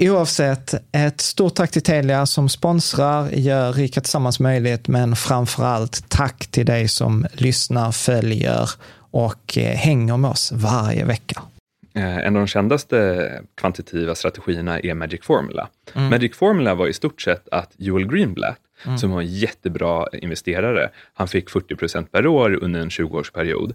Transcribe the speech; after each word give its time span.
Oavsett, 0.00 0.74
ett 0.92 1.20
stort 1.20 1.54
tack 1.54 1.70
till 1.70 1.82
Telia 1.82 2.26
som 2.26 2.48
sponsrar, 2.48 3.30
gör 3.30 3.72
Rika 3.72 4.00
Tillsammans 4.00 4.40
möjligt, 4.40 4.88
men 4.88 5.16
framför 5.16 5.64
allt 5.64 6.08
tack 6.08 6.46
till 6.46 6.66
dig 6.66 6.88
som 6.88 7.26
lyssnar, 7.32 7.92
följer 7.92 8.70
och 9.10 9.58
eh, 9.58 9.76
hänger 9.76 10.16
med 10.16 10.30
oss 10.30 10.52
varje 10.52 11.04
vecka. 11.04 11.42
Eh, 11.94 12.16
en 12.16 12.36
av 12.36 12.40
de 12.42 12.46
kändaste 12.46 13.30
kvantitativa 13.54 14.14
strategierna 14.14 14.80
är 14.80 14.94
Magic 14.94 15.20
Formula. 15.22 15.68
Mm. 15.94 16.10
Magic 16.10 16.36
Formula 16.36 16.74
var 16.74 16.86
i 16.86 16.92
stort 16.92 17.22
sett 17.22 17.48
att 17.48 17.72
Joel 17.76 18.06
Greenblatt, 18.06 18.60
mm. 18.86 18.98
som 18.98 19.10
var 19.10 19.20
en 19.20 19.34
jättebra 19.34 20.06
investerare, 20.12 20.90
han 21.14 21.28
fick 21.28 21.50
40 21.50 21.76
procent 21.76 22.12
per 22.12 22.26
år 22.26 22.58
under 22.62 22.80
en 22.80 22.88
20-årsperiod. 22.88 23.74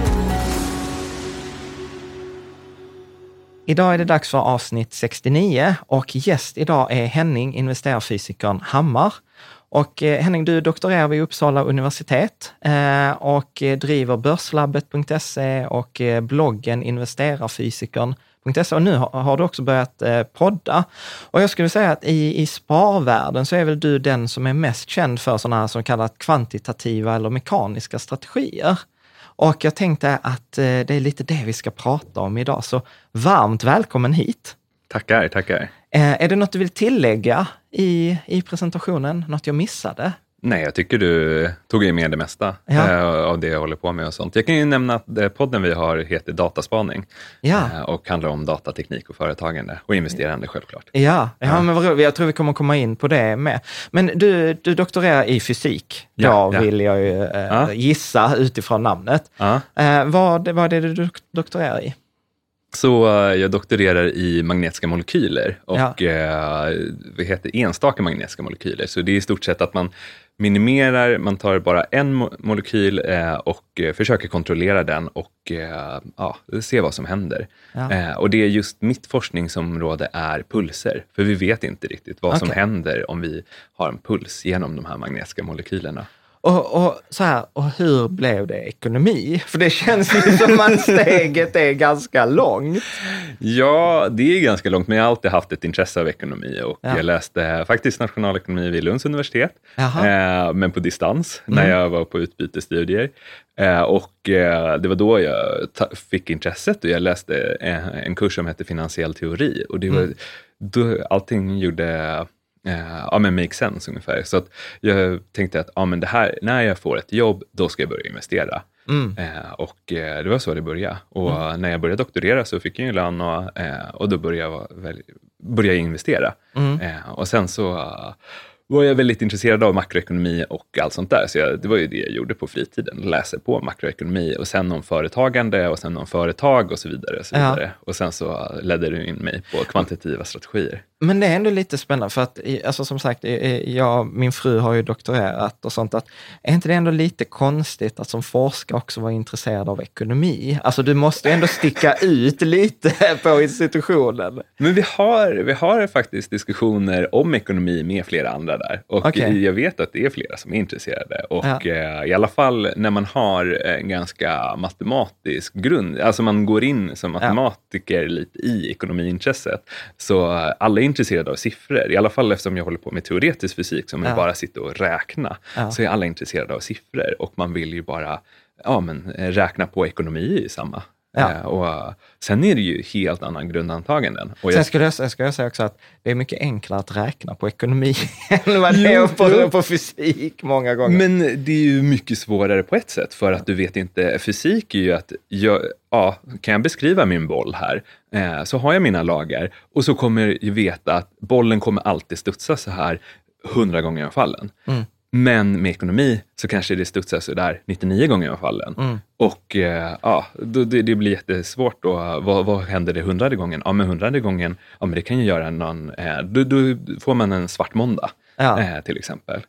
Idag 3.71 3.93
är 3.93 3.97
det 3.97 4.05
dags 4.05 4.29
för 4.29 4.37
avsnitt 4.37 4.93
69 4.93 5.75
och 5.87 6.15
gäst 6.15 6.57
idag 6.57 6.91
är 6.91 7.05
Henning, 7.05 7.55
investerarfysikern 7.55 8.59
Hammar. 8.63 9.13
Och 9.69 10.03
eh, 10.03 10.21
Henning, 10.21 10.45
du 10.45 10.61
doktorerar 10.61 11.07
vid 11.07 11.21
Uppsala 11.21 11.63
universitet 11.63 12.53
eh, 12.65 13.11
och 13.11 13.63
driver 13.77 14.17
börslabbet.se 14.17 15.65
och 15.65 16.01
eh, 16.01 16.21
bloggen 16.21 16.83
investerarfysikern.se 16.83 18.75
och 18.75 18.81
nu 18.81 18.95
har 18.97 19.37
du 19.37 19.43
också 19.43 19.61
börjat 19.61 20.03
podda. 20.33 20.83
Och 21.23 21.41
jag 21.41 21.49
skulle 21.49 21.69
säga 21.69 21.91
att 21.91 22.03
i, 22.03 22.41
i 22.41 22.45
sparvärlden 22.45 23.45
så 23.45 23.55
är 23.55 23.65
väl 23.65 23.79
du 23.79 23.99
den 23.99 24.27
som 24.27 24.47
är 24.47 24.53
mest 24.53 24.89
känd 24.89 25.19
för 25.19 25.37
sådana 25.37 25.61
här 25.61 25.67
som 25.67 25.83
kallat 25.83 26.17
kvantitativa 26.17 27.15
eller 27.15 27.29
mekaniska 27.29 27.99
strategier. 27.99 28.79
Och 29.41 29.65
jag 29.65 29.75
tänkte 29.75 30.19
att 30.23 30.57
eh, 30.57 30.63
det 30.63 30.91
är 30.91 30.99
lite 30.99 31.23
det 31.23 31.43
vi 31.45 31.53
ska 31.53 31.71
prata 31.71 32.19
om 32.19 32.37
idag, 32.37 32.63
så 32.63 32.81
varmt 33.11 33.63
välkommen 33.63 34.13
hit. 34.13 34.55
Tackar, 34.87 35.27
tackar. 35.27 35.71
Eh, 35.91 36.23
är 36.23 36.27
det 36.27 36.35
något 36.35 36.51
du 36.51 36.59
vill 36.59 36.69
tillägga 36.69 37.47
i, 37.71 38.17
i 38.25 38.41
presentationen? 38.41 39.25
Något 39.27 39.47
jag 39.47 39.55
missade? 39.55 40.13
Nej, 40.43 40.63
jag 40.63 40.75
tycker 40.75 40.97
du 40.97 41.49
tog 41.67 41.93
med 41.93 42.11
det 42.11 42.17
mesta 42.17 42.55
ja. 42.65 42.91
eh, 42.91 43.23
av 43.23 43.39
det 43.39 43.47
jag 43.47 43.59
håller 43.59 43.75
på 43.75 43.91
med 43.91 44.07
och 44.07 44.13
sånt. 44.13 44.35
Jag 44.35 44.45
kan 44.45 44.55
ju 44.55 44.65
nämna 44.65 44.95
att 44.95 45.17
eh, 45.17 45.27
podden 45.27 45.61
vi 45.61 45.73
har 45.73 45.97
heter 45.97 46.31
Dataspaning 46.31 47.05
ja. 47.41 47.69
eh, 47.73 47.81
och 47.81 48.09
handlar 48.09 48.29
om 48.29 48.45
datateknik 48.45 49.09
och 49.09 49.15
företagande 49.15 49.79
och 49.85 49.95
investerande 49.95 50.47
självklart. 50.47 50.89
Ja, 50.91 51.01
ja, 51.01 51.29
ja. 51.39 51.61
men 51.61 51.75
vad 51.75 51.99
jag 51.99 52.15
tror 52.15 52.27
vi 52.27 52.33
kommer 52.33 52.53
komma 52.53 52.77
in 52.77 52.95
på 52.95 53.07
det 53.07 53.35
med. 53.35 53.59
Men 53.91 54.11
du, 54.15 54.53
du 54.53 54.75
doktorerar 54.75 55.23
i 55.23 55.39
fysik, 55.39 56.07
ja, 56.15 56.51
då 56.53 56.59
vill 56.59 56.81
jag 56.81 56.99
ju 56.99 57.23
eh, 57.23 57.69
gissa 57.73 58.35
utifrån 58.35 58.83
namnet. 58.83 59.31
Eh, 59.75 60.05
vad, 60.05 60.47
vad 60.47 60.73
är 60.73 60.81
det 60.81 60.93
du 60.93 61.09
doktorerar 61.33 61.83
i? 61.83 61.95
Så 62.73 63.05
jag 63.37 63.51
doktorerar 63.51 64.07
i 64.07 64.43
magnetiska 64.43 64.87
molekyler 64.87 65.59
och 65.65 66.01
ja. 66.01 66.67
vad 67.17 67.25
heter 67.25 67.55
enstaka 67.55 68.03
magnetiska 68.03 68.43
molekyler. 68.43 68.87
Så 68.87 69.01
det 69.01 69.11
är 69.11 69.15
i 69.15 69.21
stort 69.21 69.43
sett 69.43 69.61
att 69.61 69.73
man 69.73 69.89
minimerar, 70.41 71.17
man 71.17 71.37
tar 71.37 71.59
bara 71.59 71.83
en 71.83 72.13
mo 72.13 72.29
molekyl 72.39 72.99
uh, 72.99 73.33
och 73.33 73.81
försöker 73.93 74.27
kontrollera 74.27 74.83
den 74.83 75.07
och 75.07 75.51
ja, 76.17 76.37
se 76.61 76.81
vad 76.81 76.93
som 76.93 77.05
händer. 77.05 77.47
Ja. 77.73 78.17
och 78.17 78.29
det 78.29 78.43
är 78.43 78.47
just 78.47 78.81
mitt 78.81 79.07
forskningsområde 79.07 80.09
är 80.13 80.43
pulser, 80.49 81.05
för 81.15 81.23
vi 81.23 81.33
vet 81.33 81.63
inte 81.63 81.87
riktigt 81.87 82.17
vad 82.21 82.29
okay. 82.29 82.39
som 82.39 82.55
händer 82.55 83.11
om 83.11 83.21
vi 83.21 83.43
har 83.73 83.89
en 83.89 83.97
puls 83.97 84.45
genom 84.45 84.75
de 84.75 84.85
här 84.85 84.97
magnetiska 84.97 85.43
molekylerna. 85.43 86.05
Och, 86.41 86.85
och, 86.85 87.01
så 87.09 87.23
här, 87.23 87.45
och 87.53 87.63
hur 87.63 88.07
blev 88.07 88.47
det 88.47 88.57
ekonomi? 88.57 89.43
För 89.47 89.57
det 89.57 89.69
känns 89.69 90.15
ju 90.15 90.21
som 90.21 90.59
att 90.59 90.81
steget 90.81 91.55
är 91.55 91.71
ganska 91.71 92.25
långt. 92.25 92.83
Ja, 93.39 94.07
det 94.11 94.37
är 94.37 94.41
ganska 94.41 94.69
långt, 94.69 94.87
men 94.87 94.97
jag 94.97 95.03
har 95.03 95.09
alltid 95.09 95.31
haft 95.31 95.51
ett 95.51 95.63
intresse 95.63 96.01
av 96.01 96.07
ekonomi 96.07 96.61
och 96.63 96.79
ja. 96.81 96.95
jag 96.95 97.05
läste 97.05 97.65
faktiskt 97.67 97.99
nationalekonomi 97.99 98.69
vid 98.69 98.83
Lunds 98.83 99.05
universitet, 99.05 99.51
eh, 99.77 100.53
men 100.53 100.71
på 100.71 100.79
distans 100.79 101.41
mm. 101.47 101.59
när 101.59 101.69
jag 101.69 101.89
var 101.89 102.05
på 102.05 102.19
utbytesstudier. 102.19 103.09
Eh, 103.59 103.81
och 103.81 104.29
eh, 104.29 104.77
det 104.77 104.87
var 104.87 104.95
då 104.95 105.19
jag 105.19 105.67
fick 106.11 106.29
intresset 106.29 106.83
och 106.83 106.89
jag 106.89 107.01
läste 107.01 107.57
eh, 107.59 107.87
en 107.87 108.15
kurs 108.15 108.35
som 108.35 108.47
hette 108.47 108.63
finansiell 108.63 109.13
teori 109.13 109.65
och 109.69 109.79
det 109.79 109.89
var, 109.89 110.01
mm. 110.01 110.13
då 110.59 111.03
allting 111.09 111.57
gjorde 111.57 112.25
eh, 112.67 112.97
ja, 113.11 113.19
men 113.19 113.35
make 113.35 113.53
sense 113.53 113.91
ungefär. 113.91 114.23
Så 114.23 114.37
att 114.37 114.49
jag 114.79 115.19
tänkte 115.31 115.59
att 115.59 115.69
ja, 115.75 115.85
men 115.85 115.99
det 115.99 116.07
här, 116.07 116.39
när 116.41 116.61
jag 116.61 116.79
får 116.79 116.97
ett 116.97 117.13
jobb, 117.13 117.43
då 117.51 117.69
ska 117.69 117.81
jag 117.81 117.89
börja 117.89 118.09
investera. 118.09 118.61
Mm. 118.89 119.17
Eh, 119.17 119.51
och 119.51 119.93
eh, 119.93 120.23
det 120.23 120.29
var 120.29 120.39
så 120.39 120.53
det 120.53 120.61
började. 120.61 120.97
Och 121.09 121.31
mm. 121.31 121.61
när 121.61 121.71
jag 121.71 121.81
började 121.81 122.03
doktorera 122.03 122.45
så 122.45 122.59
fick 122.59 122.79
jag 122.79 122.85
ju 122.85 122.91
lön 122.91 123.21
och, 123.21 123.59
eh, 123.59 123.89
och 123.93 124.09
då 124.09 124.17
började 124.17 124.51
jag, 124.51 124.67
väl, 124.75 125.01
började 125.43 125.75
jag 125.75 125.85
investera. 125.85 126.33
Mm. 126.55 126.81
Eh, 126.81 127.09
och 127.09 127.27
sen 127.27 127.47
så 127.47 127.73
var 128.71 128.83
jag 128.83 128.95
väldigt 128.95 129.21
intresserad 129.21 129.63
av 129.63 129.73
makroekonomi 129.75 130.45
och 130.49 130.79
allt 130.81 130.93
sånt 130.93 131.09
där. 131.09 131.25
Så 131.27 131.37
jag, 131.37 131.61
det 131.61 131.67
var 131.67 131.77
ju 131.77 131.87
det 131.87 131.97
jag 131.97 132.11
gjorde 132.11 132.35
på 132.35 132.47
fritiden, 132.47 132.97
läser 132.97 133.37
på 133.37 133.59
makroekonomi 133.59 134.35
och 134.39 134.47
sen 134.47 134.71
om 134.71 134.83
företagande 134.83 135.67
och 135.67 135.79
sen 135.79 135.97
om 135.97 136.07
företag 136.07 136.71
och 136.71 136.79
så 136.79 136.89
vidare. 136.89 137.19
Och, 137.19 137.25
så 137.25 137.35
vidare. 137.35 137.63
Ja. 137.63 137.85
och 137.87 137.95
sen 137.95 138.11
så 138.11 138.55
ledde 138.61 138.89
du 138.89 139.05
in 139.05 139.15
mig 139.15 139.43
på 139.51 139.57
kvantitativa 139.57 140.23
strategier. 140.23 140.83
Men 141.03 141.19
det 141.19 141.27
är 141.27 141.35
ändå 141.35 141.49
lite 141.49 141.77
spännande 141.77 142.09
för 142.09 142.21
att, 142.21 142.39
alltså 142.65 142.85
som 142.85 142.99
sagt, 142.99 143.23
jag, 143.65 144.13
min 144.13 144.31
fru 144.31 144.59
har 144.59 144.73
ju 144.73 144.81
doktorerat 144.81 145.65
och 145.65 145.73
sånt. 145.73 145.93
Att, 145.93 146.05
är 146.43 146.53
inte 146.53 146.67
det 146.67 146.73
ändå 146.73 146.91
lite 146.91 147.25
konstigt 147.25 147.99
att 147.99 148.09
som 148.09 148.23
forskare 148.23 148.77
också 148.77 149.01
vara 149.01 149.11
intresserad 149.11 149.69
av 149.69 149.81
ekonomi? 149.81 150.59
Alltså 150.63 150.83
du 150.83 150.93
måste 150.93 151.31
ändå 151.31 151.47
sticka 151.47 151.93
ut 152.01 152.41
lite 152.41 153.17
på 153.23 153.41
institutionen. 153.41 154.41
Men 154.57 154.73
vi 154.73 154.83
har, 154.97 155.31
vi 155.31 155.53
har 155.53 155.87
faktiskt 155.87 156.31
diskussioner 156.31 157.15
om 157.15 157.35
ekonomi 157.35 157.83
med 157.83 158.05
flera 158.05 158.29
andra 158.29 158.57
där. 158.57 158.81
Och 158.87 159.05
okay. 159.05 159.39
jag 159.39 159.53
vet 159.53 159.79
att 159.79 159.93
det 159.93 160.05
är 160.05 160.09
flera 160.09 160.37
som 160.37 160.53
är 160.53 160.57
intresserade. 160.57 161.25
Och 161.29 161.45
ja. 161.45 161.71
Eh, 161.71 162.05
i 162.09 162.13
alla 162.13 162.27
fall 162.27 162.69
när 162.75 162.89
man 162.89 163.05
har 163.05 163.45
en 163.65 163.87
ganska 163.87 164.55
matematisk 164.55 165.53
grund, 165.53 165.99
alltså 165.99 166.23
man 166.23 166.45
går 166.45 166.63
in 166.63 166.95
som 166.95 167.11
matematiker 167.11 168.01
ja. 168.01 168.07
lite 168.07 168.39
i 168.39 168.71
ekonomiintresset, 168.71 169.69
så 169.97 170.25
alla 170.59 170.81
är 170.81 170.90
intresserade 170.91 171.31
av 171.31 171.35
siffror. 171.35 171.91
I 171.91 171.97
alla 171.97 172.09
fall 172.09 172.31
eftersom 172.31 172.57
jag 172.57 172.63
håller 172.63 172.77
på 172.77 172.91
med 172.91 173.03
teoretisk 173.03 173.55
fysik 173.55 173.89
som 173.89 174.03
ja. 174.03 174.15
bara 174.15 174.33
sitter 174.33 174.61
och 174.61 174.75
räkna, 174.75 175.37
så 175.71 175.81
är 175.81 175.87
alla 175.87 176.05
intresserade 176.05 176.53
av 176.53 176.59
siffror 176.59 177.15
och 177.19 177.33
man 177.35 177.53
vill 177.53 177.73
ju 177.73 177.81
bara 177.81 178.19
ja, 178.63 178.79
men, 178.79 179.13
räkna 179.17 179.67
på 179.67 179.87
ekonomi 179.87 180.41
i 180.45 180.49
samma 180.49 180.83
Ja. 181.13 181.31
Eh, 181.31 181.41
och 181.41 181.93
sen 182.19 182.43
är 182.43 182.55
det 182.55 182.61
ju 182.61 182.81
helt 182.81 183.23
annan 183.23 183.49
grundantaganden. 183.49 184.33
Och 184.41 184.53
sen 184.53 184.65
skulle 184.65 184.83
jag, 184.83 185.11
ska 185.11 185.23
jag 185.23 185.33
säga 185.33 185.47
också 185.47 185.63
att 185.63 185.77
det 186.03 186.11
är 186.11 186.15
mycket 186.15 186.41
enklare 186.41 186.79
att 186.79 186.95
räkna 186.95 187.35
på 187.35 187.47
ekonomi 187.47 187.93
än 188.29 188.61
vad 188.61 188.73
det 188.75 188.93
är 188.93 189.07
på, 189.07 189.49
på 189.49 189.61
fysik 189.61 190.43
många 190.43 190.75
gånger. 190.75 190.97
Men 190.97 191.19
det 191.19 191.51
är 191.51 191.63
ju 191.63 191.81
mycket 191.81 192.17
svårare 192.17 192.63
på 192.63 192.75
ett 192.75 192.89
sätt, 192.89 193.13
för 193.13 193.31
att 193.31 193.45
du 193.45 193.53
vet 193.53 193.75
inte, 193.75 194.19
fysik 194.19 194.75
är 194.75 194.79
ju 194.79 194.93
att, 194.93 195.11
jag, 195.27 195.61
ja, 195.91 196.17
kan 196.41 196.51
jag 196.51 196.61
beskriva 196.61 197.05
min 197.05 197.27
boll 197.27 197.55
här, 197.55 197.83
eh, 198.13 198.43
så 198.43 198.57
har 198.57 198.73
jag 198.73 198.81
mina 198.81 199.03
lagar 199.03 199.53
och 199.75 199.85
så 199.85 199.93
kommer 199.95 200.37
jag 200.41 200.51
veta 200.51 200.93
att 200.93 201.09
bollen 201.19 201.59
kommer 201.59 201.87
alltid 201.87 202.17
studsa 202.17 202.57
så 202.57 202.71
här 202.71 202.99
hundra 203.43 203.81
gånger 203.81 204.07
i 204.07 204.11
fallen. 204.11 204.51
Mm. 204.67 204.83
Men 205.13 205.61
med 205.61 205.71
ekonomi 205.71 206.21
så 206.35 206.47
kanske 206.47 206.75
det 206.75 206.85
studsar 206.85 207.19
sådär 207.19 207.61
99 207.65 208.07
gånger 208.07 208.33
i 208.33 208.37
fallen. 208.37 208.75
Mm. 208.77 208.99
Och 209.17 209.55
eh, 209.55 209.97
ja, 210.01 210.25
det, 210.39 210.81
det, 210.81 210.95
blir 210.95 211.11
jättesvårt 211.11 211.83
då. 211.83 211.93
Vad, 212.23 212.45
vad 212.45 212.61
händer 212.61 212.93
det 212.93 213.01
hundrade 213.01 213.35
gången? 213.35 213.61
Ja, 213.65 213.71
men 213.71 213.87
hundrade 213.87 214.19
gången, 214.19 214.57
ja 214.79 214.85
men 214.85 214.95
det 214.95 215.01
kan 215.01 215.17
ju 215.17 215.25
göra 215.25 215.49
någon, 215.49 215.89
eh, 215.89 216.17
då, 216.23 216.43
då, 216.43 216.57
får 216.99 217.13
man 217.13 217.31
en 217.31 217.47
svart 217.47 217.73
måndag 217.73 218.09
ja. 218.35 218.59
eh, 218.59 218.81
till 218.81 218.97
exempel. 218.97 219.41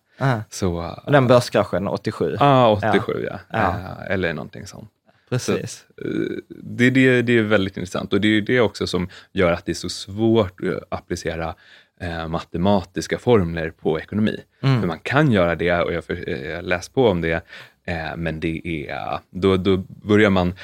Så, 0.51 0.95
och 1.05 1.13
den 1.13 1.27
börskraschen 1.27 1.89
87? 1.89 2.37
Ja, 2.41 2.81
87 2.93 3.27
ja. 3.31 3.39
ja. 3.51 3.69
Eh, 3.69 4.15
eller 4.15 4.33
någonting 4.33 4.67
sånt. 4.67 4.91
Precis. 5.33 5.85
Så, 5.99 6.09
eh, 6.09 6.37
det, 6.49 6.91
det, 6.91 7.23
det 7.23 7.39
är 7.39 7.43
väldigt 7.43 7.77
intressant 7.77 8.13
och 8.13 8.21
det 8.21 8.29
är 8.29 8.41
det 8.41 8.61
också 8.61 8.87
som 8.87 9.09
gör 9.33 9.53
att 9.53 9.67
det 9.67 9.73
är 9.73 9.75
så 9.75 9.89
svårt 9.89 10.61
att 10.61 10.99
applicera 10.99 11.55
eh, 12.03 12.29
matematiska 12.29 13.19
formler 13.19 13.71
på 13.71 14.01
ekonomi. 14.01 14.41
Mm. 14.63 14.81
För 14.81 14.89
man 14.89 14.99
kan 14.99 15.33
göra 15.33 15.55
det 15.55 15.73
och 15.73 15.93
jag 15.93 16.03
har 16.09 16.63
läst 16.63 16.95
på 16.95 17.09
om 17.09 17.21
det, 17.21 17.45
eh, 17.87 18.17
men 18.17 18.41
det 18.41 18.87
är, 18.89 19.19
då, 19.31 19.57
då 19.57 19.77
börjar 19.87 20.31
man 20.31 20.55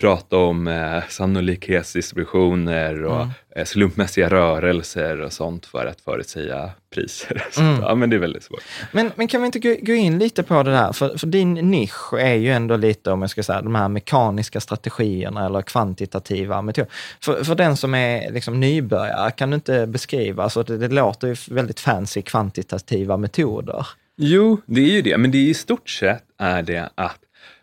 prata 0.00 0.36
om 0.36 0.68
eh, 0.68 1.02
sannolikhetsdistributioner 1.08 3.04
och 3.04 3.22
mm. 3.22 3.30
eh, 3.56 3.64
slumpmässiga 3.64 4.28
rörelser 4.28 5.20
och 5.20 5.32
sånt 5.32 5.66
för 5.66 5.86
att 5.86 6.00
förutsäga 6.00 6.70
priser. 6.94 7.44
Så, 7.50 7.60
mm. 7.60 7.80
ja, 7.82 7.94
men 7.94 8.10
det 8.10 8.16
är 8.16 8.20
väldigt 8.20 8.42
svårt. 8.42 8.62
Men, 8.92 9.10
men 9.16 9.28
kan 9.28 9.40
vi 9.42 9.46
inte 9.46 9.58
gå, 9.58 9.76
gå 9.82 9.92
in 9.92 10.18
lite 10.18 10.42
på 10.42 10.62
det 10.62 10.70
där? 10.70 10.92
För, 10.92 11.18
för, 11.18 11.26
din 11.26 11.54
nisch 11.54 12.12
är 12.12 12.34
ju 12.34 12.52
ändå 12.52 12.76
lite, 12.76 13.10
om 13.10 13.20
jag 13.20 13.30
ska 13.30 13.42
säga, 13.42 13.62
de 13.62 13.74
här 13.74 13.88
mekaniska 13.88 14.60
strategierna 14.60 15.46
eller 15.46 15.62
kvantitativa 15.62 16.62
metoder. 16.62 16.90
För, 17.20 17.44
för 17.44 17.54
den 17.54 17.76
som 17.76 17.94
är 17.94 18.32
liksom 18.32 18.60
nybörjare, 18.60 19.30
kan 19.30 19.50
du 19.50 19.54
inte 19.54 19.86
beskriva, 19.86 20.42
alltså 20.42 20.62
det, 20.62 20.78
det 20.78 20.88
låter 20.88 21.28
ju 21.28 21.36
väldigt 21.48 21.80
fancy 21.80 22.22
kvantitativa 22.22 23.16
metoder. 23.16 23.86
Jo, 24.18 24.60
det 24.66 24.80
är 24.80 24.92
ju 24.92 25.02
det, 25.02 25.18
men 25.18 25.30
det 25.30 25.38
är 25.38 25.48
i 25.48 25.54
stort 25.54 25.88
sett 25.88 26.24
är 26.38 26.62
det 26.62 26.90
att 26.94 27.18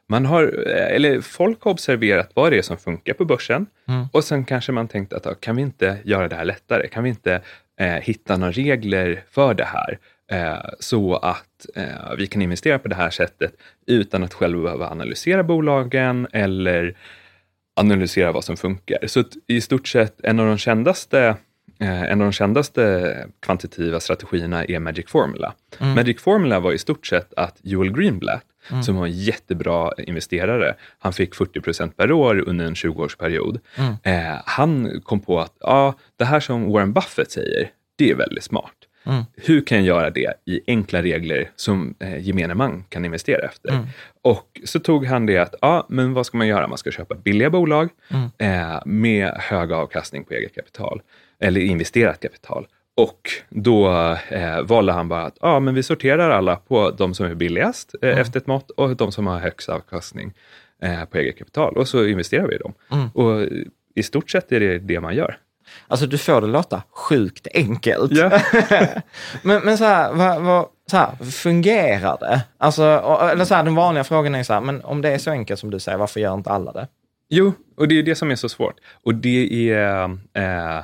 man 0.09 0.25
har, 0.25 0.44
eller 0.67 1.21
folk 1.21 1.63
har 1.63 1.71
observerat 1.71 2.31
vad 2.33 2.51
det 2.51 2.57
är 2.57 2.61
som 2.61 2.77
funkar 2.77 3.13
på 3.13 3.25
börsen 3.25 3.65
mm. 3.88 4.07
och 4.13 4.23
sen 4.23 4.45
kanske 4.45 4.71
man 4.71 4.88
tänkt 4.88 5.13
att 5.13 5.41
kan 5.41 5.55
vi 5.55 5.61
inte 5.61 5.97
göra 6.03 6.27
det 6.27 6.35
här 6.35 6.45
lättare? 6.45 6.88
Kan 6.88 7.03
vi 7.03 7.09
inte 7.09 7.41
eh, 7.79 7.88
hitta 7.88 8.38
några 8.38 8.51
regler 8.51 9.23
för 9.31 9.53
det 9.53 9.65
här 9.65 9.97
eh, 10.31 10.69
så 10.79 11.15
att 11.15 11.65
eh, 11.75 12.15
vi 12.17 12.27
kan 12.27 12.41
investera 12.41 12.79
på 12.79 12.88
det 12.88 12.95
här 12.95 13.09
sättet 13.09 13.53
utan 13.88 14.23
att 14.23 14.33
själva 14.33 14.63
behöva 14.63 14.89
analysera 14.89 15.44
bolagen 15.44 16.27
eller 16.31 16.97
analysera 17.75 18.31
vad 18.31 18.44
som 18.44 18.57
funkar. 18.57 19.07
Så 19.07 19.23
i 19.47 19.61
stort 19.61 19.88
sett 19.88 20.21
en 20.23 20.39
av 20.39 20.47
de 20.47 20.57
kändaste 20.57 21.35
Eh, 21.79 22.03
en 22.03 22.21
av 22.21 22.25
de 22.27 22.31
kändaste 22.31 23.27
kvantitativa 23.39 24.00
strategierna 24.00 24.65
är 24.65 24.79
Magic 24.79 25.05
Formula. 25.09 25.53
Mm. 25.79 25.95
Magic 25.95 26.21
Formula 26.21 26.59
var 26.59 26.73
i 26.73 26.77
stort 26.77 27.07
sett 27.07 27.33
att 27.33 27.57
Joel 27.61 27.91
Greenblatt, 27.91 28.45
mm. 28.71 28.83
som 28.83 28.95
var 28.95 29.06
en 29.06 29.12
jättebra 29.12 29.92
investerare, 29.98 30.75
han 31.00 31.13
fick 31.13 31.36
40 31.36 31.62
procent 31.62 31.98
per 31.98 32.12
år 32.12 32.44
under 32.48 32.65
en 32.65 32.74
20-årsperiod. 32.74 33.60
Mm. 33.75 33.94
Eh, 34.04 34.42
han 34.45 35.01
kom 35.03 35.20
på 35.20 35.39
att 35.39 35.58
ja, 35.60 35.93
det 36.17 36.25
här 36.25 36.39
som 36.39 36.72
Warren 36.72 36.93
Buffett 36.93 37.32
säger, 37.32 37.70
det 37.96 38.12
är 38.12 38.15
väldigt 38.15 38.43
smart. 38.43 38.75
Mm. 39.05 39.24
Hur 39.36 39.62
kan 39.62 39.77
jag 39.77 39.88
göra 39.88 40.10
det 40.10 40.34
i 40.46 40.62
enkla 40.67 41.01
regler 41.01 41.50
som 41.55 41.96
eh, 42.00 42.27
gemene 42.27 42.53
man 42.53 42.84
kan 42.89 43.05
investera 43.05 43.48
efter? 43.48 43.70
Mm. 43.70 43.86
Och 44.22 44.62
så 44.65 44.79
tog 44.79 45.05
han 45.05 45.25
det 45.25 45.38
att, 45.38 45.55
ja, 45.62 45.86
men 45.89 46.13
vad 46.13 46.25
ska 46.25 46.38
man 46.38 46.48
göra? 46.48 46.67
Man 46.67 46.77
ska 46.77 46.91
köpa 46.91 47.15
billiga 47.15 47.50
bolag 47.50 47.89
mm. 48.10 48.29
eh, 48.38 48.82
med 48.86 49.34
hög 49.36 49.72
avkastning 49.72 50.24
på 50.24 50.34
eget 50.34 50.55
kapital 50.55 51.01
eller 51.39 51.62
investerat 51.62 52.20
kapital. 52.22 52.67
Och 52.95 53.29
då 53.50 53.89
eh, 54.29 54.62
valde 54.62 54.91
han 54.91 55.09
bara 55.09 55.21
att 55.21 55.38
ah, 55.41 55.59
men 55.59 55.75
vi 55.75 55.83
sorterar 55.83 56.29
alla 56.29 56.55
på 56.55 56.91
de 56.91 57.13
som 57.13 57.25
är 57.25 57.35
billigast 57.35 57.95
eh, 58.01 58.09
mm. 58.09 58.21
efter 58.21 58.39
ett 58.39 58.47
mått 58.47 58.71
och 58.71 58.95
de 58.95 59.12
som 59.12 59.27
har 59.27 59.39
högst 59.39 59.69
avkastning 59.69 60.33
eh, 60.81 61.05
på 61.05 61.17
eget 61.17 61.38
kapital. 61.38 61.77
Och 61.77 61.88
så 61.88 62.05
investerar 62.05 62.47
vi 62.47 62.55
i 62.55 62.57
dem. 62.57 62.73
Mm. 62.91 63.09
Och 63.09 63.47
i 63.95 64.03
stort 64.03 64.29
sett 64.29 64.51
är 64.51 64.59
det 64.59 64.79
det 64.79 65.00
man 65.00 65.15
gör. 65.15 65.38
Alltså 65.88 66.05
du 66.05 66.17
får 66.17 66.41
det 66.41 66.47
låta 66.47 66.83
sjukt 66.91 67.47
enkelt. 67.53 68.12
Ja. 68.12 68.31
men, 69.41 69.62
men 69.63 69.77
så 69.77 69.83
här, 69.83 70.13
vad, 70.13 70.41
vad, 70.41 70.65
så 70.91 70.97
här, 70.97 71.15
fungerar 71.31 72.17
det? 72.19 72.41
Alltså, 72.57 72.83
eller 73.31 73.45
så 73.45 73.55
här, 73.55 73.63
den 73.63 73.75
vanliga 73.75 74.03
frågan 74.03 74.35
är 74.35 74.43
så 74.43 74.53
här, 74.53 74.62
men 74.62 74.81
om 74.81 75.01
det 75.01 75.09
är 75.09 75.17
så 75.17 75.31
enkelt 75.31 75.59
som 75.59 75.71
du 75.71 75.79
säger, 75.79 75.97
varför 75.97 76.19
gör 76.19 76.33
inte 76.33 76.50
alla 76.50 76.71
det? 76.71 76.88
Jo, 77.29 77.53
och 77.77 77.88
det 77.88 78.00
är 78.00 78.03
det 78.03 78.15
som 78.15 78.31
är 78.31 78.35
så 78.35 78.50
svårt. 78.50 78.75
Och 79.03 79.15
det 79.15 79.69
är 79.69 80.03
eh, 80.33 80.83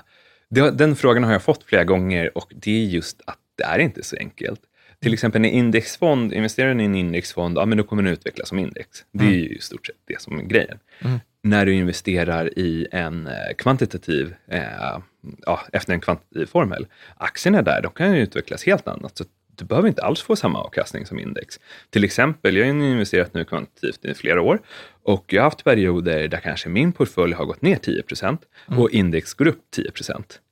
det, 0.50 0.72
den 0.72 0.96
frågan 0.96 1.24
har 1.24 1.32
jag 1.32 1.44
fått 1.44 1.64
flera 1.64 1.84
gånger 1.84 2.38
och 2.38 2.54
det 2.56 2.72
är 2.72 2.86
just 2.86 3.22
att 3.26 3.40
det 3.58 3.64
är 3.64 3.80
inte 3.80 4.04
så 4.04 4.16
enkelt. 4.16 4.62
Till 5.02 5.14
exempel 5.14 5.46
en 5.46 5.52
indexfond, 5.52 6.34
investerar 6.34 6.74
du 6.74 6.82
i 6.82 6.86
en 6.86 6.96
indexfond, 6.96 7.58
ja 7.58 7.66
men 7.66 7.78
då 7.78 7.84
kommer 7.84 8.04
den 8.04 8.14
utvecklas 8.14 8.50
som 8.50 8.60
index. 8.60 8.88
Det 9.12 9.24
är 9.24 9.28
mm. 9.28 9.40
ju 9.40 9.56
i 9.56 9.60
stort 9.60 9.88
sett 9.88 9.96
det 10.08 10.22
som 10.22 10.40
är 10.40 10.44
grejen. 10.44 10.80
Mm. 11.00 11.20
När 11.42 11.66
du 11.66 11.74
investerar 11.74 12.60
i 12.60 12.88
en 12.92 13.28
eh, 13.28 13.34
kvantitativ, 13.58 14.36
eh, 14.48 15.00
ja, 15.46 15.62
efter 15.74 15.94
en 15.94 16.02
kvantitativ 16.02 16.46
formel, 16.46 16.88
aktierna 17.18 17.62
där, 17.62 17.82
de 17.82 17.92
kan 17.92 18.16
ju 18.16 18.22
utvecklas 18.22 18.64
helt 18.64 18.88
annat. 18.88 19.18
Så 19.18 19.26
du 19.60 19.66
behöver 19.66 19.88
inte 19.90 20.02
alls 20.02 20.22
få 20.22 20.36
samma 20.36 20.60
avkastning 20.60 21.06
som 21.06 21.20
index. 21.20 21.60
Till 21.90 22.04
exempel, 22.04 22.58
jag 22.58 22.66
har 22.66 22.72
investerat 22.72 23.34
nu 23.34 23.46
kvantitativt 23.46 24.06
i 24.06 24.14
flera 24.14 24.42
år 24.42 24.60
och 25.04 25.26
jag 25.28 25.42
har 25.42 25.44
haft 25.44 25.64
perioder 25.64 26.28
där 26.28 26.38
kanske 26.38 26.70
min 26.70 26.92
portfölj 26.92 27.34
har 27.34 27.46
gått 27.46 27.62
ner 27.62 27.76
10 27.76 28.04
mm. 28.22 28.80
och 28.80 28.90
index 28.90 29.34
går 29.34 29.48
upp 29.48 29.62
10 29.76 29.92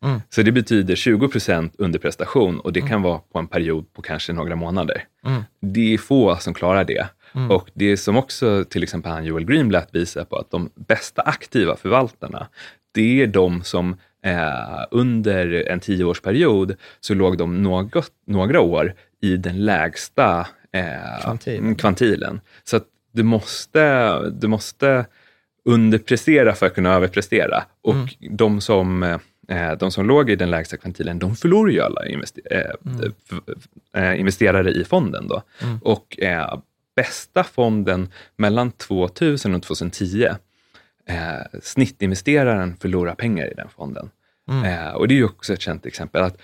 mm. 0.03 0.21
Så 0.29 0.41
det 0.41 0.51
betyder 0.51 0.95
20% 0.95 1.71
underprestation 1.77 2.59
och 2.59 2.73
det 2.73 2.81
kan 2.81 3.01
vara 3.01 3.19
på 3.19 3.39
en 3.39 3.47
period 3.47 3.93
på 3.93 4.01
kanske 4.01 4.33
några 4.33 4.55
månader. 4.55 5.03
Mm. 5.25 5.43
Det 5.61 5.93
är 5.93 5.97
få 5.97 6.35
som 6.35 6.53
klarar 6.53 6.83
det. 6.83 7.07
Mm. 7.35 7.51
Och 7.51 7.69
det 7.73 7.97
som 7.97 8.17
också 8.17 8.65
till 8.69 8.83
exempel 8.83 9.11
han 9.11 9.25
Joel 9.25 9.45
Greenblatt 9.45 9.89
visar 9.91 10.25
på 10.25 10.35
att 10.35 10.51
de 10.51 10.69
bästa 10.75 11.21
aktiva 11.21 11.75
förvaltarna, 11.75 12.47
det 12.93 13.21
är 13.21 13.27
de 13.27 13.63
som 13.63 13.95
eh, 14.25 14.85
under 14.91 15.69
en 15.69 15.79
tioårsperiod 15.79 16.75
så 16.99 17.13
låg 17.13 17.37
de 17.37 17.63
något, 17.63 18.11
några 18.25 18.61
år 18.61 18.93
i 19.21 19.37
den 19.37 19.65
lägsta 19.65 20.47
eh, 20.71 21.23
kvantilen. 21.23 21.75
kvantilen. 21.75 22.41
Så 22.63 22.77
att 22.77 22.85
du 23.11 23.23
måste, 23.23 24.11
du 24.29 24.47
måste 24.47 25.05
underprestera 25.65 26.55
för 26.55 26.65
att 26.65 26.73
kunna 26.73 26.93
överprestera. 26.93 27.63
Och 27.81 27.93
mm. 27.93 28.37
de 28.37 28.61
som 28.61 29.03
eh, 29.47 29.71
de 29.79 29.91
som 29.91 30.07
låg 30.07 30.29
i 30.29 30.35
den 30.35 30.51
lägsta 30.51 30.77
kvantilen, 30.77 31.19
de 31.19 31.35
förlorar 31.35 31.71
ju 31.71 31.81
alla 31.81 32.05
invester 32.05 32.41
eh, 32.51 32.91
mm. 32.91 33.13
Eh, 33.93 34.19
investerare 34.19 34.71
i 34.71 34.83
fonden. 34.85 35.27
Då. 35.27 35.41
Mm. 35.63 35.77
Och 35.81 36.19
eh, 36.19 36.59
bästa 36.95 37.43
fonden 37.43 38.09
mellan 38.35 38.71
2000 38.71 39.55
och 39.55 39.63
2010, 39.63 40.27
eh, 41.07 41.59
snittinvesteraren 41.61 42.77
förlorar 42.77 43.15
pengar 43.15 43.51
i 43.51 43.53
den 43.53 43.69
fonden. 43.69 44.09
Mm. 44.49 44.63
Eh, 44.63 44.91
och 44.93 45.07
det 45.07 45.13
är 45.13 45.17
ju 45.17 45.25
också 45.25 45.53
ett 45.53 45.61
känt 45.61 45.85
exempel 45.85 46.23
att 46.23 46.37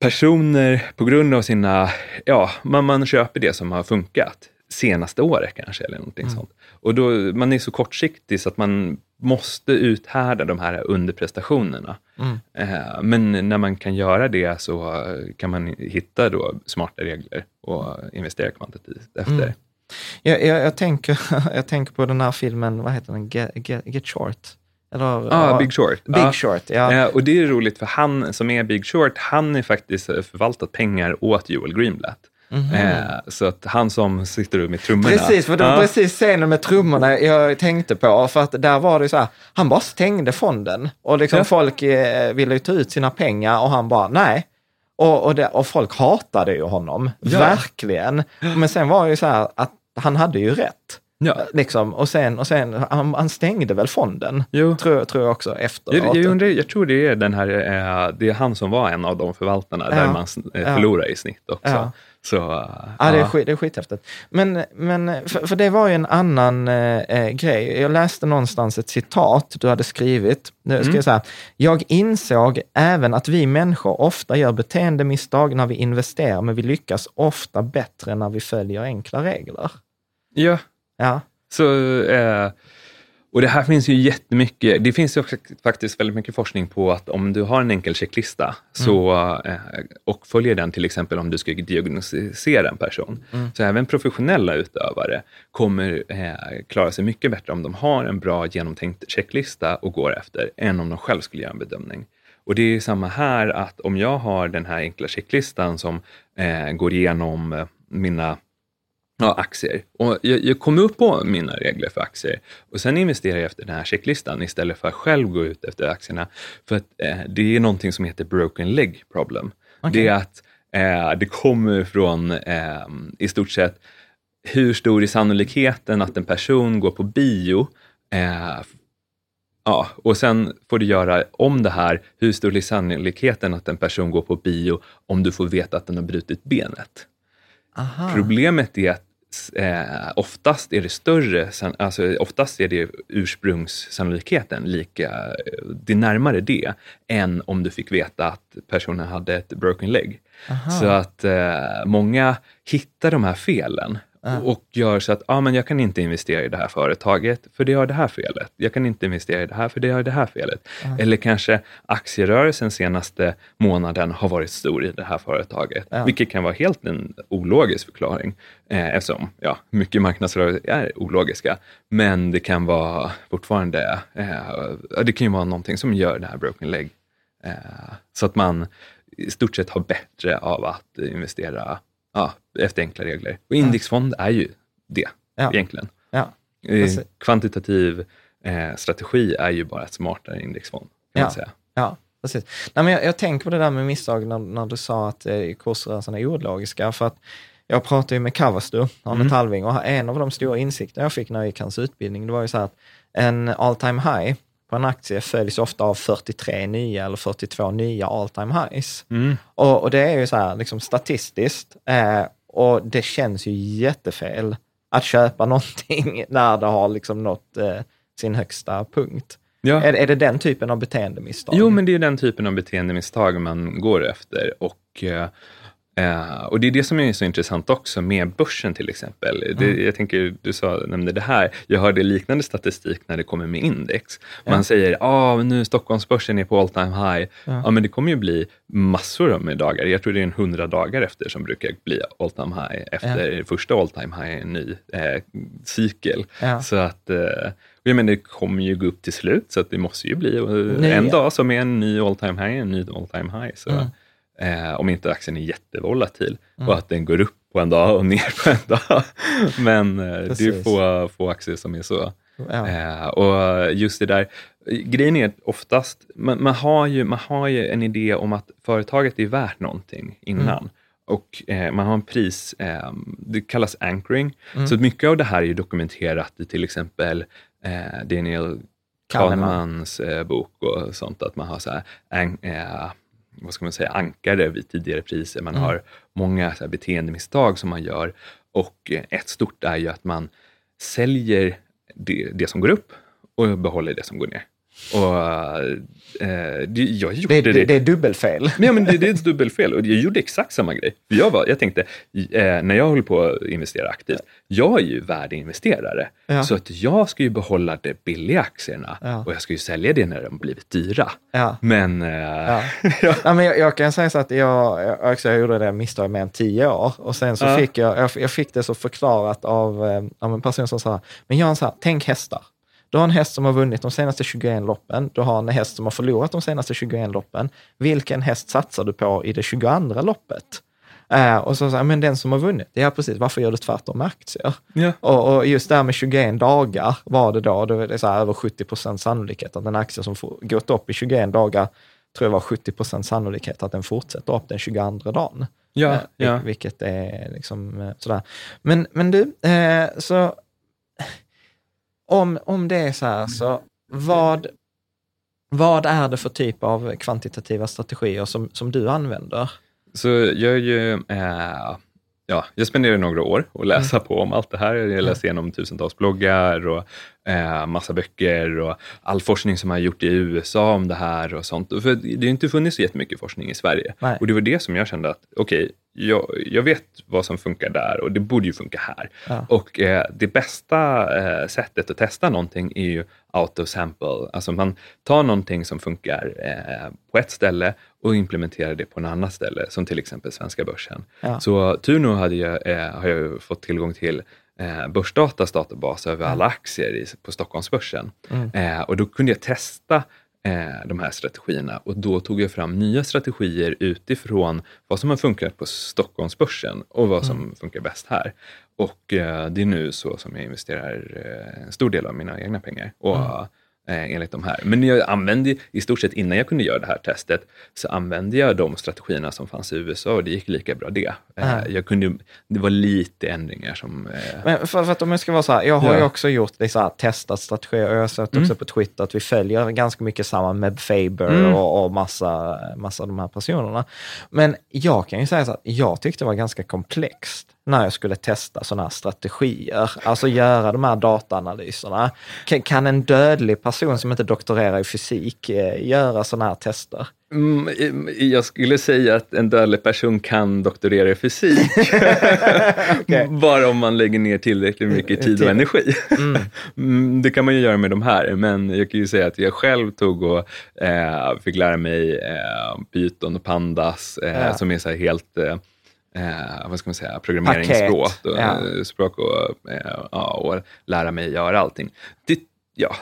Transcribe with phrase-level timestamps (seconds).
[0.00, 1.88] personer på grund av sina,
[2.24, 6.36] ja, man, man köper det som har funkat senaste året kanske eller någonting mm.
[6.36, 6.50] sånt.
[6.70, 11.96] Och då, man är så kortsiktig så att man måste uthärda de här underprestationerna.
[12.18, 12.40] Mm.
[12.54, 15.04] Eh, men när man kan göra det så
[15.36, 19.54] kan man hitta då smarta regler och investera kvantitativt efter.
[20.22, 21.20] Jag, jag, jag, tänker,
[21.54, 24.48] jag tänker på den här filmen, vad heter den, Get, Get, Get Short?
[24.94, 26.04] Eller, ah, ja, Big Short.
[26.04, 26.32] Big ja.
[26.32, 26.94] Short, ja.
[26.94, 27.08] ja.
[27.08, 31.24] Och det är roligt för han som är Big Short, han är faktiskt förvaltat pengar
[31.24, 32.18] åt Joel Greenblatt.
[32.50, 33.20] Mm -hmm.
[33.28, 35.16] så att han som sitter med trummorna.
[35.16, 35.80] Precis, för det var ja.
[35.80, 38.28] precis scenen med trummorna jag tänkte på.
[38.28, 41.44] För att där var det så här, han bara stängde fonden och liksom ja.
[41.44, 44.46] folk eh, ville ta ut sina pengar och han bara, nej.
[44.98, 47.38] Och, och, det, och folk hatade ju honom, ja.
[47.38, 48.22] verkligen.
[48.40, 51.00] Men sen var det ju så här att han hade ju rätt.
[51.18, 51.36] Ja.
[51.52, 54.76] Liksom, och sen, och sen han, han stängde väl fonden, jo.
[54.76, 56.04] Tror, tror jag också, efteråt.
[56.04, 58.90] Jag, jag, undrar, jag tror det är, den här, eh, det är han som var
[58.90, 59.96] en av de förvaltarna ja.
[59.96, 61.72] där man eh, förlorar i snitt också.
[61.74, 61.92] Ja.
[62.24, 62.36] Så,
[62.98, 64.06] ja, det är, skit, det är skithäftigt.
[64.30, 67.80] Men, men för, för det var ju en annan eh, grej.
[67.80, 70.52] Jag läste någonstans ett citat du hade skrivit.
[70.62, 70.94] Nu ska mm.
[70.94, 71.22] jag säga,
[71.56, 77.08] jag insåg även att vi människor ofta gör beteendemisstag när vi investerar, men vi lyckas
[77.14, 79.70] ofta bättre när vi följer enkla regler.
[80.34, 80.58] Ja,
[80.96, 81.20] Ja.
[81.52, 81.64] Så,
[82.02, 82.50] eh,
[83.34, 86.92] och det här finns ju jättemycket, det finns ju också faktiskt väldigt mycket forskning på
[86.92, 89.52] att om du har en enkel checklista så, mm.
[89.52, 89.60] eh,
[90.04, 93.48] och följer den till exempel om du ska diagnostisera en person, mm.
[93.54, 98.46] så även professionella utövare kommer eh, klara sig mycket bättre om de har en bra
[98.46, 102.06] genomtänkt checklista och går efter, än om de själv skulle göra en bedömning.
[102.44, 106.00] Och det är samma här, att om jag har den här enkla checklistan som
[106.38, 108.36] eh, går igenom eh, mina
[109.24, 109.82] Ja, aktier.
[109.98, 112.40] Och jag, jag kom upp på mina regler för aktier
[112.72, 115.88] och sen investerar jag efter den här checklistan istället för att själv gå ut efter
[115.88, 116.28] aktierna.
[116.68, 119.50] För att eh, det är någonting som heter broken leg problem.
[119.82, 119.92] Okay.
[119.92, 122.86] Det är att eh, det kommer från eh,
[123.18, 123.80] i stort sett
[124.42, 127.68] hur stor är sannolikheten att en person går på bio
[128.12, 128.62] eh,
[129.66, 133.76] Ja, och sen får du göra om det här, hur stor är sannolikheten att en
[133.76, 137.06] person går på bio om du får veta att den har brutit benet?
[137.76, 138.10] Aha.
[138.14, 139.04] Problemet är att
[139.54, 141.48] eh, oftast är det större,
[141.78, 145.12] alltså oftast är det ursprungssannolikheten lika,
[145.64, 146.72] det är närmare det,
[147.08, 150.20] än om du fick veta att personen hade ett broken leg.
[150.50, 150.70] Aha.
[150.70, 152.36] Så att eh, många
[152.70, 156.48] hittar de här felen och gör så att ah, men jag kan inte investera i
[156.48, 158.52] det här företaget för det har det här felet.
[158.56, 160.68] Jag kan inte investera i det här för det har det här felet.
[160.84, 161.00] Uh.
[161.00, 166.04] Eller kanske aktierörelsen senaste månaden har varit stor i det här företaget, uh.
[166.04, 168.34] vilket kan vara helt en ologisk förklaring
[168.70, 171.58] eh, eftersom ja, mycket marknadsrörelser är ologiska.
[171.90, 176.36] Men det kan vara fortfarande, eh, det kan ju vara någonting som gör det här
[176.36, 176.90] broken leg.
[177.44, 177.52] Eh,
[178.12, 178.66] så att man
[179.16, 181.78] i stort sett har bättre av att investera
[182.14, 183.38] ja, efter enkla regler.
[183.48, 184.48] Och indexfond är ju
[184.86, 185.52] det ja.
[185.52, 185.88] egentligen.
[186.10, 186.32] Ja.
[186.68, 188.04] Eh, kvantitativ
[188.44, 190.86] eh, strategi är ju bara ett smartare indexfond.
[191.14, 191.22] Kan ja.
[191.22, 191.50] man säga.
[191.74, 192.44] Ja, precis.
[192.74, 195.26] Nej, men jag, jag tänker på det där med misstag när, när du sa att
[195.26, 196.92] eh, kursrörelserna är ologiska.
[196.92, 197.16] För att
[197.66, 199.28] jag pratade ju med Kavastu, Arne mm.
[199.28, 202.32] Talving, och en av de stora insikterna jag fick när jag gick hans utbildning, det
[202.32, 202.74] var ju så här att
[203.12, 204.34] en all time high
[204.70, 209.04] på en aktie följs ofta av 43 nya eller 42 nya all time highs.
[209.10, 209.36] Mm.
[209.54, 212.22] Och, och, det är ju så här, liksom statistiskt, eh,
[212.54, 214.56] och det känns ju jättefel
[214.90, 217.80] att köpa någonting när det har liksom nått eh,
[218.20, 219.38] sin högsta punkt.
[219.60, 219.82] Ja.
[219.82, 221.54] Är, är det den typen av beteendemisstag?
[221.58, 224.54] Jo, men det är den typen av beteendemisstag man går efter.
[224.58, 225.28] Och eh,
[226.00, 229.42] Uh, och det är det som är så intressant också med börsen till exempel.
[229.42, 229.56] Mm.
[229.58, 233.46] Det, jag tänker, du sa, nämnde det här, jag hörde liknande statistik när det kommer
[233.46, 234.20] med index.
[234.46, 234.62] Man ja.
[234.62, 237.28] säger, ah, nu Stockholmsbörsen är på all time high.
[237.44, 237.62] Ja.
[237.64, 237.70] ja.
[237.70, 239.84] men det kommer ju bli massor med dagar.
[239.84, 243.42] Jag tror det är en hundra dagar efter som brukar bli all time high efter
[243.42, 245.22] första all time high, en ny eh,
[245.64, 246.26] cykel.
[246.62, 249.78] Så att eh, jag menar, det kommer ju gå upp till slut, så att det
[249.78, 250.40] måste ju bli
[250.78, 253.54] Nej, en dag som är en ny all time high, en ny all time high.
[253.54, 253.70] Så.
[254.38, 256.68] Eh, om inte aktien är jättevolatil mm.
[256.68, 259.02] och att den går upp på en dag och ner på en dag.
[259.64, 262.12] Men eh, det är få, få aktier som är så.
[262.36, 262.68] Ja.
[262.68, 264.28] Eh, och just det där,
[264.66, 269.18] grejen är oftast, man, man, har ju, man har ju en idé om att företaget
[269.18, 270.58] är värt någonting innan.
[270.58, 270.70] Mm.
[271.06, 274.36] Och eh, man har en pris, eh, det kallas anchoring.
[274.54, 274.66] Mm.
[274.66, 277.24] Så mycket av det här är ju dokumenterat i till exempel
[277.64, 278.60] eh, Daniel
[279.12, 281.82] Kahnemans bok och sånt, att man har så här,
[283.34, 285.42] vad ska man säga, ankare vid tidigare priser.
[285.42, 285.64] Man mm.
[285.64, 288.14] har många så här, beteendemisstag som man gör
[288.52, 290.28] och eh, ett stort är ju att man
[290.80, 291.58] säljer
[291.94, 292.92] det, det som går upp
[293.34, 294.46] och behåller det som går ner.
[294.92, 295.16] Och,
[296.20, 298.50] eh, det, jag gjorde det, det, det är dubbelfel.
[298.58, 300.94] Ja, men det, det, är ett dubbelfel och jag gjorde exakt samma grej.
[301.08, 305.00] Jag, var, jag tänkte, eh, när jag håller på att investera aktivt, jag är ju
[305.00, 306.08] värdeinvesterare.
[306.26, 306.42] Ja.
[306.42, 309.24] Så att jag ska ju behålla de billiga aktierna ja.
[309.26, 311.10] och jag ska ju sälja det när de blivit dyra.
[311.32, 311.56] Ja.
[311.60, 312.02] Men...
[312.02, 312.62] Eh, ja.
[313.24, 313.34] ja.
[313.34, 316.22] men jag, jag, kan säga så att jag, jag, också, jag gjorde det misstaget med
[316.22, 319.86] en tio år och sen så fick jag, jag, jag, fick det så förklarat av,
[319.86, 322.42] eh, av en person som sa, men Jan, så här, tänk hästar.
[322.94, 325.10] Du har en häst som har vunnit de senaste 21 loppen.
[325.12, 327.48] Du har en häst som har förlorat de senaste 21 loppen.
[327.78, 330.62] Vilken häst satsar du på i det 22 loppet?
[331.14, 333.98] Uh, och så säger men den som har vunnit, ja precis, varför gör du tvärtom
[333.98, 334.54] med aktier?
[334.74, 334.94] Yeah.
[335.00, 338.06] Och, och, just det här med 21 dagar var det då, då är det så
[338.06, 341.68] över 70 procent sannolikhet att en aktie som får, gått upp i 21 dagar,
[342.18, 345.46] tror jag var 70 procent sannolikhet att den fortsätter upp den 22 dagen.
[345.72, 346.36] Ja, ja.
[346.44, 348.22] Vilket är liksom uh, sådär.
[348.62, 350.34] Men, men du, uh, så
[352.06, 354.46] om, om det är så här, så vad,
[355.50, 359.50] vad är det för typ av kvantitativa strategier som, som du använder?
[359.94, 361.76] Så jag är ju, äh,
[362.26, 364.06] ja, jag spenderar några år och läsa mm.
[364.06, 364.74] på om allt det här.
[364.74, 366.84] Jag läser igenom tusentals bloggar och
[367.28, 371.46] eh, massa böcker och all forskning som har gjort i USA om det här och
[371.46, 371.68] sånt.
[371.68, 373.94] För det har inte funnits så jättemycket forskning i Sverige.
[373.98, 374.16] Nej.
[374.20, 377.38] Och det var det som jag kände att, okej, okay, jag, jag, vet vad som
[377.38, 379.10] funkar där och det borde ju funka här.
[379.28, 379.46] Ja.
[379.48, 384.30] Och eh, det bästa eh, sättet att testa någonting är ju auto-sample.
[384.32, 389.06] Alltså man tar någonting som funkar eh, på ett ställe och implementerar det på en
[389.06, 391.04] annat ställe, som till exempel svenska börsen.
[391.20, 391.40] Ja.
[391.40, 394.22] Så tur nog hade jag, eh, har jag fått tillgång till
[394.58, 398.10] eh, Börsdatas databas över alla aktier i, på Stockholmsbörsen.
[398.30, 398.50] Mm.
[398.54, 400.02] Eh, och då kunde jag testa
[400.44, 405.16] eh, de här strategierna och då tog jag fram nya strategier utifrån vad som har
[405.16, 407.54] funkat på Stockholmsbörsen och vad som mm.
[407.54, 408.32] funkar bäst här.
[408.76, 412.40] Och eh, det är nu så som jag investerar eh, en stor del av mina
[412.40, 412.92] egna pengar.
[412.98, 413.46] Och, mm
[413.88, 414.60] eh, enligt de här.
[414.62, 417.40] Men jag använde i stort sett innan jag kunde göra det här testet
[417.74, 421.14] så använde jag de strategierna som fanns i USA och det gick lika bra det.
[421.36, 422.12] Eh, jag kunde,
[422.48, 424.06] det var lite ändringar som...
[424.06, 424.38] Eh...
[424.44, 425.98] Men för, för, att om jag ska vara så här, jag har ja.
[425.98, 428.56] ju också gjort det här, testat strategier och jag har sett också mm.
[428.56, 431.54] på Twitter att vi följer ganska mycket samma med Faber mm.
[431.54, 433.84] och, och massa, massa av de här personerna.
[434.30, 437.92] Men jag kan ju säga så här, jag tyckte det var ganska komplext när jag
[437.92, 442.10] skulle testa sådana här strategier, alltså göra de här dataanalyserna.
[442.64, 447.08] Kan en dödlig person som inte doktorerar i fysik eh, göra sådana här tester?
[447.32, 451.70] Mm, jag skulle säga att en dödlig person kan doktorera i fysik.
[453.00, 453.26] okay.
[453.28, 455.94] Bara om man lägger ner tillräckligt mycket tid och energi.
[456.10, 456.42] Mm.
[456.76, 457.22] mm.
[457.22, 459.52] Det kan man ju göra med de här, men jag kan ju säga att jag
[459.52, 460.48] själv tog och
[460.82, 464.54] eh, fick lära mig eh, Python och Pandas eh, ja.
[464.54, 465.38] som är så helt
[466.14, 468.84] eh, eh, vad ska man säga, programmeringsspråk och, ja.
[468.84, 471.90] språk och, eh, ja, och lära mig göra allting.
[472.26, 472.38] Det,
[472.74, 472.96] ja,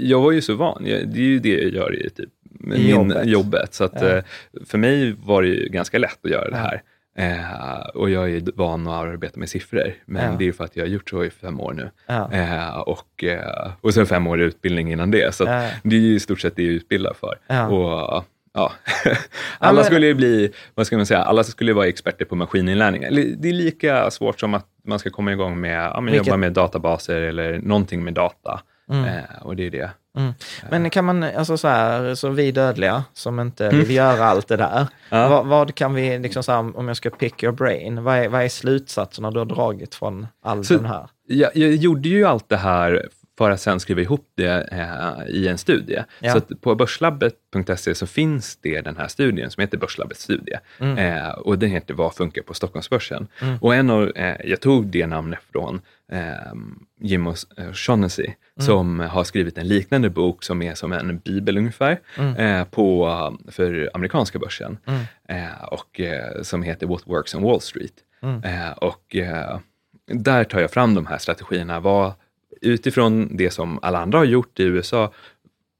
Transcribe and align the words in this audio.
jag 0.00 0.20
var 0.20 0.32
ju 0.32 0.42
så 0.42 0.54
van, 0.54 0.84
det 0.84 0.92
är 0.92 1.16
ju 1.16 1.38
det 1.38 1.48
jag 1.48 1.72
gör 1.72 2.06
i 2.06 2.10
typ 2.10 2.30
min 2.60 2.88
jobbet. 2.88 3.26
jobbet 3.26 3.74
så 3.74 3.84
att, 3.84 4.00
ja. 4.00 4.08
Eh, 4.08 4.24
för 4.66 4.78
mig 4.78 5.16
var 5.24 5.42
det 5.42 5.48
ju 5.48 5.68
ganska 5.68 5.98
lätt 5.98 6.18
att 6.24 6.30
göra 6.30 6.50
det 6.50 6.56
här. 6.56 6.82
Eh, 7.18 7.86
och 7.94 8.10
jag 8.10 8.30
är 8.30 8.42
van 8.54 8.86
att 8.86 8.92
arbeta 8.92 9.40
med 9.40 9.48
siffror, 9.48 9.94
men 10.04 10.32
ja. 10.32 10.36
det 10.38 10.48
är 10.48 10.52
för 10.52 10.64
att 10.64 10.76
jag 10.76 10.84
har 10.84 10.88
gjort 10.88 11.10
så 11.10 11.24
i 11.24 11.30
fem 11.30 11.60
år 11.60 11.72
nu. 11.72 11.90
Ja. 12.06 12.32
Eh, 12.32 12.78
och, 12.78 13.24
eh, 13.24 13.72
och 13.80 13.94
sen 13.94 14.06
fem 14.06 14.26
år 14.26 14.40
utbildning 14.40 14.92
innan 14.92 15.10
det, 15.10 15.34
så 15.34 15.44
det 15.82 15.96
är 15.96 16.00
i 16.00 16.20
stort 16.20 16.40
sett 16.40 16.56
det 16.56 16.62
jag 16.62 16.70
är 16.70 16.74
utbildad 16.76 17.16
för. 17.16 17.38
Och 17.70 18.24
ja, 18.56 18.72
alla 19.58 19.84
skulle 19.84 20.06
ju 20.06 20.14
bli, 20.14 20.52
vad 20.74 20.86
ska 20.86 20.96
man 20.96 21.06
säga, 21.06 21.22
alla 21.22 21.44
skulle 21.44 21.72
vara 21.72 21.86
experter 21.86 22.24
på 22.24 22.36
maskininlärning. 22.36 23.00
Det 23.38 23.48
är 23.48 23.52
lika 23.52 24.10
svårt 24.10 24.40
som 24.40 24.54
att 24.54 24.66
man 24.84 24.98
ska 24.98 25.10
komma 25.10 25.32
igång 25.32 25.60
med, 25.60 25.90
ja, 25.94 26.00
men 26.00 26.14
jobba 26.14 26.36
med 26.36 26.52
databaser 26.52 27.20
eller 27.20 27.58
någonting 27.58 28.04
med 28.04 28.14
data. 28.14 28.60
Mm. 28.90 29.04
Eh, 29.04 29.22
och 29.42 29.56
det 29.56 29.66
är 29.66 29.70
det. 29.70 29.90
Mm. 30.16 30.32
Men 30.70 30.90
kan 30.90 31.04
man, 31.04 31.22
alltså 31.22 31.56
så 31.56 31.68
här, 31.68 32.14
så 32.14 32.28
vi 32.28 32.52
dödliga 32.52 33.04
som 33.12 33.40
inte 33.40 33.66
mm. 33.66 33.78
vill 33.78 33.90
göra 33.90 34.24
allt 34.24 34.48
det 34.48 34.56
där, 34.56 34.86
ja. 35.10 35.28
vad, 35.28 35.46
vad, 35.46 35.74
kan 35.74 35.94
vi, 35.94 36.18
liksom 36.18 36.42
så 36.42 36.52
här, 36.52 36.78
om 36.78 36.88
jag 36.88 36.96
ska 36.96 37.10
pick 37.10 37.42
your 37.42 37.54
brain, 37.54 38.04
vad 38.04 38.16
är, 38.16 38.28
vad 38.28 38.42
är 38.42 38.48
slutsatserna 38.48 39.30
du 39.30 39.38
har 39.38 39.46
dragit 39.46 39.94
från 39.94 40.26
all 40.42 40.64
så, 40.64 40.74
den 40.74 40.84
här? 40.84 41.08
Jag, 41.26 41.50
jag 41.56 41.74
gjorde 41.74 42.08
ju 42.08 42.24
allt 42.24 42.48
det 42.48 42.56
här 42.56 43.08
för 43.38 43.50
att 43.50 43.60
sen 43.60 43.80
skriva 43.80 44.00
ihop 44.00 44.32
det 44.34 44.68
eh, 44.72 45.34
i 45.34 45.48
en 45.48 45.58
studie. 45.58 46.02
Ja. 46.20 46.32
Så 46.32 46.56
på 46.56 46.74
börslabbet.se 46.74 47.94
så 47.94 48.06
finns 48.06 48.56
det 48.56 48.80
den 48.80 48.96
här 48.96 49.08
studien 49.08 49.50
som 49.50 49.60
heter 49.60 49.78
Börslabbets 49.78 50.22
studie. 50.22 50.56
Mm. 50.78 50.98
Eh, 50.98 51.28
och 51.28 51.58
den 51.58 51.70
heter 51.70 51.94
Vad 51.94 52.14
funkar 52.14 52.42
på 52.42 52.54
Stockholmsbörsen? 52.54 53.28
Mm. 53.42 53.58
Och 53.60 53.74
en 53.74 53.90
av, 53.90 54.12
eh, 54.16 54.36
jag 54.44 54.60
tog 54.60 54.86
det 54.86 55.06
namnet 55.06 55.38
från 55.52 55.80
eh, 56.12 56.52
Jim 57.00 57.28
O'Shaughnessy 57.28 58.24
mm. 58.24 58.66
som 58.66 59.00
har 59.00 59.24
skrivit 59.24 59.58
en 59.58 59.68
liknande 59.68 60.10
bok 60.10 60.44
som 60.44 60.62
är 60.62 60.74
som 60.74 60.92
en 60.92 61.18
bibel 61.18 61.58
ungefär 61.58 62.00
mm. 62.18 62.36
eh, 62.36 62.64
på, 62.64 63.08
för 63.48 63.90
amerikanska 63.94 64.38
börsen 64.38 64.78
mm. 64.86 65.00
eh, 65.28 65.62
och 65.62 66.00
eh, 66.00 66.42
som 66.42 66.62
heter 66.62 66.86
What 66.86 67.02
Works 67.06 67.34
on 67.34 67.42
Wall 67.42 67.60
Street. 67.60 67.94
Mm. 68.22 68.42
Eh, 68.42 68.70
och 68.70 69.16
eh, 69.16 69.58
där 70.06 70.44
tar 70.44 70.60
jag 70.60 70.70
fram 70.70 70.94
de 70.94 71.06
här 71.06 71.18
strategierna. 71.18 71.80
Vad, 71.80 72.12
utifrån 72.60 73.36
det 73.36 73.50
som 73.50 73.78
alla 73.82 73.98
andra 73.98 74.18
har 74.18 74.24
gjort 74.24 74.60
i 74.60 74.62
USA 74.62 75.12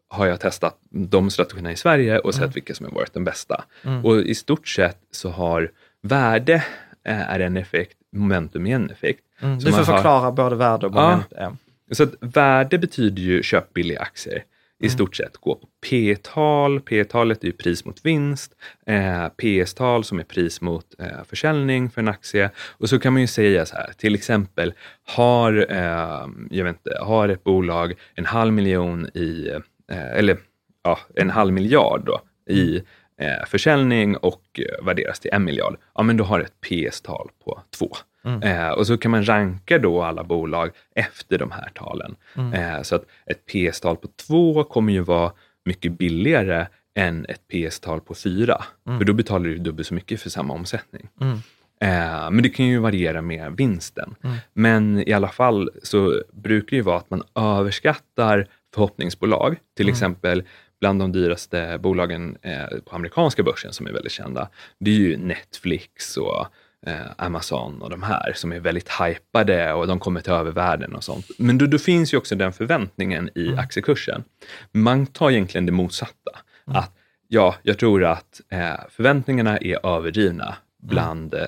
har 0.09 0.27
jag 0.27 0.41
testat 0.41 0.79
de 0.91 1.31
strategierna 1.31 1.73
i 1.73 1.77
Sverige 1.77 2.19
och 2.19 2.35
sett 2.35 2.43
mm. 2.43 2.53
vilka 2.53 2.75
som 2.75 2.87
har 2.87 2.93
varit 2.93 3.15
de 3.15 3.25
bästa. 3.25 3.65
Mm. 3.83 4.05
Och 4.05 4.17
i 4.17 4.35
stort 4.35 4.69
sett 4.69 4.99
så 5.11 5.31
har 5.31 5.71
värde 6.03 6.55
eh, 7.05 7.31
är 7.31 7.41
en 7.41 7.57
effekt, 7.57 7.97
momentum 8.13 8.67
är 8.67 8.75
en 8.75 8.91
effekt. 8.91 9.21
Mm. 9.41 9.59
Du 9.59 9.73
får 9.73 9.85
förklara 9.85 10.19
har, 10.19 10.33
både 10.33 10.57
värde 10.57 10.87
och 10.87 10.93
momentum. 10.93 11.39
Ja. 11.39 11.57
Så 11.93 12.03
att 12.03 12.15
värde 12.21 12.79
betyder 12.79 13.23
ju 13.23 13.43
köp 13.43 13.73
billiga 13.73 14.01
aktier 14.01 14.45
i 14.79 14.87
mm. 14.87 14.95
stort 14.95 15.17
sett 15.17 15.37
gå 15.37 15.55
på 15.55 15.67
P-tal. 15.91 16.81
P-talet 16.81 17.43
är 17.43 17.47
ju 17.47 17.53
pris 17.53 17.85
mot 17.85 18.05
vinst. 18.05 18.53
Eh, 18.87 19.29
PS-tal 19.29 20.05
som 20.05 20.19
är 20.19 20.25
pris 20.25 20.61
mot 20.61 20.87
eh, 20.99 21.25
försäljning 21.29 21.91
för 21.91 22.01
en 22.01 22.09
aktie. 22.09 22.51
Och 22.59 22.89
så 22.89 22.99
kan 22.99 23.13
man 23.13 23.23
ju 23.23 23.29
säga 23.29 23.67
så 23.67 23.77
här, 23.77 23.93
till 23.97 24.15
exempel 24.15 24.75
har, 25.05 25.67
eh, 25.71 26.27
jag 26.51 26.65
vet 26.65 26.77
inte, 26.77 26.99
har 27.01 27.29
ett 27.29 27.45
bolag 27.45 27.95
en 28.15 28.27
halv 28.27 28.53
miljon 28.53 29.07
i, 29.15 29.51
eh, 29.93 30.11
eller 30.13 30.39
ja, 30.85 30.99
en 31.15 31.31
halv 31.31 31.53
miljard 31.53 32.03
då, 32.07 32.21
i 32.53 32.83
eh, 33.21 33.47
försäljning 33.47 34.17
och 34.17 34.61
eh, 34.61 34.85
värderas 34.87 35.21
till 35.21 35.31
en 35.33 35.45
miljard. 35.45 35.77
Ja, 35.95 36.03
men 36.03 36.17
då 36.17 36.25
har 36.25 36.41
ett 36.41 36.61
PS-tal 36.61 37.31
på 37.45 37.63
två. 37.79 37.97
Mm. 38.27 38.43
Eh, 38.43 38.69
och 38.69 38.87
så 38.87 38.99
kan 38.99 39.11
man 39.11 39.29
ranka 39.29 39.79
då 39.79 40.03
alla 40.03 40.25
bolag 40.25 40.71
efter 40.95 41.39
de 41.39 41.51
här 41.51 41.71
talen. 41.75 42.17
Mm. 42.37 42.53
Eh, 42.53 42.83
så 42.83 42.97
att 42.97 43.05
ett 43.27 43.47
PS-tal 43.47 43.97
på 43.97 44.09
2 44.27 44.65
kommer 44.65 44.93
ju 44.93 45.01
vara 45.01 45.33
mycket 45.65 45.93
billigare 45.93 46.67
än 46.95 47.27
ett 47.29 47.41
PS-tal 47.49 48.01
på 48.01 48.15
4. 48.15 48.65
Mm. 48.87 48.99
För 48.99 49.05
då 49.05 49.13
betalar 49.13 49.49
du 49.49 49.59
dubbelt 49.59 49.89
så 49.89 49.95
mycket 49.95 50.21
för 50.21 50.31
samma 50.31 50.55
omsättning. 50.55 51.09
Mm. 51.21 51.39
Eh, 51.81 52.31
men 52.31 52.43
det 52.43 52.49
kan 52.49 52.67
ju 52.67 52.79
variera 52.79 53.23
med 53.23 53.57
vinsten. 53.57 54.15
Mm. 54.23 54.37
Men 54.53 55.09
i 55.09 55.13
alla 55.13 55.29
fall 55.29 55.71
så 55.83 56.23
brukar 56.33 56.71
det 56.71 56.77
ju 56.77 56.83
vara 56.83 56.97
att 56.97 57.11
man 57.11 57.23
överskattar 57.35 58.47
förhoppningsbolag. 58.75 59.57
Till 59.77 59.89
exempel 59.89 60.45
bland 60.81 61.01
de 61.01 61.13
dyraste 61.13 61.79
bolagen 61.83 62.37
eh, 62.43 62.79
på 62.85 62.97
amerikanska 62.97 63.43
börsen 63.43 63.73
som 63.73 63.87
är 63.87 63.93
väldigt 63.93 64.13
kända. 64.13 64.49
Det 64.79 64.91
är 64.91 64.95
ju 64.95 65.17
Netflix 65.17 66.17
och 66.17 66.47
Amazon 67.17 67.83
och 67.83 67.91
de 67.91 68.03
här 68.03 68.33
som 68.35 68.53
är 68.53 68.61
väldigt 68.61 68.89
hypade 68.89 69.73
och 69.73 69.87
de 69.87 70.01
kommer 70.01 70.21
ta 70.21 70.33
över 70.33 70.51
världen 70.51 70.95
och 70.95 71.05
sånt. 71.05 71.27
Men 71.39 71.59
då, 71.59 71.67
då 71.67 71.79
finns 71.79 72.15
ju 72.15 72.19
också 72.19 72.35
den 72.35 72.53
förväntningen 72.53 73.31
i 73.35 73.47
mm. 73.47 73.59
aktiekursen. 73.59 74.25
Man 74.73 75.07
tar 75.07 75.31
egentligen 75.31 75.67
det 75.67 75.73
motsatta. 75.73 76.31
Mm. 76.67 76.79
Att 76.79 76.93
ja, 77.29 77.55
jag 77.63 77.79
tror 77.79 78.05
att 78.05 78.41
eh, 78.49 78.75
förväntningarna 78.91 79.59
är 79.59 79.87
överdrivna 79.87 80.45
mm. 80.45 80.57
bland, 80.81 81.35
eh, 81.35 81.41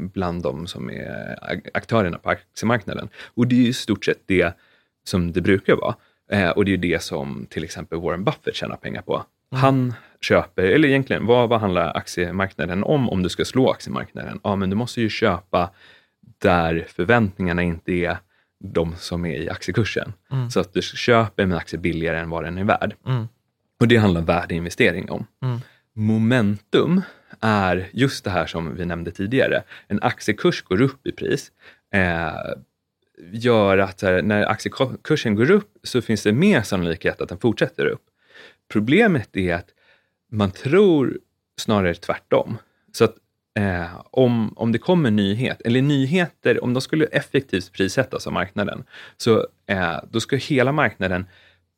bland 0.00 0.42
de 0.42 0.66
som 0.66 0.90
är 0.90 1.38
aktörerna 1.74 2.18
på 2.18 2.30
aktiemarknaden. 2.30 3.08
Och 3.34 3.46
det 3.46 3.54
är 3.54 3.68
i 3.68 3.72
stort 3.72 4.04
sett 4.04 4.22
det 4.26 4.56
som 5.04 5.32
det 5.32 5.40
brukar 5.40 5.76
vara. 5.76 5.94
Eh, 6.30 6.50
och 6.50 6.64
det 6.64 6.72
är 6.72 6.76
det 6.76 7.02
som 7.02 7.46
till 7.50 7.64
exempel 7.64 8.00
Warren 8.00 8.24
Buffett 8.24 8.54
tjänar 8.54 8.76
pengar 8.76 9.02
på. 9.02 9.14
Mm. 9.52 9.62
Han 9.62 9.94
köper, 10.24 10.62
eller 10.62 10.88
egentligen 10.88 11.26
vad, 11.26 11.48
vad 11.48 11.60
handlar 11.60 11.96
aktiemarknaden 11.96 12.84
om 12.84 13.10
om 13.10 13.22
du 13.22 13.28
ska 13.28 13.44
slå 13.44 13.70
aktiemarknaden? 13.70 14.40
Ja, 14.44 14.56
men 14.56 14.70
du 14.70 14.76
måste 14.76 15.00
ju 15.00 15.08
köpa 15.08 15.70
där 16.38 16.86
förväntningarna 16.88 17.62
inte 17.62 17.92
är 17.92 18.18
de 18.64 18.96
som 18.96 19.26
är 19.26 19.36
i 19.36 19.50
aktiekursen. 19.50 20.12
Mm. 20.32 20.50
Så 20.50 20.60
att 20.60 20.72
du 20.72 20.82
köper 20.82 21.42
en 21.42 21.52
aktie 21.52 21.78
billigare 21.78 22.18
än 22.18 22.30
vad 22.30 22.44
den 22.44 22.58
är 22.58 22.64
värd. 22.64 22.94
Mm. 23.06 23.28
Och 23.80 23.88
det 23.88 23.96
handlar 23.96 24.20
värdeinvestering 24.20 25.10
om. 25.10 25.26
Mm. 25.42 25.60
Momentum 25.94 27.02
är 27.40 27.88
just 27.92 28.24
det 28.24 28.30
här 28.30 28.46
som 28.46 28.76
vi 28.76 28.84
nämnde 28.84 29.10
tidigare. 29.10 29.62
En 29.88 30.02
aktiekurs 30.02 30.62
går 30.62 30.82
upp 30.82 31.06
i 31.06 31.12
pris. 31.12 31.52
Eh, 31.94 32.32
gör 33.32 33.78
att 33.78 34.02
här, 34.02 34.22
när 34.22 34.46
aktiekursen 34.46 35.34
går 35.34 35.50
upp 35.50 35.70
så 35.82 36.02
finns 36.02 36.22
det 36.22 36.32
mer 36.32 36.62
sannolikhet 36.62 37.20
att 37.20 37.28
den 37.28 37.38
fortsätter 37.38 37.86
upp. 37.86 38.02
Problemet 38.72 39.36
är 39.36 39.54
att 39.54 39.68
man 40.32 40.50
tror 40.50 41.18
snarare 41.60 41.94
tvärtom. 41.94 42.58
Så 42.92 43.04
att 43.04 43.14
eh, 43.58 44.00
om, 44.10 44.52
om 44.56 44.72
det 44.72 44.78
kommer 44.78 45.10
nyhet, 45.10 45.60
eller 45.64 45.82
nyheter, 45.82 46.64
om 46.64 46.74
de 46.74 46.80
skulle 46.80 47.04
effektivt 47.04 47.72
prissättas 47.72 48.26
av 48.26 48.32
marknaden, 48.32 48.84
så 49.16 49.46
eh, 49.66 49.96
då 50.10 50.20
ska 50.20 50.36
hela 50.36 50.72
marknaden 50.72 51.26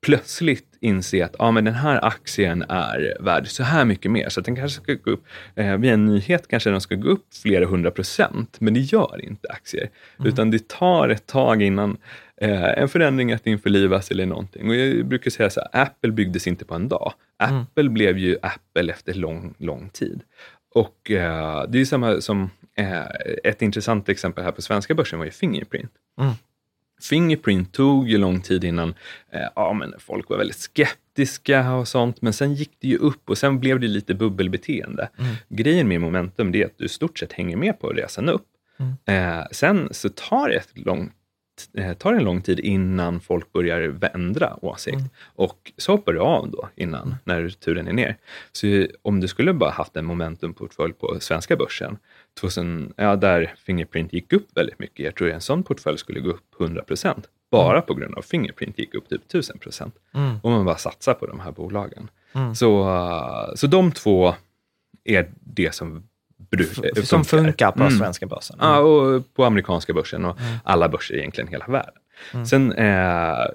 plötsligt 0.06 0.76
inse 0.80 1.24
att 1.24 1.36
ah, 1.38 1.50
men 1.50 1.64
den 1.64 1.74
här 1.74 2.04
aktien 2.04 2.62
är 2.68 3.16
värd 3.20 3.46
så 3.48 3.62
här 3.62 3.84
mycket 3.84 4.10
mer. 4.10 4.28
Så 4.28 4.40
den 4.40 4.56
kanske 4.56 4.82
ska 4.82 4.94
gå 4.94 5.10
upp, 5.10 5.24
eh, 5.54 5.76
via 5.76 5.94
en 5.94 6.06
nyhet 6.06 6.48
kanske 6.48 6.70
den 6.70 6.80
ska 6.80 6.94
gå 6.94 7.08
upp 7.08 7.26
flera 7.42 7.66
hundra 7.66 7.90
procent, 7.90 8.56
men 8.60 8.74
det 8.74 8.80
gör 8.80 9.24
inte 9.24 9.48
aktier. 9.48 9.90
Mm. 10.18 10.32
Utan 10.32 10.50
det 10.50 10.68
tar 10.68 11.08
ett 11.08 11.26
tag 11.26 11.62
innan 11.62 11.96
eh, 12.40 12.78
en 12.78 12.88
förändring 12.88 13.32
att 13.32 13.46
införlivas 13.46 14.10
eller 14.10 14.26
någonting. 14.26 14.68
Och 14.68 14.76
jag 14.76 15.06
brukar 15.06 15.30
säga 15.30 15.50
så 15.50 15.60
här, 15.60 15.82
Apple 15.82 16.12
byggdes 16.12 16.46
inte 16.46 16.64
på 16.64 16.74
en 16.74 16.88
dag. 16.88 17.12
Mm. 17.42 17.56
Apple 17.56 17.82
mm. 17.82 17.94
blev 17.94 18.18
ju 18.18 18.36
Apple 18.42 18.92
efter 18.92 19.14
lång, 19.14 19.54
lång 19.58 19.88
tid. 19.88 20.22
Och 20.74 21.10
eh, 21.10 21.64
det 21.68 21.80
är 21.80 21.84
samma 21.84 22.20
som 22.20 22.50
eh, 22.76 23.06
ett 23.44 23.62
intressant 23.62 24.08
exempel 24.08 24.44
här 24.44 24.52
på 24.52 24.62
svenska 24.62 24.94
börsen 24.94 25.18
var 25.18 25.26
ju 25.26 25.32
Fingerprint. 25.32 25.92
Mm. 26.20 26.32
Fingerprint 27.02 27.72
tog 27.72 28.08
ju 28.08 28.18
lång 28.18 28.40
tid 28.40 28.64
innan 28.64 28.94
eh, 29.30 29.48
ja, 29.54 29.72
men 29.72 29.94
folk 29.98 30.28
var 30.28 30.36
väldigt 30.36 30.56
skeptiska 30.56 31.74
och 31.74 31.88
sånt, 31.88 32.22
men 32.22 32.32
sen 32.32 32.54
gick 32.54 32.72
det 32.80 32.88
ju 32.88 32.96
upp 32.96 33.30
och 33.30 33.38
sen 33.38 33.60
blev 33.60 33.80
det 33.80 33.88
lite 33.88 34.14
bubbelbeteende. 34.14 35.08
Mm. 35.18 35.34
Grejen 35.48 35.88
med 35.88 36.00
momentum 36.00 36.54
är 36.54 36.66
att 36.66 36.78
du 36.78 36.84
i 36.84 36.88
stort 36.88 37.18
sett 37.18 37.32
hänger 37.32 37.56
med 37.56 37.80
på 37.80 37.88
resan 37.88 38.28
upp. 38.28 38.46
Mm. 38.78 39.38
Eh, 39.38 39.46
sen 39.50 39.88
så 39.90 40.08
tar 40.08 40.48
det 40.48 40.56
ett 40.56 40.68
långt 40.74 41.12
Eh, 41.15 41.15
tar 41.98 42.12
en 42.12 42.24
lång 42.24 42.42
tid 42.42 42.60
innan 42.60 43.20
folk 43.20 43.52
börjar 43.52 44.10
ändra 44.14 44.64
åsikt. 44.64 44.96
Mm. 44.96 45.08
Och 45.20 45.72
så 45.76 45.92
hoppar 45.92 46.12
du 46.12 46.20
av 46.20 46.50
då 46.50 46.68
innan, 46.74 47.14
när 47.24 47.48
turen 47.48 47.88
är 47.88 47.92
ner. 47.92 48.16
Så 48.52 48.86
om 49.02 49.20
du 49.20 49.28
skulle 49.28 49.52
bara 49.52 49.70
haft 49.70 49.96
en 49.96 50.04
momentumportfölj 50.04 50.92
på 50.92 51.20
svenska 51.20 51.56
börsen, 51.56 51.98
2000, 52.40 52.92
ja, 52.96 53.16
där 53.16 53.54
Fingerprint 53.58 54.12
gick 54.12 54.32
upp 54.32 54.46
väldigt 54.54 54.78
mycket, 54.78 55.04
jag 55.04 55.14
tror 55.14 55.30
en 55.30 55.40
sån 55.40 55.62
portfölj 55.62 55.98
skulle 55.98 56.20
gå 56.20 56.30
upp 56.30 56.60
100 56.60 56.82
procent. 56.82 57.28
Bara 57.50 57.76
mm. 57.76 57.86
på 57.86 57.94
grund 57.94 58.14
av 58.14 58.22
Fingerprint 58.22 58.78
gick 58.78 58.94
upp 58.94 59.08
typ 59.08 59.24
1000 59.24 59.58
procent. 59.58 59.94
Mm. 60.14 60.36
Om 60.42 60.52
man 60.52 60.64
bara 60.64 60.76
satsar 60.76 61.14
på 61.14 61.26
de 61.26 61.40
här 61.40 61.52
bolagen. 61.52 62.10
Mm. 62.32 62.54
Så, 62.54 62.86
så 63.56 63.66
de 63.66 63.92
två 63.92 64.34
är 65.04 65.30
det 65.40 65.74
som 65.74 66.02
funkar. 66.50 67.02
Som 67.02 67.24
funkar 67.24 67.72
på 67.72 67.80
mm. 67.80 67.98
svenska 67.98 68.26
börsen. 68.26 68.60
Mm. 68.60 68.72
Ja, 68.72 68.78
och 68.78 69.34
på 69.34 69.44
amerikanska 69.44 69.92
börsen 69.92 70.24
och 70.24 70.40
mm. 70.40 70.58
alla 70.64 70.88
börser 70.88 71.14
egentligen 71.14 71.48
i 71.48 71.52
hela 71.52 71.66
världen. 71.66 72.02
Mm. 72.34 72.46
Sen, 72.46 72.72
eh, 72.72 73.46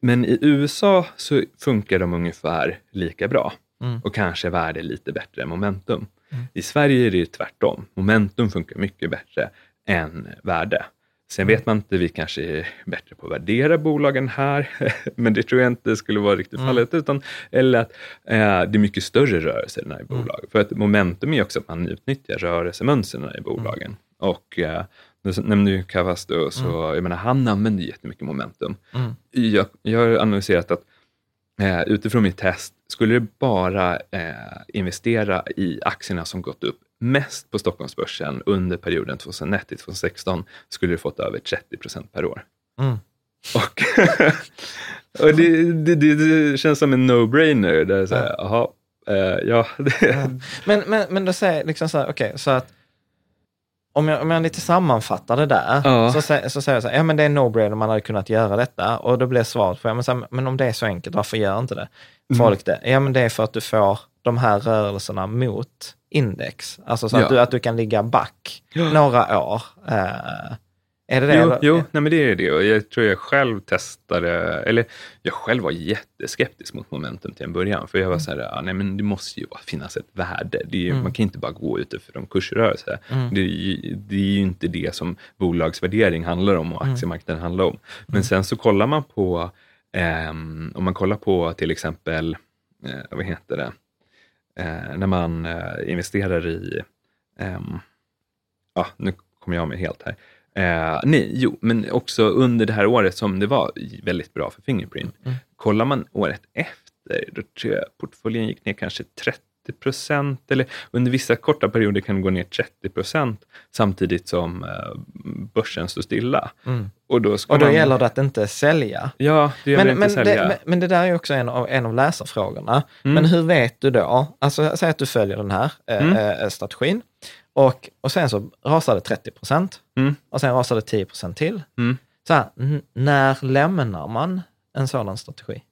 men 0.00 0.24
i 0.24 0.38
USA 0.40 1.06
så 1.16 1.42
funkar 1.58 1.98
de 1.98 2.14
ungefär 2.14 2.78
lika 2.90 3.28
bra 3.28 3.52
mm. 3.82 4.00
och 4.04 4.14
kanske 4.14 4.50
värde 4.50 4.82
lite 4.82 5.12
bättre 5.12 5.42
än 5.42 5.48
momentum. 5.48 6.06
Mm. 6.30 6.44
I 6.52 6.62
Sverige 6.62 7.06
är 7.06 7.10
det 7.10 7.32
tvärtom. 7.32 7.86
Momentum 7.94 8.50
funkar 8.50 8.76
mycket 8.76 9.10
bättre 9.10 9.50
än 9.86 10.28
värde. 10.42 10.84
Sen 11.30 11.46
vet 11.46 11.66
man 11.66 11.76
inte, 11.76 11.98
vi 11.98 12.08
kanske 12.08 12.42
är 12.42 12.68
bättre 12.86 13.16
på 13.16 13.26
att 13.26 13.32
värdera 13.32 13.78
bolagen 13.78 14.28
här, 14.28 14.70
men 15.16 15.34
det 15.34 15.42
tror 15.42 15.60
jag 15.60 15.72
inte 15.72 15.96
skulle 15.96 16.20
vara 16.20 16.36
riktigt 16.36 16.58
mm. 16.58 16.68
fallet. 16.68 16.94
Utan, 16.94 17.22
eller 17.50 17.78
att 17.78 17.92
eh, 18.24 18.36
det 18.38 18.76
är 18.76 18.78
mycket 18.78 19.02
större 19.02 19.40
rörelser 19.40 20.00
i 20.00 20.04
bolag. 20.04 20.38
Mm. 20.38 20.50
För 20.52 20.60
att 20.60 20.70
momentum 20.70 21.34
är 21.34 21.42
också 21.42 21.58
att 21.58 21.68
man 21.68 21.88
utnyttjar 21.88 22.38
rörelsemönstren 22.38 23.36
i 23.38 23.40
bolagen. 23.40 23.86
Mm. 23.86 23.96
Och 24.18 24.58
eh, 24.58 24.84
du 25.22 25.42
nämnde 25.42 25.70
ju 25.70 25.82
Cavasto, 25.82 26.50
så 26.50 26.82
mm. 26.82 26.94
jag 26.94 27.02
menar, 27.02 27.16
han 27.16 27.48
använder 27.48 27.84
jättemycket 27.84 28.24
momentum. 28.24 28.76
Mm. 28.94 29.12
Jag, 29.30 29.66
jag 29.82 30.00
har 30.00 30.18
analyserat 30.18 30.70
att 30.70 30.82
eh, 31.60 31.82
utifrån 31.82 32.22
mitt 32.22 32.36
test, 32.36 32.74
skulle 32.88 33.14
det 33.14 33.26
bara 33.38 33.96
eh, 33.96 34.32
investera 34.68 35.42
i 35.56 35.80
aktierna 35.82 36.24
som 36.24 36.42
gått 36.42 36.64
upp 36.64 36.80
mest 37.00 37.50
på 37.50 37.58
Stockholmsbörsen 37.58 38.42
under 38.46 38.76
perioden 38.76 39.18
2001 39.18 39.68
till 39.68 39.78
2016 39.78 40.44
skulle 40.68 40.92
du 40.92 40.98
fått 40.98 41.20
över 41.20 41.38
30 41.38 41.76
procent 41.76 42.12
per 42.12 42.24
år. 42.24 42.44
Mm. 42.80 42.98
Och, 43.54 43.82
och 45.24 45.34
det, 45.36 45.72
det, 45.72 45.94
det, 46.14 46.58
känns 46.58 46.78
som 46.78 46.92
en 46.92 47.10
no-brainer. 47.10 47.84
Där 47.84 48.06
så 48.06 48.14
här, 48.14 48.40
aha, 48.40 48.72
eh, 49.06 49.48
ja, 49.48 49.66
Men, 50.64 50.82
men, 50.86 51.06
men 51.10 51.24
då 51.24 51.32
säger 51.32 51.64
liksom 51.64 51.88
så 51.88 51.98
här, 51.98 52.04
okej, 52.10 52.26
okay, 52.26 52.38
så 52.38 52.50
att 52.50 52.72
om 53.92 54.08
jag, 54.08 54.22
om 54.22 54.30
jag 54.30 54.42
lite 54.42 54.60
sammanfattar 54.60 55.36
det 55.36 55.46
där, 55.46 55.80
Ja. 55.84 56.12
så, 56.12 56.22
så 56.50 56.62
säger 56.62 56.76
jag 56.76 56.82
så 56.82 56.88
här, 56.88 56.96
ja 56.96 57.02
men 57.02 57.16
det 57.16 57.22
är 57.22 57.28
no-brainer, 57.28 57.74
man 57.74 57.88
hade 57.88 58.00
kunnat 58.00 58.28
göra 58.28 58.56
detta. 58.56 58.98
Och 58.98 59.18
då 59.18 59.26
blir 59.26 59.42
svaret 59.42 59.82
på, 59.82 59.88
ja, 59.88 59.94
men, 59.94 60.04
så 60.04 60.12
här, 60.12 60.26
men 60.30 60.46
om 60.46 60.56
det 60.56 60.64
är 60.64 60.72
så 60.72 60.86
enkelt, 60.86 61.16
varför 61.16 61.36
gör 61.36 61.58
inte 61.58 61.74
det 61.74 61.88
Mm. 62.32 62.38
folk 62.46 62.64
det? 62.64 62.80
Ja 62.84 63.00
men 63.00 63.12
det 63.12 63.20
är 63.20 63.28
för 63.28 63.44
att 63.44 63.52
du 63.52 63.60
får 63.60 63.98
de 64.22 64.38
här 64.38 64.60
rörelserna 64.60 65.26
mot 65.26 65.94
index. 66.10 66.80
Alltså 66.86 67.08
så 67.08 67.16
att, 67.16 67.22
Ja. 67.22 67.28
du, 67.28 67.40
att 67.40 67.50
du 67.50 67.58
kan 67.58 67.76
ligga 67.76 68.02
back 68.02 68.62
några 68.74 69.38
år. 69.40 69.62
Eh, 69.88 70.52
är 71.10 71.20
det 71.20 71.26
det? 71.26 71.36
Jo, 71.42 71.54
jo 71.62 71.74
nej, 71.90 72.00
men 72.02 72.10
det 72.10 72.16
är 72.30 72.36
det. 72.36 72.42
Jag 72.42 72.90
tror 72.90 73.06
jag 73.06 73.18
själv 73.18 73.60
testade, 73.60 74.30
eller 74.62 74.84
jag 75.22 75.34
själv 75.34 75.62
var 75.62 75.70
jätteskeptisk 75.70 76.74
mot 76.74 76.90
momentum 76.90 77.32
till 77.32 77.44
en 77.44 77.52
början. 77.52 77.88
För 77.88 77.98
jag 77.98 78.08
var 78.08 78.18
så 78.18 78.30
här, 78.30 78.58
ah, 78.58 78.60
nej 78.60 78.74
men 78.74 78.96
det 78.96 79.02
måste 79.02 79.40
ju 79.40 79.46
finnas 79.66 79.96
ett 79.96 80.06
värde. 80.12 80.62
Det 80.68 80.76
är, 80.78 80.82
ju- 80.82 80.94
Man 80.94 81.12
kan 81.12 81.22
inte 81.22 81.38
bara 81.38 81.52
gå 81.52 81.78
utifrån 81.80 82.26
kursrörelse. 82.26 82.98
Det, 83.32 83.40
är, 83.40 83.44
ju- 83.44 83.94
det 83.94 84.14
är 84.14 84.18
ju 84.20 84.40
inte 84.40 84.68
det 84.68 84.94
som 84.94 85.16
bolagsvärdering 85.36 86.24
handlar 86.24 86.54
om 86.54 86.72
och 86.72 86.86
aktiemarknaden 86.86 87.42
handlar 87.42 87.64
om. 87.64 87.78
Men 88.06 88.24
sen 88.24 88.44
så 88.44 88.56
kollar 88.56 88.86
man 88.86 89.04
på, 89.04 89.50
ehm, 89.92 90.72
om 90.74 90.84
man 90.84 90.94
kollar 90.94 91.16
på 91.16 91.52
till 91.52 91.70
exempel, 91.70 92.36
eh, 92.84 92.90
vad 93.10 93.24
heter 93.24 93.56
det, 93.56 93.62
eh, 93.62 93.70
när 94.64 95.06
man 95.06 95.46
eh, 95.46 95.90
investerar 95.90 96.46
i, 96.46 96.80
ehm, 97.38 97.78
ja, 98.74 98.86
nu 98.96 99.12
kommer 99.38 99.56
jag 99.56 99.68
med 99.68 99.78
helt 99.78 100.02
här. 100.02 100.16
Eh, 100.54 101.00
nej, 101.04 101.30
jo, 101.34 101.58
men 101.60 101.90
också 101.90 102.28
under 102.28 102.66
det 102.66 102.72
här 102.72 102.86
året 102.86 103.16
som 103.16 103.38
det 103.38 103.46
var 103.46 103.72
väldigt 104.02 104.34
bra 104.34 104.50
för 104.50 104.62
Fingerprint. 104.62 105.14
Kollar 105.56 105.84
man 105.84 106.06
året 106.12 106.42
efter, 106.52 107.24
då 107.32 107.42
tror 107.60 107.74
jag 107.74 107.84
portföljen 107.98 108.48
gick 108.48 108.64
ner 108.64 108.72
kanske 108.72 109.04
30 109.24 109.42
procent, 109.72 110.50
eller 110.50 110.66
under 110.90 111.10
vissa 111.10 111.36
korta 111.36 111.68
perioder 111.68 112.00
kan 112.00 112.16
det 112.16 112.22
gå 112.22 112.30
ner 112.30 112.44
30 112.44 112.88
procent, 112.88 113.40
samtidigt 113.76 114.28
som 114.28 114.64
eh, 114.64 114.70
börsen 115.54 115.88
står 115.88 116.02
stilla. 116.02 116.50
Mm. 116.66 116.90
Och 117.08 117.22
då, 117.22 117.38
ska 117.38 117.52
Och 117.52 117.58
då 117.58 117.64
man, 117.66 117.74
gäller 117.74 117.98
det 117.98 118.06
att 118.06 118.18
inte 118.18 118.46
sälja. 118.46 119.10
Ja, 119.16 119.52
det 119.64 119.70
gäller 119.70 119.84
Men, 119.84 119.90
inte 119.92 120.00
men, 120.00 120.10
sälja. 120.26 120.42
det, 120.42 120.48
men, 120.48 120.56
men 120.64 120.80
det 120.80 120.86
där 120.86 121.04
är 121.06 121.14
också 121.14 121.34
en 121.34 121.48
av, 121.48 121.66
en 121.68 121.86
av 121.86 121.94
läsarfrågorna. 121.94 122.82
Mm. 123.04 123.14
Men 123.14 123.24
hur 123.24 123.42
vet 123.42 123.80
du 123.80 123.90
då? 123.90 124.36
Alltså, 124.38 124.76
säg 124.76 124.90
att 124.90 124.98
du 124.98 125.06
följer 125.06 125.36
den 125.36 125.50
här 125.50 125.72
eh, 125.86 126.02
Mm. 126.06 126.40
eh, 126.42 126.48
strategin 126.48 127.02
och, 127.52 127.88
och 128.00 128.12
sen 128.12 128.30
så 128.30 128.50
rasar 128.66 128.94
det 128.94 129.00
30 129.00 129.30
procent 129.30 129.80
Mm. 129.96 130.16
och 130.30 130.40
sen 130.40 130.54
rasar 130.54 130.76
det 130.76 130.82
10 130.82 131.04
procent 131.04 131.36
till. 131.36 131.62
Mm. 131.78 131.96
Så 132.26 132.34
här, 132.34 132.46
när 132.94 133.44
lämnar 133.44 134.08
man 134.08 134.40
en 134.78 134.88
sådan 134.88 135.16
strategi? 135.16 135.62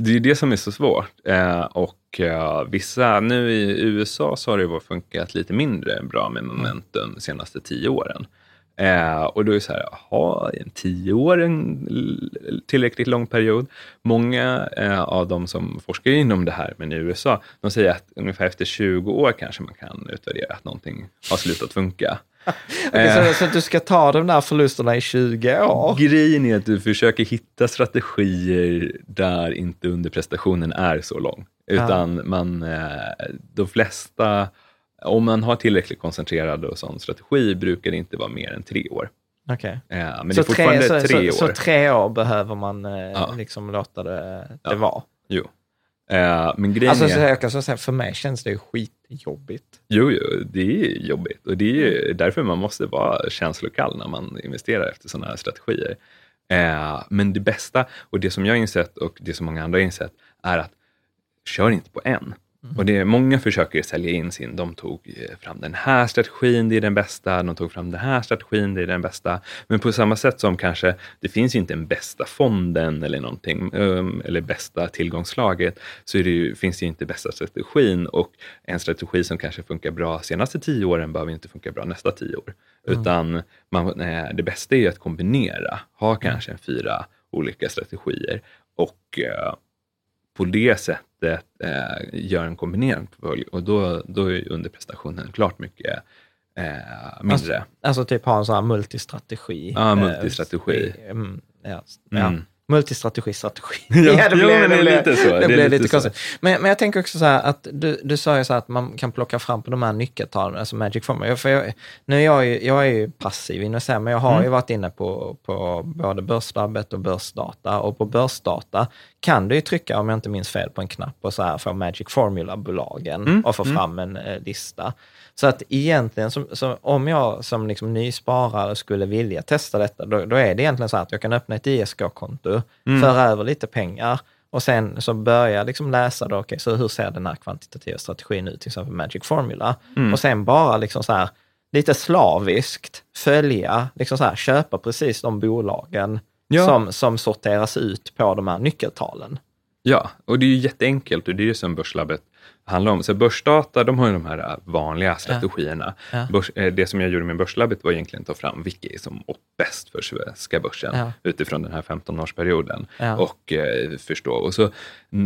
Det 0.00 0.16
är 0.16 0.20
det 0.20 0.36
som 0.36 0.52
är 0.52 0.56
så 0.56 0.72
svårt. 0.72 1.10
Eh, 1.24 1.60
och 1.60 1.94
eh, 2.20 2.64
vissa, 2.68 3.20
nu 3.20 3.50
i 3.52 3.80
USA 3.80 4.36
så 4.36 4.50
har 4.50 4.58
det 4.58 4.80
funkat 4.80 5.34
lite 5.34 5.52
mindre 5.52 6.02
bra 6.02 6.28
med 6.28 6.44
momentum 6.44 7.12
de 7.14 7.20
senaste 7.20 7.60
tio 7.60 7.88
åren. 7.88 8.26
Eh, 8.76 9.22
och 9.22 9.44
då 9.44 9.52
är 9.52 9.54
det 9.54 9.60
så 9.60 9.72
här, 9.72 9.84
jaha, 10.10 10.50
tio 10.74 11.12
år 11.12 11.42
en 11.42 11.88
tillräckligt 12.66 13.06
lång 13.06 13.26
period? 13.26 13.66
Många 14.02 14.68
eh, 14.76 15.02
av 15.02 15.28
de 15.28 15.46
som 15.46 15.80
forskar 15.86 16.10
inom 16.10 16.44
det 16.44 16.52
här, 16.52 16.74
men 16.76 16.92
i 16.92 16.94
USA, 16.94 17.42
de 17.60 17.70
säger 17.70 17.90
att 17.90 18.04
ungefär 18.16 18.46
efter 18.46 18.64
20 18.64 19.12
år 19.12 19.32
kanske 19.38 19.62
man 19.62 19.74
kan 19.74 20.08
utvärdera 20.12 20.54
att 20.54 20.64
någonting 20.64 21.06
har 21.30 21.36
slutat 21.36 21.72
funka. 21.72 22.18
Okej, 22.88 23.06
Eh. 23.06 23.26
så, 23.28 23.34
så 23.34 23.44
att 23.44 23.52
du 23.52 23.60
ska 23.60 23.80
ta 23.80 24.12
de 24.12 24.26
där 24.26 24.40
förlusterna 24.40 24.96
i 24.96 25.00
20 25.00 25.62
år? 25.62 25.96
Grejen 25.98 26.46
är 26.46 26.56
att 26.56 26.66
du 26.66 26.80
försöker 26.80 27.24
hitta 27.24 27.68
strategier 27.68 28.92
där 29.06 29.50
inte 29.52 29.88
underprestationen 29.88 30.72
är 30.72 31.00
så 31.00 31.18
lång. 31.18 31.46
Utan 31.66 32.28
man, 32.28 32.62
eh, 32.62 32.80
de 33.54 33.66
flesta, 33.68 34.48
om 35.02 35.24
man 35.24 35.42
har 35.42 35.56
tillräckligt 35.56 35.98
koncentrerad 35.98 36.64
och 36.64 36.78
sån 36.78 37.00
strategi, 37.00 37.54
brukar 37.54 37.90
det 37.90 37.96
inte 37.96 38.16
vara 38.16 38.28
mer 38.28 38.52
än 38.52 38.62
tre 38.62 38.88
år. 38.88 39.10
Okej. 39.52 39.80
Eh, 39.88 39.98
men 39.98 40.28
det 40.28 40.34
Så, 40.34 40.40
är 40.40 40.44
fortfarande 40.44 40.88
tre, 40.88 41.00
så, 41.00 41.06
tre 41.06 41.32
så, 41.32 41.44
år. 41.44 41.48
så 41.48 41.54
tre 41.54 41.90
år 41.90 42.08
behöver 42.08 42.54
man 42.54 42.84
eh, 42.84 42.92
Ja. 42.92 43.34
liksom 43.36 43.70
låta 43.70 44.02
det, 44.02 44.20
det 44.48 44.58
Ja. 44.62 44.74
vara? 44.76 45.02
Jo. 45.28 45.48
Men 46.56 46.74
grejen 46.74 46.90
Alltså, 46.90 47.04
är... 47.04 47.08
så 47.08 47.20
jag 47.20 47.40
kan 47.40 47.50
säga, 47.62 47.76
för 47.76 47.92
mig 47.92 48.14
känns 48.14 48.44
det 48.44 48.58
skitjobbigt. 48.58 49.64
Jo, 49.88 50.10
jo, 50.10 50.42
det 50.46 50.60
är 50.86 50.98
jobbigt 50.98 51.46
och 51.46 51.56
det 51.56 51.64
är 51.64 51.74
ju 51.74 52.12
därför 52.12 52.42
man 52.42 52.58
måste 52.58 52.86
vara 52.86 53.30
känslokall 53.30 53.98
när 53.98 54.08
man 54.08 54.38
investerar 54.44 54.88
efter 54.90 55.08
sådana 55.08 55.26
här 55.26 55.36
strategier. 55.36 55.96
Men 57.08 57.32
det 57.32 57.40
bästa 57.40 57.86
och 58.10 58.20
det 58.20 58.30
som 58.30 58.46
jag 58.46 58.52
har 58.54 58.58
insett 58.58 58.96
och 58.98 59.18
det 59.20 59.34
som 59.34 59.46
många 59.46 59.64
andra 59.64 59.78
har 59.78 59.84
insett 59.84 60.12
är 60.42 60.58
att 60.58 60.70
kör 61.44 61.70
inte 61.70 61.90
på 61.90 62.00
en. 62.04 62.34
Och 62.76 62.84
det 62.84 62.96
är, 62.96 63.04
många 63.04 63.38
försöker 63.38 63.82
sälja 63.82 64.10
in 64.10 64.32
sin, 64.32 64.56
de 64.56 64.74
tog 64.74 65.00
eh, 65.16 65.36
fram 65.38 65.60
den 65.60 65.74
här 65.74 66.06
strategin, 66.06 66.68
det 66.68 66.76
är 66.76 66.80
den 66.80 66.94
bästa, 66.94 67.42
de 67.42 67.56
tog 67.56 67.72
fram 67.72 67.90
den 67.90 68.00
här 68.00 68.22
strategin, 68.22 68.74
det 68.74 68.82
är 68.82 68.86
den 68.86 69.02
bästa. 69.02 69.40
Men 69.68 69.80
på 69.80 69.92
samma 69.92 70.16
sätt 70.16 70.40
som 70.40 70.56
kanske, 70.56 70.94
det 71.20 71.28
finns 71.28 71.54
ju 71.54 71.58
inte 71.58 71.72
en 71.72 71.86
bästa 71.86 72.24
fonden 72.26 73.02
eller 73.02 73.20
någonting, 73.20 73.74
um, 73.74 74.22
eller 74.24 74.40
bästa 74.40 74.88
tillgångslaget, 74.88 75.78
så 76.04 76.18
det 76.18 76.30
ju, 76.30 76.54
finns 76.54 76.78
det 76.78 76.84
ju 76.84 76.88
inte 76.88 77.06
bästa 77.06 77.32
strategin 77.32 78.06
och 78.06 78.30
en 78.62 78.80
strategi 78.80 79.24
som 79.24 79.38
kanske 79.38 79.62
funkar 79.62 79.90
bra 79.90 80.20
senaste 80.20 80.60
tio 80.60 80.84
åren 80.84 81.12
behöver 81.12 81.32
inte 81.32 81.48
funka 81.48 81.72
bra 81.72 81.84
nästa 81.84 82.10
tio 82.10 82.36
år. 82.36 82.54
Utan 82.86 83.42
man, 83.70 83.98
det 84.34 84.42
bästa 84.42 84.74
är 84.74 84.78
ju 84.78 84.88
att 84.88 84.98
kombinera, 84.98 85.80
ha 85.92 86.16
kanske 86.16 86.52
en 86.52 86.58
fyra 86.58 87.04
olika 87.30 87.68
strategier 87.68 88.42
och 88.76 89.18
eh, 89.18 89.54
på 90.36 90.44
det 90.44 90.80
sättet 90.80 91.04
eh, 91.32 92.08
gör 92.12 92.44
en 92.44 92.56
kombinerad 92.56 93.10
portfölj 93.10 93.42
och 93.52 93.62
då, 93.62 94.02
då 94.08 94.32
är 94.32 94.52
underprestationen 94.52 95.32
klart 95.32 95.58
mycket 95.58 96.02
eh, 96.58 96.64
mindre. 97.22 97.64
Alltså 97.82 98.04
typ 98.04 98.24
ha 98.24 98.38
en 98.38 98.44
sån 98.44 98.54
här 98.54 98.62
multistrategi. 98.62 99.72
Ja, 99.74 99.90
eh, 99.90 99.96
multistrategi. 99.96 100.72
i- 100.72 101.10
mm, 101.10 101.40
ja, 101.62 101.84
ja. 102.10 102.32
Mm. 102.68 102.76
Multistrategi-strategi. 102.76 103.80
Ja, 103.88 104.28
det 104.28 104.36
jo, 104.36 104.46
blev, 104.46 104.68
det 104.68 104.82
lite 104.82 105.16
så. 105.16 105.28
Det, 105.28 105.40
Det 105.40 105.46
blev 105.46 105.58
lite 105.58 105.82
lite 105.82 105.88
konstigt. 105.88 106.16
Men, 106.40 106.60
men 106.62 106.68
jag 106.68 106.78
tänker 106.78 107.00
också 107.00 107.18
så 107.18 107.24
här 107.24 107.42
att 107.42 107.66
du, 107.72 108.00
du 108.04 108.16
sa 108.16 108.38
ju 108.38 108.44
så 108.44 108.52
här 108.52 108.58
att 108.58 108.68
man 108.68 108.96
kan 108.98 109.12
plocka 109.12 109.38
fram 109.38 109.62
på 109.62 109.70
de 109.70 109.82
här 109.82 109.92
nyckeltalen, 109.92 110.58
alltså 110.58 110.76
Magic 110.76 111.04
Formula. 111.06 111.36
För 111.36 111.48
jag, 111.48 111.72
nu 112.04 112.16
är 112.16 112.20
jag, 112.20 112.46
ju, 112.46 112.64
jag 112.66 112.86
är 112.86 112.90
ju 112.90 113.10
passiv 113.10 113.62
investerare, 113.62 114.00
men 114.00 114.12
jag 114.12 114.20
har 114.20 114.32
Mm. 114.32 114.44
ju 114.44 114.48
varit 114.50 114.70
inne 114.70 114.90
på, 114.90 115.36
på 115.46 115.82
både 115.84 116.22
Börslabbet 116.22 116.92
och 116.92 117.00
Börsdata. 117.00 117.80
Och 117.80 117.98
på 117.98 118.04
Börsdata 118.04 118.86
kan 119.20 119.48
du 119.48 119.54
ju 119.54 119.60
trycka, 119.60 119.98
om 119.98 120.08
jag 120.08 120.16
inte 120.16 120.28
minns 120.28 120.48
fel, 120.48 120.70
på 120.70 120.80
en 120.80 120.88
knapp 120.88 121.16
och 121.20 121.34
så 121.34 121.42
här 121.42 121.58
få 121.58 121.72
Magic 121.72 122.08
Formula-bolagen 122.10 123.22
Mm, 123.26 123.44
och 123.44 123.56
få 123.56 123.64
fram 123.64 123.98
en 123.98 124.16
eh, 124.16 124.38
lista. 124.40 124.92
Så 125.40 125.46
att 125.46 125.62
egentligen, 125.68 126.30
som, 126.30 126.46
som, 126.52 126.76
om 126.82 127.08
jag 127.08 127.44
som 127.44 127.66
liksom 127.66 127.94
nysparare 127.94 128.76
skulle 128.76 129.06
vilja 129.06 129.42
testa 129.42 129.78
detta, 129.78 130.06
då, 130.06 130.24
då 130.24 130.36
är 130.36 130.54
det 130.54 130.62
egentligen 130.62 130.88
så 130.88 130.96
att 130.96 131.12
jag 131.12 131.20
kan 131.20 131.32
öppna 131.32 131.54
ett 131.54 131.66
ISK-konto, 131.66 132.62
Mm. 132.86 133.00
föra 133.02 133.22
över 133.22 133.44
lite 133.44 133.66
pengar 133.66 134.20
och 134.50 134.62
sen 134.62 135.00
så 135.02 135.14
börjar 135.14 135.48
jag 135.48 135.66
liksom 135.66 135.90
läsa 135.90 136.28
då, 136.28 136.36
okej, 136.38 136.58
så 136.58 136.74
hur 136.76 136.88
ser 136.88 137.10
den 137.10 137.26
här 137.26 137.34
kvantitativa 137.36 137.98
strategin 137.98 138.48
ut, 138.48 138.60
till 138.60 138.68
exempel 138.68 138.94
Magic 138.94 139.24
Formula? 139.24 139.76
Mm. 139.96 140.12
Och 140.12 140.18
sen 140.20 140.44
bara 140.44 140.76
liksom 140.76 141.02
så 141.02 141.12
här, 141.12 141.28
lite 141.72 141.94
slaviskt 141.94 143.02
följa, 143.16 143.88
liksom 143.94 144.18
så 144.18 144.24
här, 144.24 144.36
köpa 144.36 144.78
precis 144.78 145.22
de 145.22 145.40
bolagen 145.40 146.20
Ja. 146.48 146.66
som, 146.66 146.92
som 146.92 147.18
sorteras 147.18 147.76
ut 147.76 148.12
på 148.16 148.34
de 148.34 148.48
här 148.48 148.58
nyckeltalen. 148.58 149.38
Ja, 149.82 150.10
och 150.24 150.38
det 150.38 150.46
är 150.46 150.48
ju 150.48 150.56
jätteenkelt 150.56 151.28
och 151.28 151.34
det 151.34 151.42
är 151.42 151.46
det 151.46 151.54
som 151.54 151.74
Börslabbet 151.74 152.20
handlar 152.66 152.92
om. 152.92 153.02
Så 153.02 153.14
Börsdata, 153.14 153.84
de 153.84 153.98
har 153.98 154.06
ju 154.06 154.12
de 154.12 154.26
här 154.26 154.38
äh, 154.38 154.56
vanliga 154.64 155.16
strategierna. 155.16 155.94
Ja. 156.12 156.26
Börs, 156.32 156.50
eh, 156.54 156.72
det 156.72 156.86
som 156.86 157.00
jag 157.00 157.10
gjorde 157.10 157.24
med 157.24 157.36
Börslabbet 157.36 157.84
var 157.84 157.92
egentligen 157.92 158.20
att 158.20 158.26
ta 158.26 158.34
fram 158.34 158.62
vilka 158.62 158.88
är 158.88 158.98
som 158.98 159.22
bäst 159.58 159.90
för 159.90 160.00
svenska 160.00 160.60
börsen 160.60 160.94
Ja. 160.96 161.12
utifrån 161.22 161.62
den 161.62 161.72
här 161.72 161.82
15-årsperioden. 161.82 162.86
Ja. 162.98 163.16
Och 163.16 163.52
eh, 163.52 163.90
förstå. 163.98 164.32
Och 164.32 164.54
så, 164.54 164.62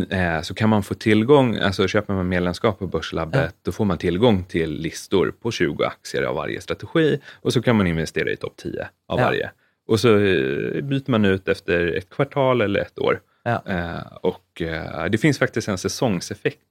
eh, 0.09 0.41
så 0.41 0.53
kan 0.53 0.69
man 0.69 0.83
få 0.83 0.93
tillgång, 0.93 1.57
alltså 1.57 1.87
köper 1.87 2.13
man 2.13 2.27
medlemskap 2.29 2.79
på 2.79 2.87
Börslabbet, 2.87 3.55
då 3.61 3.71
får 3.71 3.85
man 3.85 3.97
tillgång 3.97 4.43
till 4.43 4.71
listor 4.71 5.33
på 5.41 5.51
20 5.51 5.83
aktier 5.83 6.23
av 6.23 6.35
varje 6.35 6.61
strategi 6.61 7.19
och 7.41 7.53
så 7.53 7.61
kan 7.61 7.75
man 7.75 7.87
investera 7.87 8.29
i 8.31 8.35
topp 8.35 8.53
10 8.57 8.87
av 9.07 9.19
varje. 9.19 9.51
Och 9.87 9.99
så 9.99 10.15
eh, 10.17 10.81
byter 10.81 11.11
man 11.11 11.25
ut 11.25 11.47
efter 11.47 11.97
ett 11.97 12.09
kvartal 12.09 12.61
eller 12.61 12.79
ett 12.79 12.99
år. 12.99 13.21
Ja. 13.43 13.63
Eh, 13.67 14.17
och 14.21 14.61
det 15.09 15.17
finns 15.21 15.39
faktiskt 15.39 15.67
en 15.67 15.77
säsongseffekt 15.77 16.68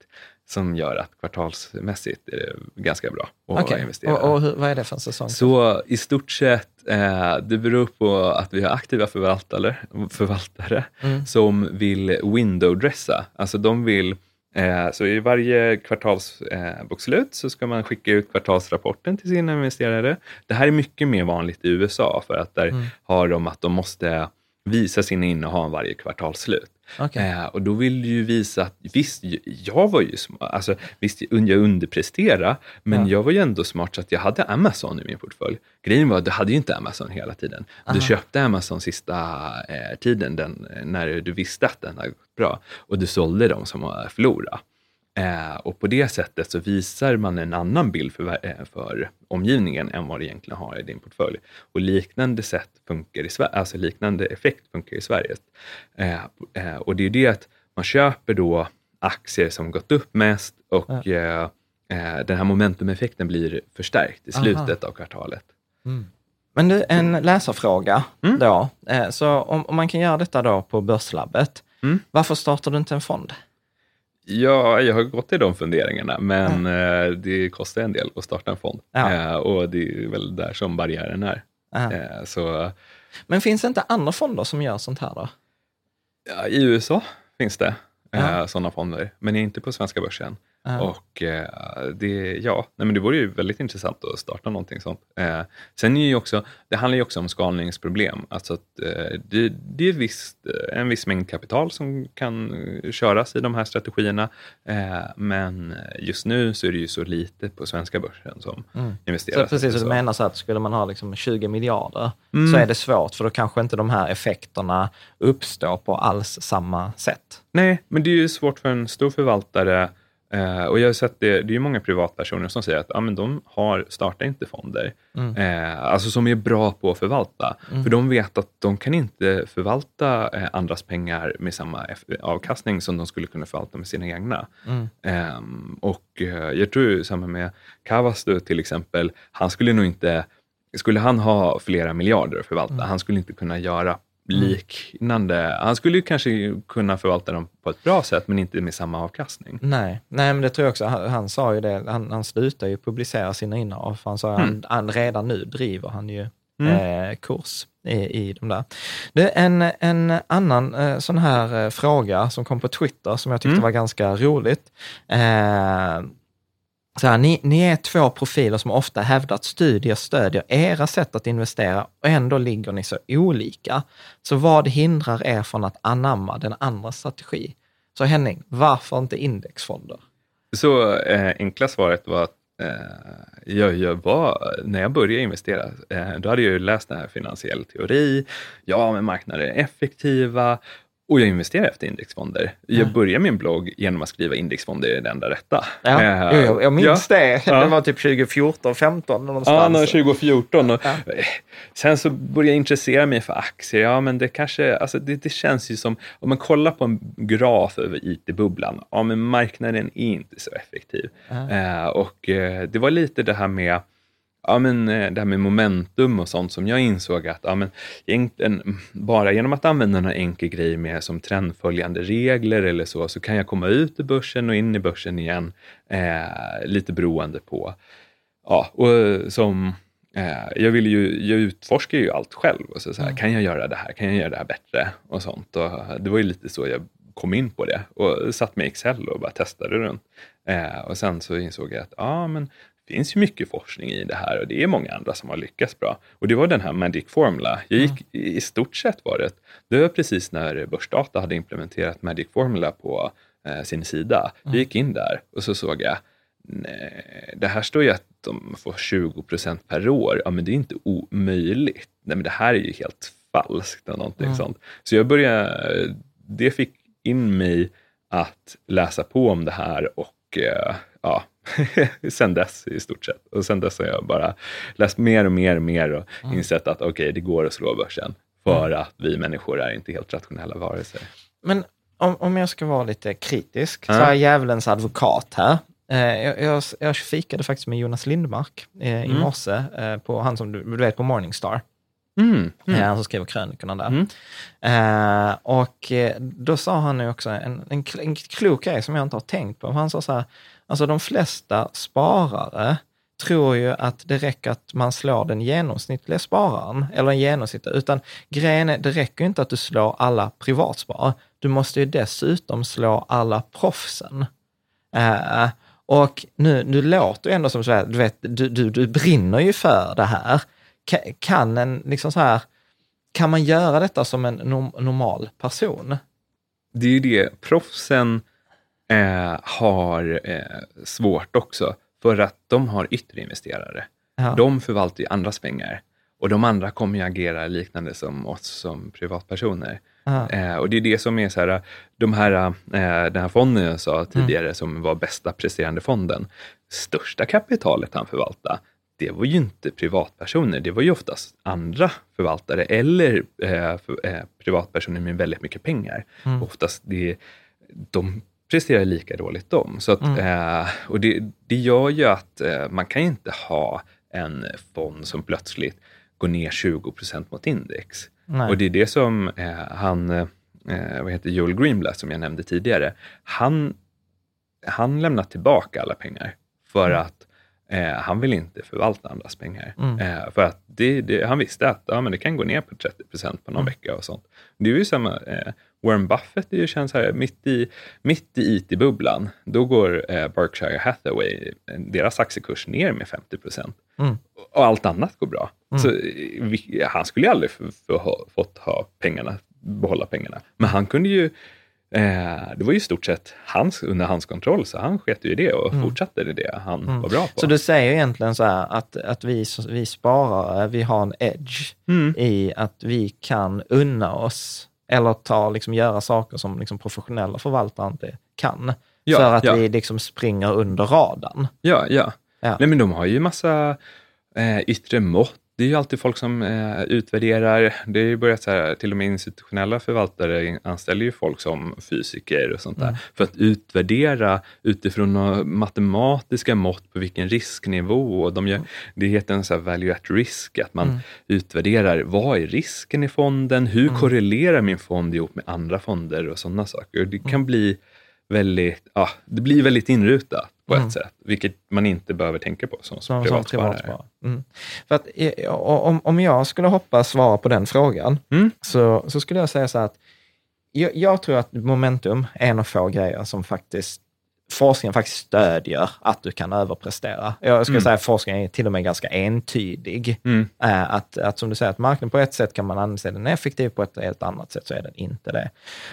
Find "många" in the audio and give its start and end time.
121.59-121.81, 244.67-244.93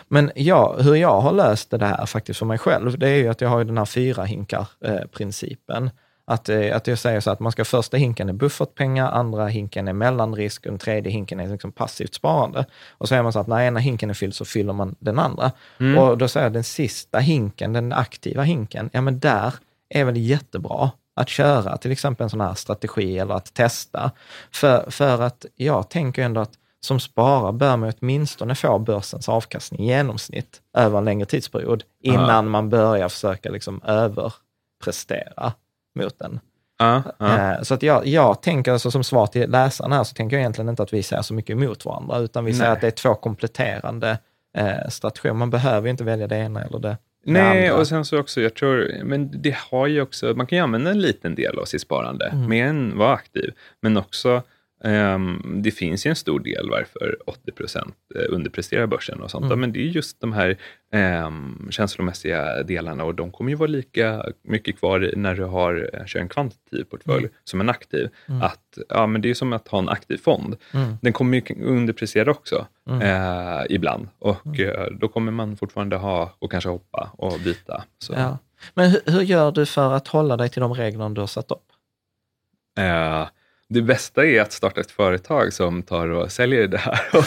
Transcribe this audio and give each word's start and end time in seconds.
Men 0.07 0.31
ja, 0.35 0.75
hur 0.79 0.95
jag 0.95 1.21
har 1.21 1.33
löst 1.33 1.71
det 1.71 1.85
här 1.85 2.05
faktiskt 2.05 2.39
för 2.39 2.45
mig 2.45 2.57
själv, 2.57 2.99
det 2.99 3.09
är 3.09 3.15
ju 3.15 3.27
att 3.27 3.41
jag 3.41 3.49
har 3.49 3.63
den 3.63 3.77
här 3.77 3.85
fyra 3.85 4.23
hinkar-principen. 4.23 5.89
Att, 6.27 6.49
eh, 6.49 6.75
att 6.75 6.87
jag 6.87 6.99
säger 6.99 7.19
så 7.19 7.31
att 7.31 7.39
man 7.39 7.51
ska 7.51 7.65
första 7.65 7.97
hinken 7.97 8.29
är 8.29 8.33
buffertpengar, 8.33 9.11
andra 9.11 9.47
hinken 9.47 9.87
är 9.87 9.93
mellanrisk 9.93 10.65
och 10.65 10.71
den 10.71 10.79
tredje 10.79 11.11
hinken 11.11 11.39
är 11.39 11.47
liksom 11.47 11.71
passivt 11.71 12.13
sparande. 12.13 12.65
Och 12.91 13.07
så 13.07 13.15
är 13.15 13.23
man 13.23 13.33
så 13.33 13.39
att 13.39 13.47
när 13.47 13.61
ena 13.61 13.79
hinken 13.79 14.09
är 14.09 14.13
fylld 14.13 14.35
så 14.35 14.45
fyller 14.45 14.73
man 14.73 14.95
den 14.99 15.19
andra. 15.19 15.51
Mm. 15.79 15.97
Och 15.97 16.17
då 16.17 16.27
säger 16.27 16.45
jag 16.45 16.53
den 16.53 16.63
sista 16.63 17.19
hinken, 17.19 17.73
den 17.73 17.93
aktiva 17.93 18.43
hinken, 18.43 18.89
ja 18.93 19.01
men 19.01 19.19
där 19.19 19.53
är 19.89 20.03
väl 20.03 20.17
jättebra 20.17 20.91
att 21.15 21.29
köra 21.29 21.77
till 21.77 21.91
exempel 21.91 22.23
en 22.23 22.29
sån 22.29 22.41
här 22.41 22.53
strategi 22.53 23.19
eller 23.19 23.35
att 23.35 23.53
testa. 23.53 24.11
För, 24.51 24.91
för 24.91 25.21
att 25.21 25.45
jag 25.55 25.89
tänker 25.89 26.23
ändå 26.23 26.41
att 26.41 26.53
som 26.85 26.99
sparare 26.99 27.53
bör 27.53 27.77
man 27.77 27.93
åtminstone 27.99 28.55
få 28.55 28.79
börsens 28.79 29.29
avkastning 29.29 29.81
i 29.81 29.87
genomsnitt 29.87 30.61
över 30.77 30.97
en 30.97 31.05
längre 31.05 31.25
tidsperiod 31.25 31.83
innan 32.03 32.29
ja. 32.29 32.41
man 32.41 32.69
börjar 32.69 33.09
försöka 33.09 33.49
liksom 33.49 33.81
överprestera 33.83 35.53
mot 35.95 36.19
den. 36.19 36.39
Uh, 36.83 37.07
uh. 37.21 37.61
Så 37.61 37.73
att 37.73 37.83
jag, 37.83 38.07
jag 38.07 38.41
tänker, 38.41 38.71
alltså, 38.71 38.91
som 38.91 39.03
svar 39.03 39.27
till 39.27 39.49
läsaren 39.49 39.91
här, 39.91 40.03
så 40.03 40.13
tänker 40.13 40.35
jag 40.35 40.41
egentligen 40.41 40.69
inte 40.69 40.83
att 40.83 40.93
vi 40.93 41.03
säger 41.03 41.21
så 41.21 41.33
mycket 41.33 41.51
emot 41.51 41.85
varandra, 41.85 42.17
utan 42.17 42.45
vi 42.45 42.51
Nej. 42.51 42.59
säger 42.59 42.71
att 42.71 42.81
det 42.81 42.87
är 42.87 42.91
två 42.91 43.15
kompletterande 43.15 44.17
eh, 44.57 44.89
strategier. 44.89 45.33
Man 45.33 45.49
behöver 45.49 45.89
inte 45.89 46.03
välja 46.03 46.27
det 46.27 46.37
ena 46.37 46.63
eller 46.63 46.79
det, 46.79 46.97
Nej, 47.27 47.71
och 47.71 47.87
sen 47.87 48.05
så 48.05 48.19
också, 48.19 48.41
jag 48.41 48.53
tror, 48.53 49.03
men 49.03 49.41
det 49.41 49.55
har 49.55 49.87
ju 49.87 50.01
också, 50.01 50.33
man 50.35 50.47
kan 50.47 50.57
ju 50.57 50.63
använda 50.63 50.91
en 50.91 51.01
liten 51.01 51.35
del 51.35 51.59
av 51.59 51.65
sitt 51.65 51.81
sparande 51.81 52.25
mm. 52.25 52.49
med 52.49 52.69
en, 52.69 52.97
vara 52.97 53.13
aktiv, 53.13 53.53
men 53.81 53.97
också 53.97 54.41
det 55.63 55.71
finns 55.71 56.05
ju 56.05 56.09
en 56.09 56.15
stor 56.15 56.39
del 56.39 56.69
varför 56.69 57.17
80 57.25 57.51
procent 57.51 57.95
eh, 58.15 58.33
underpresterar 58.33 58.87
börsen 58.87 59.21
och 59.21 59.31
sånt. 59.31 59.45
Mm. 59.45 59.59
Men 59.59 59.71
det 59.71 59.79
är 59.79 59.83
just 59.83 60.21
de 60.21 60.33
här 60.33 60.57
um, 61.25 61.67
känslomässiga 61.71 62.63
delarna 62.63 63.03
och 63.03 63.15
de 63.15 63.31
kommer 63.31 63.49
ju 63.49 63.55
vara 63.55 63.67
lika 63.67 64.25
mycket 64.43 64.79
kvar 64.79 65.13
när 65.15 65.35
du 65.35 65.43
har, 65.43 65.89
eh, 65.93 66.05
kör 66.05 66.19
en 66.19 66.29
kvantitativ 66.29 66.83
portfölj 66.83 67.17
mm. 67.17 67.31
som 67.43 67.61
en 67.61 67.69
aktiv. 67.69 68.09
Mm. 68.25 68.41
Att, 68.41 68.77
ja, 68.89 69.07
men 69.07 69.21
det 69.21 69.29
är 69.29 69.33
som 69.33 69.53
att 69.53 69.67
ha 69.67 69.79
en 69.79 69.89
aktiv 69.89 70.17
fond. 70.17 70.55
Mm. 70.73 70.97
Den 71.01 71.13
kommer 71.13 71.37
ju 71.37 71.65
underprestera 71.65 72.31
också 72.31 72.67
uh, 72.89 73.65
ibland 73.69 74.07
och 74.19 74.59
uh, 74.59 74.97
då 74.99 75.07
kommer 75.07 75.31
man 75.31 75.57
fortfarande 75.57 75.95
ha 75.95 76.35
och 76.39 76.51
kanske 76.51 76.69
hoppa 76.69 77.11
och 77.17 77.39
byta. 77.43 77.83
Ja. 78.09 78.37
Men 78.73 78.89
hur, 78.89 79.01
hur, 79.05 79.21
gör 79.21 79.51
du 79.51 79.65
för 79.65 79.93
att 79.93 80.07
hålla 80.07 80.37
dig 80.37 80.49
till 80.49 80.61
de 80.61 80.73
reglerna 80.73 81.09
du 81.09 81.21
har 81.21 81.27
satt 81.27 81.51
upp? 81.51 81.63
Uh, 82.79 83.27
det 83.69 83.81
bästa 83.81 84.25
är 84.25 84.41
att 84.41 84.51
starta 84.51 84.81
ett 84.81 84.91
företag 84.91 85.53
som 85.53 85.83
tar 85.83 86.09
och 86.09 86.31
säljer 86.31 86.67
det 86.67 86.77
här. 86.77 86.99
Och 87.13 87.25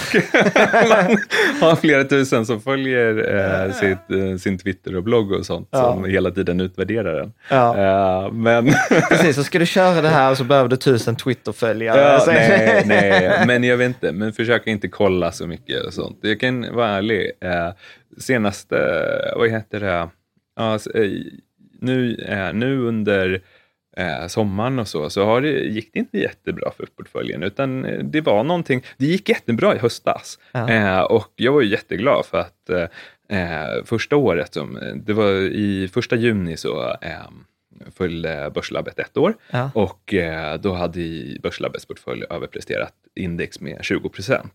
man 1.61 1.71
har 1.71 1.77
flera 1.77 2.05
tusen 2.05 2.47
som 2.47 2.61
följer 2.61 3.35
eh, 3.37 3.73
sitt, 3.73 4.11
eh, 4.11 4.37
sin 4.37 4.59
Twitter 4.59 4.97
och 4.97 5.03
blogg 5.03 5.33
och 5.33 5.47
sånt 5.47 5.69
ja. 5.71 5.93
som 5.93 6.05
hela 6.05 6.31
tiden 6.31 6.61
utvärderar 6.61 7.15
den. 7.15 7.33
Ja. 7.51 7.77
Eh, 7.77 8.33
men 8.33 8.71
Precis, 9.09 9.37
så 9.37 9.45
ska 9.45 9.59
du 9.59 9.67
köra 9.67 10.01
det 10.01 10.09
här 10.09 10.35
så 10.35 10.45
behöver 10.45 10.69
du 10.69 10.77
tusen 10.77 11.17
Twitter-följare. 11.17 12.01
Ja, 12.01 12.25
nej, 12.27 12.83
nej, 12.87 13.45
men 13.47 13.65
jag 13.65 13.77
vet 13.77 13.89
inte. 13.89 14.13
Men 14.13 14.33
försök 14.33 14.67
inte 14.67 14.89
kolla 14.89 15.33
så 15.33 15.47
mycket 15.47 15.85
och 15.85 15.95
sånt. 15.95 16.19
Jag 16.23 16.41
kan 16.41 16.75
vara 16.75 16.89
ärlig. 16.89 17.33
Eh, 17.41 17.71
senaste, 18.19 18.77
vad 19.37 19.51
heter 19.51 19.81
det? 19.81 20.09
Ja, 20.57 20.75
eh, 20.75 21.11
nu, 21.81 22.15
eh, 22.29 22.53
nu 22.53 22.81
under 22.81 23.43
eh, 23.99 24.27
sommaren 24.27 24.79
och 24.79 24.89
så, 24.89 25.11
så 25.11 25.25
har 25.25 25.41
det, 25.41 25.51
gick 25.51 25.93
det 25.93 25.99
inte 25.99 26.19
jättebra 26.19 26.71
för 26.77 26.87
portföljen. 26.87 27.43
Utan 27.43 27.85
eh, 27.85 28.05
det 28.05 28.21
var 28.21 28.45
någonting, 28.45 28.85
det 28.97 29.07
gick 29.07 29.29
jättebra 29.29 29.77
i 29.77 29.79
höstas. 29.79 30.39
Ja. 30.53 30.71
Eh, 30.71 31.01
och 31.01 31.33
jag 31.37 31.53
var 31.53 31.61
ju 31.61 31.69
jätteglad 31.69 32.27
för 32.27 32.39
att 32.39 32.71
eh, 33.29 33.85
första 33.85 34.17
året, 34.17 34.55
som, 34.55 34.79
det 35.07 35.13
var 35.13 35.33
i 35.41 35.89
första 35.93 36.17
juni 36.17 36.57
så 36.57 36.91
eh, 36.91 37.29
följde 37.97 38.51
Börslabbet 38.55 38.99
ett 38.99 39.17
år 39.17 39.35
ja. 39.51 39.71
och 39.75 40.15
eh, 40.15 40.61
då 40.61 40.73
hade 40.73 41.01
Börslabbets 41.43 41.87
portfölj 41.87 42.25
överpresterat 42.31 42.95
index 43.19 43.61
med 43.61 43.79
20 43.85 44.09
procent. 44.09 44.53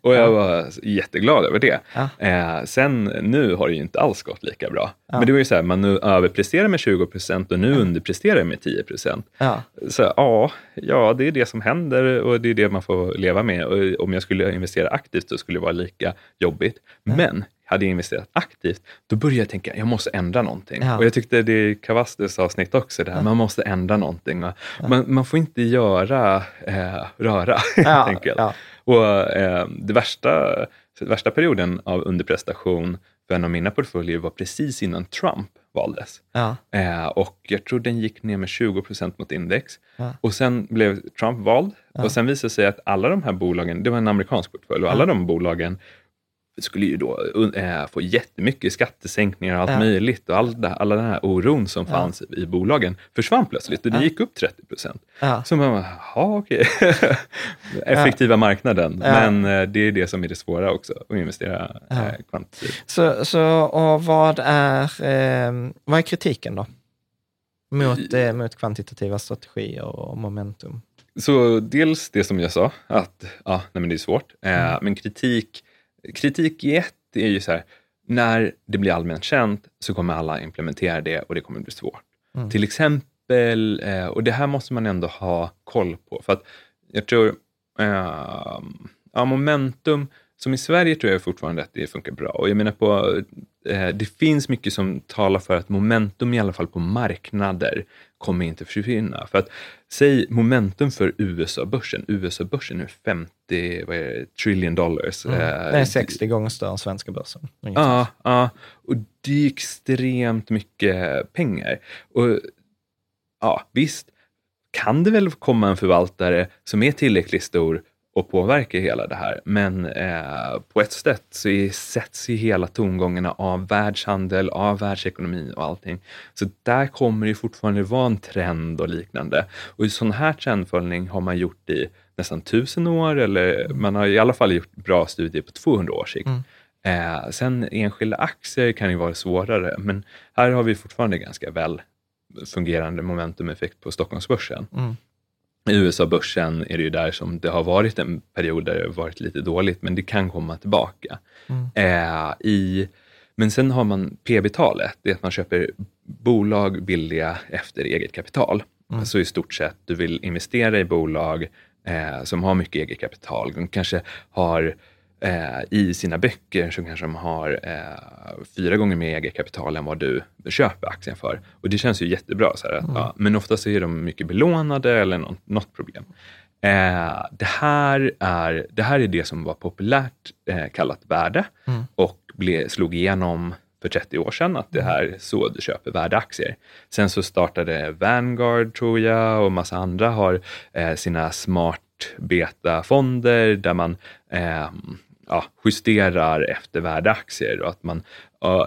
Och 0.00 0.14
jag 0.14 0.22
Ja. 0.26 0.30
var 0.30 0.66
jätteglad 0.82 1.44
över 1.44 1.58
det. 1.58 1.80
Ja. 1.94 2.08
Eh, 2.18 2.64
sen 2.64 3.04
nu 3.04 3.54
har 3.54 3.68
det 3.68 3.74
ju 3.74 3.80
inte 3.80 4.00
alls 4.00 4.22
gått 4.22 4.42
lika 4.42 4.70
bra. 4.70 4.90
Men 5.12 5.26
det 5.26 5.32
var 5.32 5.38
ju 5.38 5.44
så 5.44 5.54
här, 5.54 5.62
man 5.62 5.80
nu 5.80 5.98
överpresterar 5.98 6.68
med 6.68 6.80
20 6.80 7.06
procent 7.06 7.52
och 7.52 7.58
nu 7.58 7.74
underpresterar 7.74 8.44
med 8.44 8.60
10 8.60 8.82
procent. 8.82 9.26
Ja. 9.38 9.62
Så 9.88 10.02
ja, 10.16 10.52
ja, 10.74 11.14
det 11.18 11.24
är 11.28 11.32
det 11.32 11.46
som 11.46 11.60
händer 11.60 12.20
och 12.20 12.40
det 12.40 12.50
är 12.50 12.54
det 12.54 12.68
man 12.68 12.82
får 12.82 13.14
leva 13.14 13.42
med. 13.42 13.64
Och 13.64 14.00
om 14.04 14.12
jag 14.12 14.22
skulle 14.22 14.54
investera 14.54 14.88
aktivt 14.88 15.28
så 15.28 15.38
skulle 15.38 15.58
det 15.58 15.62
vara 15.62 15.72
lika 15.72 16.14
jobbigt. 16.38 16.76
Men 17.04 17.44
hade 17.72 17.84
jag 17.84 17.90
investerat 17.90 18.28
aktivt, 18.32 18.82
då 19.06 19.16
började 19.16 19.38
jag 19.38 19.48
tänka, 19.48 19.76
jag 19.76 19.86
måste 19.86 20.10
ändra 20.10 20.42
någonting. 20.42 20.82
Ja. 20.82 20.98
Och 20.98 21.04
jag 21.04 21.12
tyckte 21.12 21.42
det 21.42 21.52
är 21.52 21.74
Kavastes 21.74 22.38
avsnitt 22.38 22.74
också, 22.74 23.04
det 23.04 23.12
här, 23.12 23.22
man 23.22 23.36
måste 23.36 23.62
ändra 23.62 23.96
någonting. 23.96 24.44
Och 24.44 24.52
Man, 24.88 25.04
man 25.06 25.24
får 25.24 25.38
inte 25.38 25.62
göra, 25.62 26.36
eh, 26.66 27.04
röra 27.16 27.56
helt 27.76 27.88
Ja, 27.88 28.04
enkelt. 28.08 28.38
ja. 28.38 28.54
Och 28.84 29.06
eh, 29.30 29.66
det 29.78 29.92
värsta, 29.92 30.54
värsta 31.00 31.30
perioden 31.30 31.80
av 31.84 32.00
underprestation 32.02 32.98
för 33.28 33.34
en 33.34 33.44
av 33.44 33.50
mina 33.50 33.70
portföljer 33.70 34.18
var 34.18 34.30
precis 34.30 34.82
innan 34.82 35.04
Trump 35.04 35.48
valdes. 35.74 36.20
Ja. 36.32 36.56
Eh, 36.74 37.06
och 37.06 37.38
jag 37.42 37.64
tror 37.64 37.80
den 37.80 37.98
gick 37.98 38.22
ner 38.22 38.36
med 38.36 38.48
20 38.48 38.82
procent 38.82 39.18
mot 39.18 39.32
index. 39.32 39.72
Ja. 39.96 40.12
Och 40.20 40.34
sen 40.34 40.66
blev 40.70 41.00
Trump 41.20 41.38
vald. 41.46 41.72
Och 41.94 42.12
sen 42.12 42.26
visade 42.26 42.46
det 42.46 42.50
sig 42.50 42.66
att 42.66 42.80
alla 42.86 43.08
de 43.08 43.22
här 43.22 43.32
bolagen, 43.32 43.82
det 43.82 43.90
var 43.90 43.98
en 43.98 44.08
amerikansk 44.08 44.52
portfölj, 44.52 44.84
och 44.84 44.90
alla 44.92 45.06
de 45.06 45.26
bolagen 45.26 45.78
skulle 46.60 46.86
ju 46.86 46.96
då 46.96 47.18
äh, 47.54 47.86
få 47.86 48.00
jättemycket 48.00 48.72
skattesänkningar 48.72 49.54
och 49.56 49.60
allt 49.62 49.70
Ja. 49.70 49.78
möjligt. 49.78 50.28
Och 50.28 50.36
all, 50.36 50.60
det- 50.60 50.68
alla 50.74 50.96
den 50.96 51.04
här 51.04 51.20
oron 51.22 51.66
som 51.68 51.86
fanns 51.86 52.22
i 52.36 52.46
bolagen 52.46 52.96
försvann 53.16 53.46
plötsligt 53.46 53.86
och 53.86 53.92
det 53.92 53.98
Ja. 53.98 54.02
gick 54.04 54.20
upp 54.20 54.34
30 54.34 54.66
procent. 54.66 55.02
Ja. 55.20 55.44
Så 55.44 55.56
man 55.56 55.70
bara, 55.70 55.86
jaha 56.14 56.36
okej. 56.38 56.66
Effektiva 57.86 58.36
marknaden. 58.36 59.02
Ja. 59.04 59.30
Men 59.30 59.44
eh, 59.44 59.68
det 59.68 59.80
är 59.80 59.92
det 59.92 60.06
som 60.06 60.24
är 60.24 60.28
det 60.28 60.34
svåra 60.36 60.72
också, 60.72 60.92
att 61.10 61.16
investera 61.16 61.76
Ja. 61.88 61.96
eh, 61.96 62.14
kvantitativt. 62.30 62.82
Så, 62.86 63.24
så 63.24 63.42
och 63.62 64.04
vad 64.04 64.38
är, 64.44 64.82
eh, 65.04 65.70
vad 65.84 65.98
är 65.98 66.02
kritiken 66.02 66.54
då? 66.54 66.66
Mot, 67.70 68.12
eh, 68.14 68.32
mot 68.32 68.56
kvantitativa 68.56 69.18
strategier 69.18 69.84
och 69.84 70.18
momentum? 70.18 70.82
Så 71.16 71.60
dels 71.60 72.10
det 72.10 72.24
som 72.24 72.40
jag 72.40 72.52
sa, 72.52 72.72
att 72.86 73.24
ja, 73.44 73.62
nej 73.72 73.80
men 73.80 73.88
det 73.88 73.94
är 73.94 73.98
svårt. 73.98 74.32
Eh, 74.42 74.52
Mm. 74.68 74.78
Men 74.82 74.94
kritik, 74.94 75.64
kritik 76.14 76.64
i 76.64 76.76
ett 76.76 76.94
är 77.14 77.28
ju 77.28 77.40
så 77.40 77.52
här, 77.52 77.64
när 78.06 78.52
det 78.66 78.78
blir 78.78 78.92
allmänt 78.92 79.24
känt 79.24 79.68
så 79.78 79.94
kommer 79.94 80.14
alla 80.14 80.40
implementera 80.40 81.00
det 81.00 81.20
och 81.20 81.34
det 81.34 81.40
kommer 81.40 81.60
bli 81.60 81.72
svårt. 81.72 82.02
Mm. 82.36 82.50
Till 82.50 82.64
exempel, 82.64 83.80
eh, 83.84 84.06
och 84.06 84.24
det 84.24 84.32
här 84.32 84.46
måste 84.46 84.74
man 84.74 84.86
ändå 84.86 85.06
ha 85.06 85.50
koll 85.64 85.96
på, 86.10 86.22
för 86.24 86.32
att 86.32 86.42
jag 86.92 87.06
tror, 87.06 87.28
eh, 87.78 88.60
ja, 89.12 89.24
momentum, 89.24 90.08
som 90.36 90.54
i 90.54 90.58
Sverige 90.58 90.96
tror 90.96 91.12
jag 91.12 91.22
fortfarande 91.22 91.62
att 91.62 91.72
det 91.72 91.90
funkar 91.90 92.12
bra. 92.12 92.30
Och 92.30 92.48
jag 92.48 92.56
menar 92.56 92.72
på, 92.72 93.22
eh, 93.68 93.88
det 93.88 94.04
finns 94.04 94.48
mycket 94.48 94.72
som 94.72 95.00
talar 95.00 95.40
för 95.40 95.56
att 95.56 95.68
momentum 95.68 96.34
i 96.34 96.40
alla 96.40 96.52
fall 96.52 96.66
på 96.66 96.78
marknader 96.78 97.84
kommer 98.22 98.44
inte 98.44 98.64
försvinna. 98.64 99.26
För 99.26 99.38
att 99.38 99.48
säg 99.92 100.26
momentum 100.30 100.90
för 100.90 101.14
USA-börsen. 101.18 102.04
USA-börsen 102.08 102.80
är 102.80 102.86
50 102.86 103.84
vad 103.86 103.96
är 103.96 104.00
det, 104.04 104.34
trillion 104.42 104.74
dollars. 104.74 105.26
Mm. 105.26 105.40
Eh, 105.40 105.46
Det 105.46 105.78
är 105.78 105.84
60 105.84 106.26
gånger 106.26 106.48
större 106.48 106.70
än 106.70 106.78
svenska 106.78 107.12
börsen. 107.12 107.48
Ja, 107.60 108.06
ja, 108.24 108.50
och 108.88 108.94
det 109.20 109.42
är 109.42 109.46
extremt 109.46 110.50
mycket 110.50 111.32
pengar. 111.32 111.78
Och 112.14 112.40
ja, 113.40 113.68
visst 113.72 114.08
kan 114.70 115.04
det 115.04 115.10
väl 115.10 115.30
komma 115.30 115.68
en 115.68 115.76
förvaltare 115.76 116.48
som 116.64 116.82
är 116.82 116.92
tillräckligt 116.92 117.42
stor 117.42 117.82
och 118.14 118.30
påverkar 118.30 118.78
hela 118.78 119.06
det 119.06 119.14
här. 119.14 119.40
Men 119.44 119.86
eh, 119.86 120.60
på 120.72 120.80
ett 120.80 120.92
sätt 120.92 121.24
så 121.30 121.48
är, 121.48 121.70
sätts 121.70 122.28
ju 122.28 122.36
hela 122.36 122.66
tongångarna 122.66 123.32
av 123.32 123.68
världshandel, 123.68 124.50
av 124.50 124.78
världsekonomi 124.78 125.52
och 125.56 125.64
allting. 125.64 126.00
Så 126.34 126.46
där 126.62 126.86
kommer 126.86 127.26
det 127.26 127.34
fortfarande 127.34 127.82
vara 127.82 128.06
en 128.06 128.16
trend 128.16 128.80
och 128.80 128.88
liknande. 128.88 129.46
Och 129.52 129.84
i 129.84 129.90
sån 129.90 130.12
här 130.12 130.32
trendföljning 130.32 131.08
har 131.08 131.20
man 131.20 131.38
gjort 131.38 131.70
i 131.70 131.88
nästan 132.16 132.40
tusen 132.40 132.86
år 132.86 133.18
eller 133.18 133.68
man 133.68 133.94
har 133.94 134.06
i 134.06 134.18
alla 134.18 134.32
fall 134.32 134.52
gjort 134.52 134.72
bra 134.72 135.06
studier 135.06 135.42
på 135.42 135.52
200 135.52 135.92
års 135.92 136.12
sikt. 136.12 136.28
Eh, 136.84 137.30
sen 137.30 137.68
enskilda 137.72 138.16
aktier 138.16 138.72
kan 138.72 138.90
ju 138.90 138.96
vara 138.96 139.14
svårare, 139.14 139.74
men 139.78 140.04
här 140.32 140.50
har 140.50 140.62
vi 140.62 140.74
fortfarande 140.74 141.18
ganska 141.18 141.50
väl 141.50 141.82
fungerande 142.46 143.02
momentumeffekt 143.02 143.80
på 143.80 143.92
Stockholmsbörsen. 143.92 144.66
Mm. 144.72 144.96
I 145.70 145.74
USA-börsen 145.74 146.66
är 146.68 146.76
det 146.76 146.82
ju 146.82 146.90
där 146.90 147.10
som 147.10 147.38
det 147.38 147.48
har 147.48 147.64
varit 147.64 147.98
en 147.98 148.20
period 148.20 148.64
där 148.64 148.74
det 148.74 148.84
har 148.86 148.92
varit 148.92 149.20
lite 149.20 149.40
dåligt, 149.40 149.82
men 149.82 149.94
det 149.94 150.02
kan 150.02 150.30
komma 150.30 150.56
tillbaka. 150.56 151.18
Eh, 151.74 152.32
i, 152.40 152.88
men 153.36 153.50
sen 153.50 153.70
har 153.70 153.84
man 153.84 154.16
PB-talet, 154.24 154.98
det 155.02 155.10
är 155.10 155.14
att 155.14 155.22
man 155.22 155.30
köper 155.30 155.70
bolag 156.04 156.82
billiga 156.82 157.38
efter 157.48 157.84
eget 157.84 158.12
kapital. 158.12 158.62
Så 159.04 159.18
i 159.18 159.24
stort 159.24 159.54
sett, 159.54 159.76
du 159.84 159.94
vill 159.94 160.24
investera 160.24 160.78
i 160.78 160.84
bolag 160.84 161.48
eh, 161.84 162.22
som 162.24 162.42
har 162.42 162.54
mycket 162.54 162.74
eget 162.74 163.00
kapital. 163.00 163.52
De 163.52 163.68
kanske 163.68 164.02
har 164.30 164.74
eh, 165.22 165.62
i 165.70 165.94
sina 165.94 166.18
böcker 166.18 166.70
så 166.70 166.84
kanske 166.84 167.04
de 167.04 167.14
har 167.14 167.60
eh, 167.62 168.44
fyra 168.56 168.76
gånger 168.76 168.96
mer 168.96 169.16
eget 169.16 169.34
kapital 169.34 169.76
än 169.76 169.84
vad 169.84 169.98
du 169.98 170.22
köper 170.48 170.88
aktien 170.88 171.16
för. 171.16 171.40
Och 171.60 171.70
det 171.70 171.78
känns 171.78 172.02
ju 172.02 172.08
jättebra. 172.08 172.52
Så 172.56 172.66
här, 172.66 172.74
att, 172.74 172.84
ja, 172.94 173.14
men 173.16 173.36
oftast 173.36 173.66
är 173.66 173.80
de 173.80 174.04
mycket 174.04 174.26
belånade 174.26 175.00
eller 175.00 175.18
något, 175.18 175.38
något 175.44 175.72
problem. 175.72 176.04
Eh, 176.60 177.26
det, 177.32 177.44
här 177.44 178.12
är, 178.20 178.66
det 178.70 178.82
här 178.82 179.00
är 179.00 179.08
det 179.08 179.24
som 179.24 179.44
var 179.44 179.54
populärt 179.54 180.32
eh, 180.48 180.68
kallat 180.72 181.00
värde 181.08 181.44
och 181.94 182.18
ble, 182.34 182.68
slog 182.68 182.94
igenom 182.94 183.54
för 183.82 183.88
30 183.88 184.18
år 184.18 184.30
sedan 184.30 184.56
att 184.56 184.66
det 184.70 184.82
här 184.82 185.02
är 185.02 185.18
så 185.18 185.48
du 185.48 185.60
köper 185.60 185.90
värdeaktier. 185.90 186.56
Sen 186.90 187.10
så 187.10 187.22
startade 187.22 187.92
Vanguard 187.92 188.74
tror 188.74 189.00
jag 189.00 189.44
och 189.44 189.52
massa 189.52 189.76
andra 189.76 190.10
har 190.10 190.40
eh, 190.72 190.94
sina 190.94 191.32
smart 191.32 191.80
beta-fonder 192.18 193.56
där 193.56 193.74
man 193.74 193.96
eh, 194.30 194.70
ja, 195.26 195.44
justerar 195.64 196.50
efter 196.50 196.80
värdeaktier 196.80 197.60
och 197.60 197.68
att 197.68 197.82
man 197.82 198.02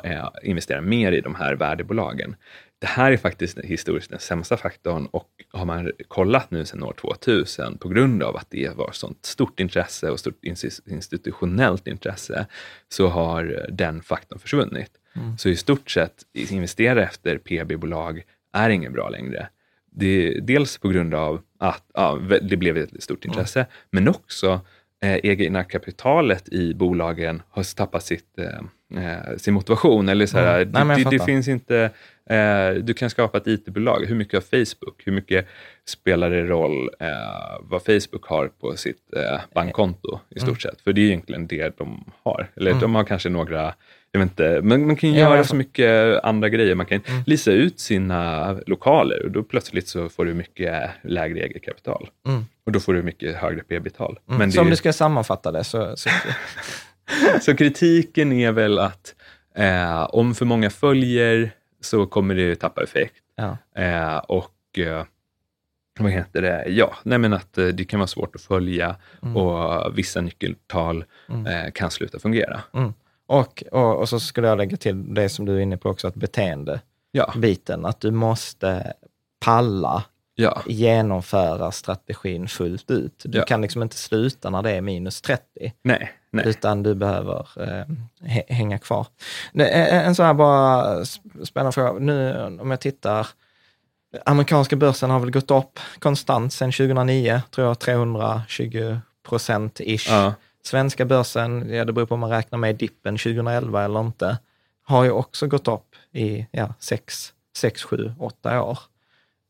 eh, 0.03 0.29
investerar 0.43 0.81
mer 0.81 1.11
i 1.11 1.21
de 1.21 1.35
här 1.35 1.55
värdebolagen. 1.55 2.35
Det 2.79 2.87
här 2.87 3.11
är 3.11 3.17
faktiskt 3.17 3.59
historiskt 3.59 4.09
den 4.09 4.19
sämsta 4.19 4.57
faktorn 4.57 5.05
och 5.05 5.29
har 5.51 5.65
man 5.65 5.91
kollat 6.07 6.51
nu 6.51 6.65
sedan 6.65 6.83
år 6.83 6.93
2000 6.93 7.77
på 7.77 7.89
grund 7.89 8.23
av 8.23 8.35
att 8.35 8.47
det 8.49 8.77
var 8.77 8.91
sånt 8.91 9.25
stort 9.25 9.59
intresse 9.59 10.09
och 10.09 10.19
stort 10.19 10.43
ins- 10.43 10.81
institutionellt 10.89 11.87
intresse 11.87 12.45
så 12.89 13.07
har 13.07 13.67
den 13.69 14.01
faktorn 14.01 14.39
försvunnit. 14.39 14.91
Så 15.37 15.49
i 15.49 15.55
stort 15.55 15.89
sett 15.89 16.23
investera 16.33 17.03
efter 17.03 17.37
PB-bolag 17.37 18.23
är 18.53 18.69
inget 18.69 18.93
bra 18.93 19.09
längre. 19.09 19.49
Det, 19.91 20.39
dels 20.39 20.77
på 20.77 20.89
grund 20.89 21.13
av 21.13 21.41
att 21.59 21.83
ja, 21.93 22.19
det 22.41 22.57
blev 22.57 22.77
ett 22.77 23.03
stort 23.03 23.25
intresse, 23.25 23.65
men 23.91 24.07
också 24.07 24.51
eh, 24.51 24.59
egna 25.13 25.63
kapitalet 25.63 26.49
i 26.49 26.73
bolagen 26.73 27.41
har 27.49 27.75
tappat 27.75 28.03
sitt, 28.03 28.39
eh, 28.39 29.03
eh, 29.05 29.37
sin 29.37 29.53
motivation. 29.53 30.09
Eller 30.09 30.25
så 30.25 30.37
här, 30.37 30.61
Mm. 30.61 30.87
Nej, 30.87 31.03
det, 31.03 31.09
det 31.09 31.25
finns 31.25 31.47
inte, 31.47 31.89
eh, 32.29 32.69
du 32.83 32.93
kan 32.93 33.09
skapa 33.09 33.37
ett 33.37 33.47
IT-bolag. 33.47 34.05
Hur 34.07 34.15
mycket 34.15 34.37
av 34.37 34.41
Facebook? 34.41 35.01
Hur 35.05 35.11
mycket 35.11 35.47
spelar 35.87 36.29
det 36.29 36.43
roll 36.43 36.89
eh, 36.99 37.07
vad 37.61 37.81
Facebook 37.83 38.25
har 38.25 38.47
på 38.47 38.75
sitt 38.77 39.13
eh, 39.15 39.39
bankkonto 39.55 40.19
i 40.29 40.39
Mm. 40.39 40.47
stort 40.47 40.61
sett? 40.61 40.81
För 40.81 40.93
det 40.93 41.01
är 41.01 41.05
egentligen 41.05 41.47
det 41.47 41.77
de 41.77 42.11
har. 42.23 42.47
Eller 42.55 42.73
de 42.73 42.95
har 42.95 43.03
kanske 43.03 43.29
några 43.29 43.73
jag 44.11 44.19
vet 44.19 44.29
inte, 44.29 44.61
men 44.63 44.87
man 44.87 44.95
kan 44.95 45.13
Ja, 45.13 45.19
göra 45.19 45.43
så 45.43 45.55
mycket 45.55 46.19
andra 46.23 46.49
grejer. 46.49 46.75
Man 46.75 46.85
kan 46.85 47.01
Mm. 47.07 47.23
lisa 47.25 47.51
ut 47.51 47.79
sina 47.79 48.51
lokaler 48.67 49.23
och 49.25 49.31
då 49.31 49.43
plötsligt 49.43 49.87
så 49.87 50.09
får 50.09 50.25
du 50.25 50.33
mycket 50.33 50.89
lägre 51.03 51.39
eget 51.39 51.63
kapital. 51.63 52.09
Mm. 52.27 52.45
Och 52.65 52.71
då 52.71 52.79
får 52.79 52.93
du 52.93 53.03
mycket 53.03 53.35
högre 53.35 53.63
p-tal. 53.63 54.19
Mm. 54.29 54.51
Så 54.51 54.61
om 54.61 54.69
du 54.69 54.75
ska 54.75 54.93
sammanfatta 54.93 55.51
det 55.51 55.63
så, 55.63 55.97
så 55.97 56.09
så 57.41 57.55
kritiken 57.55 58.31
är 58.31 58.51
väl 58.51 58.79
att 58.79 59.15
eh, 59.55 60.03
om 60.03 60.35
för 60.35 60.45
många 60.45 60.69
följer 60.69 61.51
så 61.81 62.05
kommer 62.05 62.35
det 62.35 62.55
tappa 62.55 62.83
effekt. 62.83 63.15
ja. 63.35 63.57
Eh, 63.81 64.17
och 64.17 64.79
eh, 64.79 65.03
vad 65.99 66.11
heter 66.11 66.41
det? 66.41 66.63
Ja, 66.67 66.95
nej 67.03 67.17
men 67.17 67.33
att 67.33 67.57
eh, 67.57 67.67
det 67.67 67.85
kan 67.85 67.99
vara 67.99 68.07
svårt 68.07 68.35
att 68.35 68.41
följa 68.41 68.95
Mm. 69.21 69.37
och 69.37 69.97
vissa 69.97 70.21
nyckeltal 70.21 71.05
eh, 71.29 71.71
kan 71.73 71.91
sluta 71.91 72.19
fungera. 72.19 72.61
Mm. 72.73 72.93
Och, 73.27 73.63
och, 73.71 73.97
och 73.99 74.09
så 74.09 74.19
skulle 74.19 74.47
jag 74.47 74.57
lägga 74.57 74.77
till 74.77 75.13
det 75.13 75.29
som 75.29 75.45
du 75.45 75.55
är 75.55 75.59
inne 75.59 75.77
på 75.77 75.89
också, 75.89 76.07
att 76.07 76.15
beteende 76.15 76.81
Ja, 77.11 77.33
biten, 77.37 77.85
att 77.85 77.99
du 78.01 78.11
måste 78.11 78.93
palla 79.45 80.03
ja, 80.35 80.61
genomföra 80.65 81.71
strategin 81.71 82.47
fullt 82.47 82.91
ut. 82.91 83.21
Du 83.25 83.37
Ja. 83.37 83.43
kan 83.45 83.61
liksom 83.61 83.81
inte 83.83 83.97
sluta 83.97 84.49
när 84.49 84.61
det 84.63 84.71
är 84.71 84.81
minus 84.81 85.21
30, 85.21 85.73
nej, 85.81 86.11
nej. 86.31 86.47
utan 86.47 86.83
du 86.83 86.95
behöver 86.95 87.47
eh, 87.55 87.85
hä- 88.21 88.43
hänga 88.53 88.77
kvar. 88.79 89.07
Det 89.53 89.69
är 89.69 90.03
En 90.05 90.15
så 90.15 90.23
här 90.23 90.33
bara 90.33 90.99
sp- 91.01 91.45
spännande 91.45 91.71
fråga. 91.71 91.91
Nu 91.99 92.43
om 92.61 92.71
jag 92.71 92.79
tittar, 92.79 93.27
amerikanska 94.25 94.75
börsen 94.75 95.09
har 95.09 95.19
väl 95.19 95.31
gått 95.31 95.51
upp 95.51 95.79
konstant 95.99 96.53
sedan 96.53 96.71
2009, 96.71 97.41
tror 97.51 97.67
jag 97.67 97.79
320 97.79 98.97
procent-ish. 99.27 100.07
Ja. 100.09 100.33
Svenska 100.63 101.05
börsen, 101.05 101.69
ja, 101.73 101.85
det 101.85 101.93
beror 101.93 102.05
på 102.05 102.13
om 102.13 102.19
man 102.19 102.29
räknar 102.29 102.59
med 102.59 102.75
dippen 102.75 103.17
2011 103.17 103.83
eller 103.85 103.99
inte, 103.99 104.37
har 104.83 105.03
ju 105.03 105.11
också 105.11 105.47
gått 105.47 105.67
upp 105.67 105.95
i 106.11 106.45
ja, 106.51 106.73
6, 106.79 107.33
6 107.57 107.83
7, 107.83 108.13
8 108.19 108.63
år. 108.63 108.79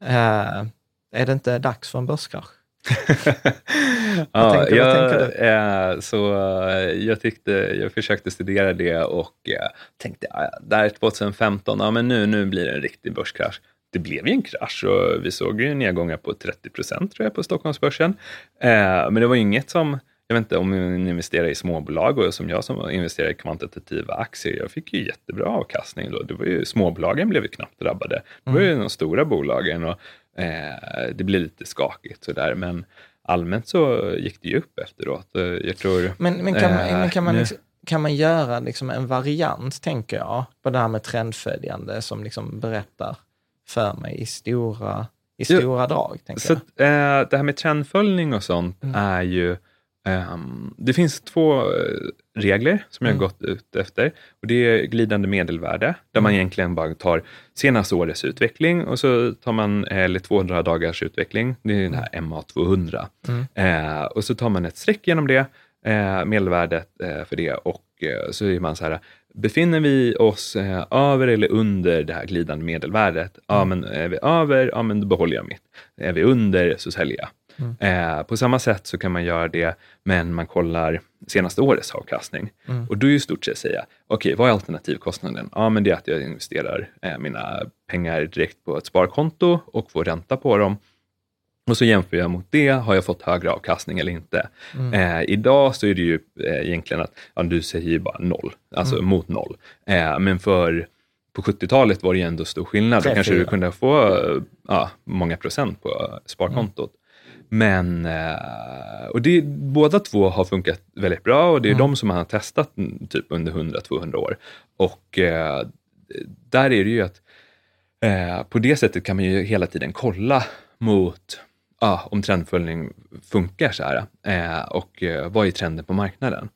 Uh, 0.03 0.67
är 1.11 1.25
det 1.25 1.31
inte 1.31 1.59
dags 1.59 1.91
för 1.91 1.99
en 1.99 2.05
börskrasch? 2.05 2.49
ja, 4.31 4.53
tänker, 4.53 4.75
jag, 4.75 5.93
eh, 5.93 5.99
så, 5.99 6.33
eh, 6.69 6.91
jag, 6.91 7.21
tyckte, 7.21 7.51
jag 7.51 7.91
försökte 7.91 8.31
studera 8.31 8.73
det 8.73 9.03
och 9.03 9.49
eh, 9.49 9.69
tänkte, 9.97 10.27
ja, 10.29 10.49
där 10.61 10.89
2015, 10.89 11.79
ja 11.79 11.91
men 11.91 12.07
nu, 12.07 12.25
nu 12.25 12.45
blir 12.45 12.65
det 12.65 12.71
en 12.71 12.81
riktig 12.81 13.13
börskrasch. 13.13 13.61
Det 13.91 13.99
blev 13.99 14.27
ju 14.27 14.33
en 14.33 14.41
krasch 14.41 14.83
och 14.83 15.25
vi 15.25 15.31
såg 15.31 15.61
ju 15.61 15.73
nedgångar 15.73 16.17
på 16.17 16.33
30 16.33 16.69
procent 16.69 17.11
tror 17.11 17.25
jag 17.25 17.33
på 17.33 17.43
Stockholmsbörsen. 17.43 18.13
Eh, 18.61 18.69
men 19.11 19.15
det 19.15 19.27
var 19.27 19.35
ju 19.35 19.41
inget 19.41 19.69
som, 19.69 19.99
jag 20.27 20.35
vet 20.35 20.41
inte 20.41 20.57
om 20.57 20.69
man 20.69 21.07
investerar 21.07 21.47
i 21.47 21.55
småbolag 21.55 22.17
och 22.17 22.33
som 22.33 22.49
jag 22.49 22.63
som 22.63 22.89
investerar 22.89 23.29
i 23.29 23.33
kvantitativa 23.33 24.13
aktier, 24.13 24.57
jag 24.57 24.71
fick 24.71 24.93
ju 24.93 25.05
jättebra 25.05 25.45
avkastning 25.45 26.11
då. 26.11 26.23
Det 26.23 26.33
var 26.33 26.45
ju, 26.45 26.65
småbolagen 26.65 27.29
blev 27.29 27.43
ju 27.43 27.49
knappt 27.49 27.79
drabbade. 27.79 28.21
Det 28.43 28.51
var 28.51 28.59
ju 28.59 28.67
mm. 28.67 28.79
de 28.79 28.89
stora 28.89 29.25
bolagen 29.25 29.83
och 29.83 29.99
Eh, 30.37 31.15
det 31.15 31.23
blir 31.23 31.39
lite 31.39 31.65
skakigt 31.65 32.23
sådär, 32.23 32.55
men 32.55 32.85
allmänt 33.23 33.67
så 33.67 34.11
gick 34.17 34.41
det 34.41 34.49
ju 34.49 34.57
upp 34.57 34.79
efteråt. 34.79 35.35
Eh, 35.35 35.43
jag 35.43 35.77
tror, 35.77 36.11
men, 36.17 36.33
men, 36.33 36.53
kan, 36.53 36.75
man, 36.75 36.99
men 36.99 37.09
kan, 37.09 37.23
man 37.23 37.37
liksom, 37.37 37.57
kan 37.85 38.01
man 38.01 38.15
göra 38.15 38.59
liksom 38.59 38.89
en 38.89 39.07
variant, 39.07 39.81
tänker 39.81 40.17
jag, 40.17 40.45
på 40.63 40.69
det 40.69 40.79
här 40.79 40.87
med 40.87 41.03
trendföljande 41.03 42.01
som 42.01 42.23
liksom 42.23 42.59
berättar 42.59 43.17
för 43.67 43.93
mig 43.93 44.21
i 44.21 44.25
stora, 44.25 45.07
i 45.37 45.45
stora 45.45 45.83
jo, 45.83 45.87
drag? 45.87 46.19
Tänker 46.25 46.41
så, 46.41 46.59
jag. 46.75 46.87
Eh, 46.87 47.27
det 47.29 47.37
här 47.37 47.43
med 47.43 47.57
trendföljning 47.57 48.33
och 48.33 48.43
sånt 48.43 48.83
mm. 48.83 48.95
är 48.95 49.21
ju 49.21 49.57
det 50.77 50.93
finns 50.93 51.21
två 51.21 51.61
eh, 51.61 51.65
regler 52.35 52.85
som 52.89 53.05
jag 53.05 53.13
har 53.13 53.17
mm. 53.17 53.27
gått 53.27 53.41
ut 53.41 53.75
efter. 53.75 54.11
Och 54.41 54.47
det 54.47 54.53
är 54.53 54.85
glidande 54.85 55.27
medelvärde, 55.27 55.85
där 55.85 56.19
mm. 56.19 56.23
man 56.23 56.33
egentligen 56.33 56.75
bara 56.75 56.93
tar 56.93 57.23
senaste 57.53 57.95
årets 57.95 58.25
utveckling 58.25 58.85
och 58.85 58.99
så 58.99 59.33
tar 59.33 59.51
man, 59.51 59.85
eller 59.85 60.19
200 60.19 60.61
dagars 60.61 61.03
utveckling, 61.03 61.55
det 61.63 61.73
är 61.73 61.83
den 61.83 61.93
här 61.93 62.09
MA200. 62.13 63.05
Mm. 63.27 63.95
Uh, 63.99 64.03
och 64.03 64.23
så 64.23 64.35
tar 64.35 64.49
man 64.49 64.65
ett 64.65 64.77
streck 64.77 65.07
genom 65.07 65.27
det, 65.27 65.45
uh, 65.87 66.25
medelvärdet 66.25 66.89
för 67.27 67.35
det 67.35 67.53
och 67.53 67.81
så 68.31 68.45
är 68.45 68.59
man 68.59 68.75
så 68.75 68.83
här, 68.83 68.99
befinner 69.33 69.79
vi 69.79 70.15
oss 70.15 70.55
över 70.91 71.27
eller 71.27 71.51
under 71.51 72.03
det 72.03 72.13
här 72.13 72.25
glidande 72.25 72.65
medelvärdet? 72.65 73.39
Ja, 73.47 73.61
mm. 73.61 73.79
men 73.79 73.91
är 73.91 74.07
vi 74.07 74.17
över, 74.21 74.69
ja 74.73 74.83
men 74.83 75.01
då 75.01 75.07
behåller 75.07 75.35
jag 75.35 75.47
mitt. 75.47 75.61
Är 75.97 76.13
vi 76.13 76.23
under 76.23 76.75
så 76.77 76.91
säljer 76.91 77.17
jag. 77.17 77.29
Mm. 77.57 77.75
Eh, 77.79 78.23
på 78.23 78.37
samma 78.37 78.59
sätt 78.59 78.87
så 78.87 78.97
kan 78.97 79.11
man 79.11 79.23
göra 79.23 79.47
det, 79.47 79.77
men 80.03 80.33
man 80.33 80.47
kollar 80.47 81.01
senaste 81.27 81.61
årets 81.61 81.91
avkastning. 81.91 82.51
Mm. 82.67 82.87
Och 82.89 82.97
då 82.97 83.07
är 83.07 83.11
ju 83.11 83.19
stort 83.19 83.45
sett 83.45 83.57
säga, 83.57 83.85
okej, 84.07 84.33
okay, 84.33 84.35
vad 84.35 84.49
är 84.49 84.53
alternativkostnaden? 84.53 85.49
Ja, 85.55 85.69
men 85.69 85.83
det 85.83 85.91
är 85.91 85.95
att 85.95 86.07
jag 86.07 86.21
investerar 86.21 86.89
eh, 87.01 87.17
mina 87.17 87.61
pengar 87.89 88.21
direkt 88.21 88.57
på 88.65 88.77
ett 88.77 88.85
sparkonto 88.85 89.59
och 89.65 89.91
får 89.91 90.03
ränta 90.03 90.37
på 90.37 90.57
dem. 90.57 90.77
Och 91.69 91.77
så 91.77 91.85
jämför 91.85 92.17
jag 92.17 92.31
mot 92.31 92.45
det, 92.49 92.69
har 92.69 92.95
jag 92.95 93.05
fått 93.05 93.21
högre 93.21 93.51
avkastning 93.51 93.99
eller 93.99 94.11
inte? 94.11 94.49
Mm. 94.73 94.93
Eh, 94.93 95.29
idag 95.29 95.75
så 95.75 95.87
är 95.87 95.93
det 95.93 96.01
ju 96.01 96.19
eh, 96.39 96.67
egentligen 96.67 97.03
att 97.03 97.11
ja, 97.35 97.43
du 97.43 97.61
säger 97.61 97.89
ju 97.89 97.99
bara 97.99 98.17
noll, 98.19 98.53
alltså 98.75 98.95
mm. 98.95 99.05
mot 99.05 99.27
noll. 99.27 99.57
Eh, 99.85 100.19
men 100.19 100.39
för 100.39 100.87
på 101.33 101.41
70-talet 101.41 102.03
var 102.03 102.13
det 102.13 102.19
ju 102.19 102.25
ändå 102.25 102.45
stor 102.45 102.65
skillnad. 102.65 103.03
Då 103.03 103.13
kanske 103.13 103.33
du 103.33 103.45
kunde 103.45 103.71
få 103.71 104.19
ja, 104.67 104.91
många 105.03 105.37
procent 105.37 105.81
på 105.81 106.19
sparkontot. 106.25 106.91
Mm. 106.93 107.04
Men, 107.49 108.05
eh, 108.05 109.07
och 109.13 109.21
det, 109.21 109.41
båda 109.45 109.99
två 109.99 110.29
har 110.29 110.45
funkat 110.45 110.81
väldigt 110.95 111.23
bra 111.23 111.51
och 111.51 111.61
det 111.61 111.69
är 111.69 111.73
mm. 111.73 111.79
de 111.79 111.95
som 111.95 112.07
man 112.07 112.17
har 112.17 112.25
testat 112.25 112.71
typ 113.09 113.25
under 113.29 113.51
100-200 113.51 114.15
år. 114.15 114.37
Och 114.77 115.19
eh, 115.19 115.67
där 116.49 116.65
är 116.65 116.83
det 116.83 116.89
ju 116.89 117.01
att 117.01 117.21
eh, 118.01 118.43
på 118.43 118.59
det 118.59 118.75
sättet 118.75 119.03
kan 119.03 119.15
man 119.15 119.25
ju 119.25 119.43
hela 119.43 119.67
tiden 119.67 119.93
kolla 119.93 120.43
mot 120.77 121.39
ah, 121.81 121.99
om 122.11 122.21
trendföljning 122.21 122.93
funkar 123.31 123.71
så 123.71 123.83
här 123.83 124.05
och 124.75 125.03
vad 125.29 125.47
är 125.47 125.51
trenden 125.51 125.85
på 125.85 125.93
marknaden. 125.93 126.49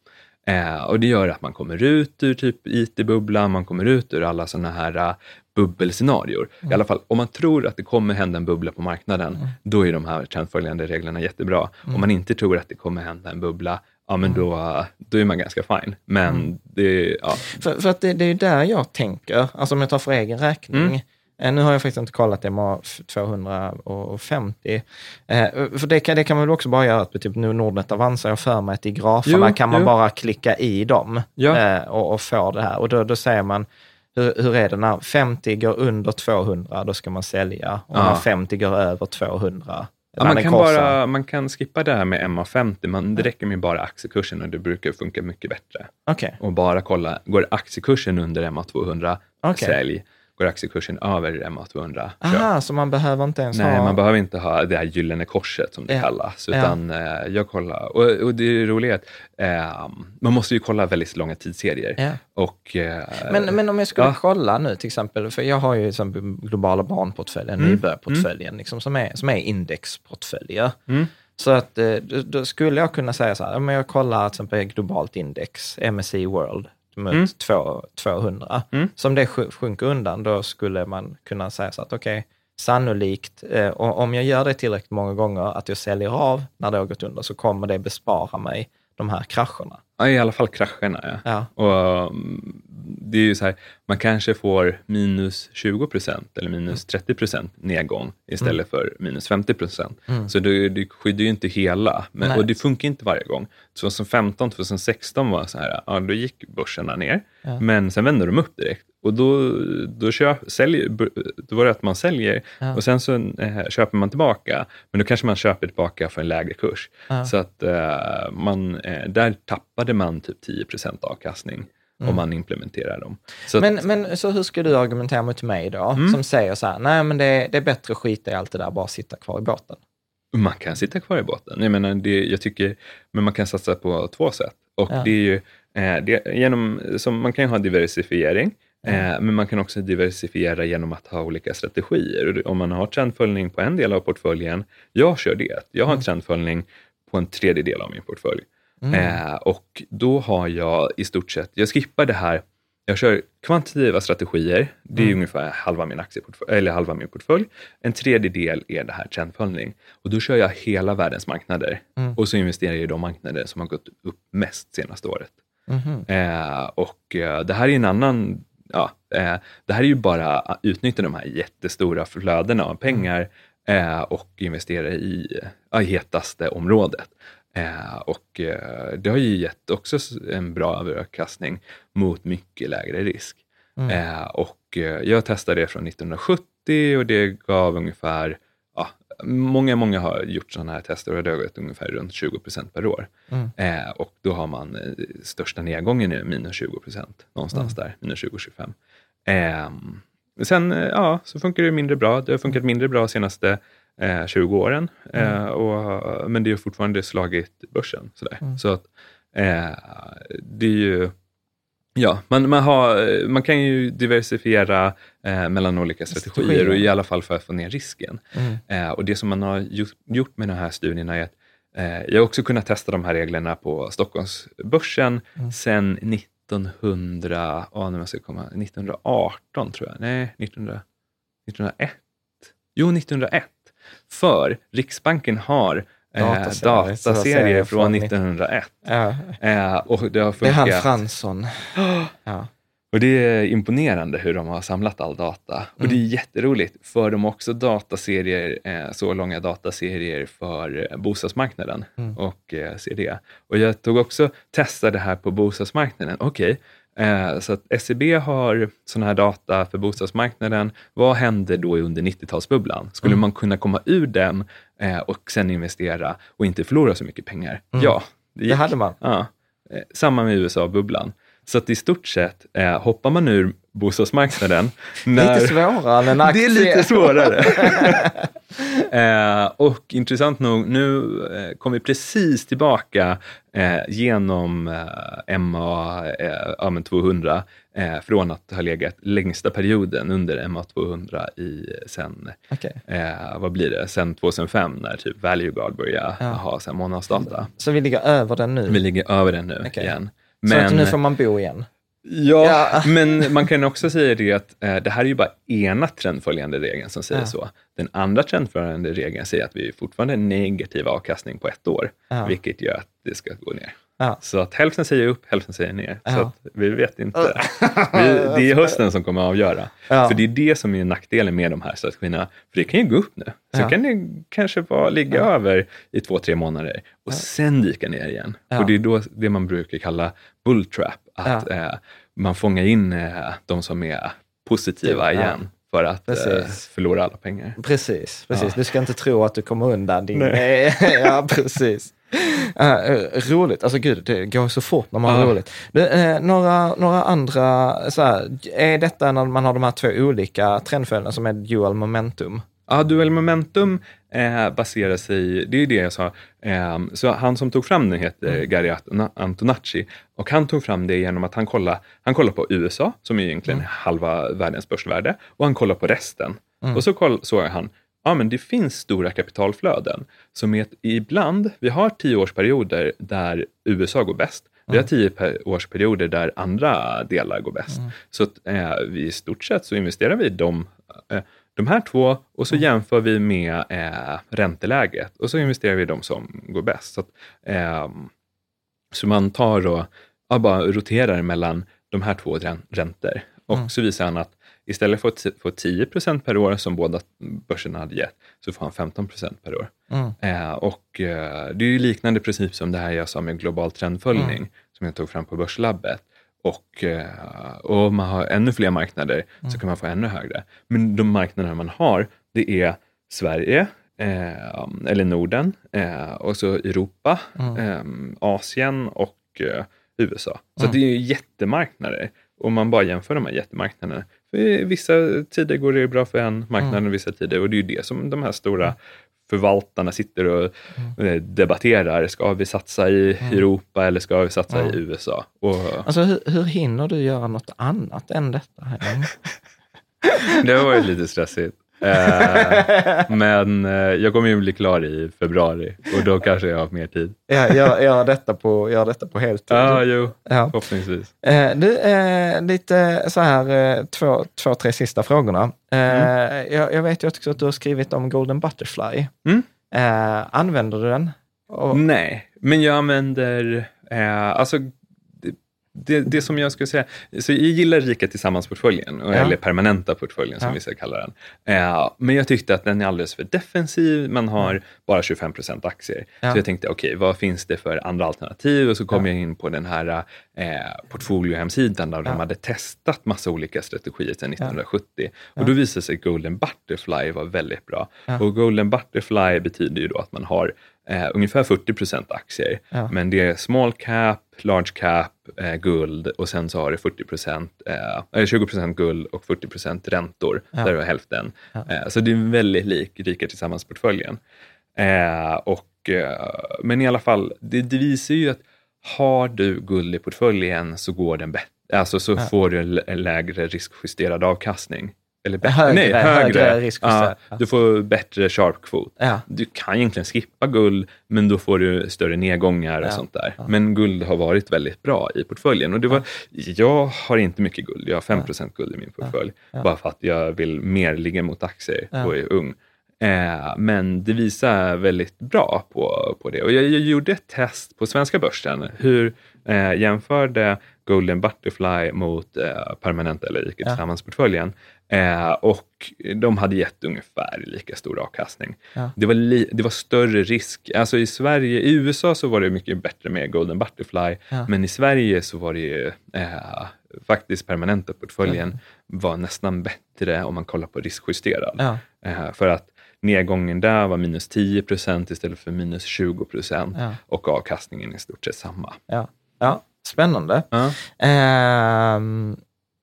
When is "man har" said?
142.58-142.86, 212.50-213.28, 219.30-219.60, 345.00-345.22, 349.26-349.54, 407.96-408.26, 411.54-412.08, 474.10-474.62, 490.12-490.54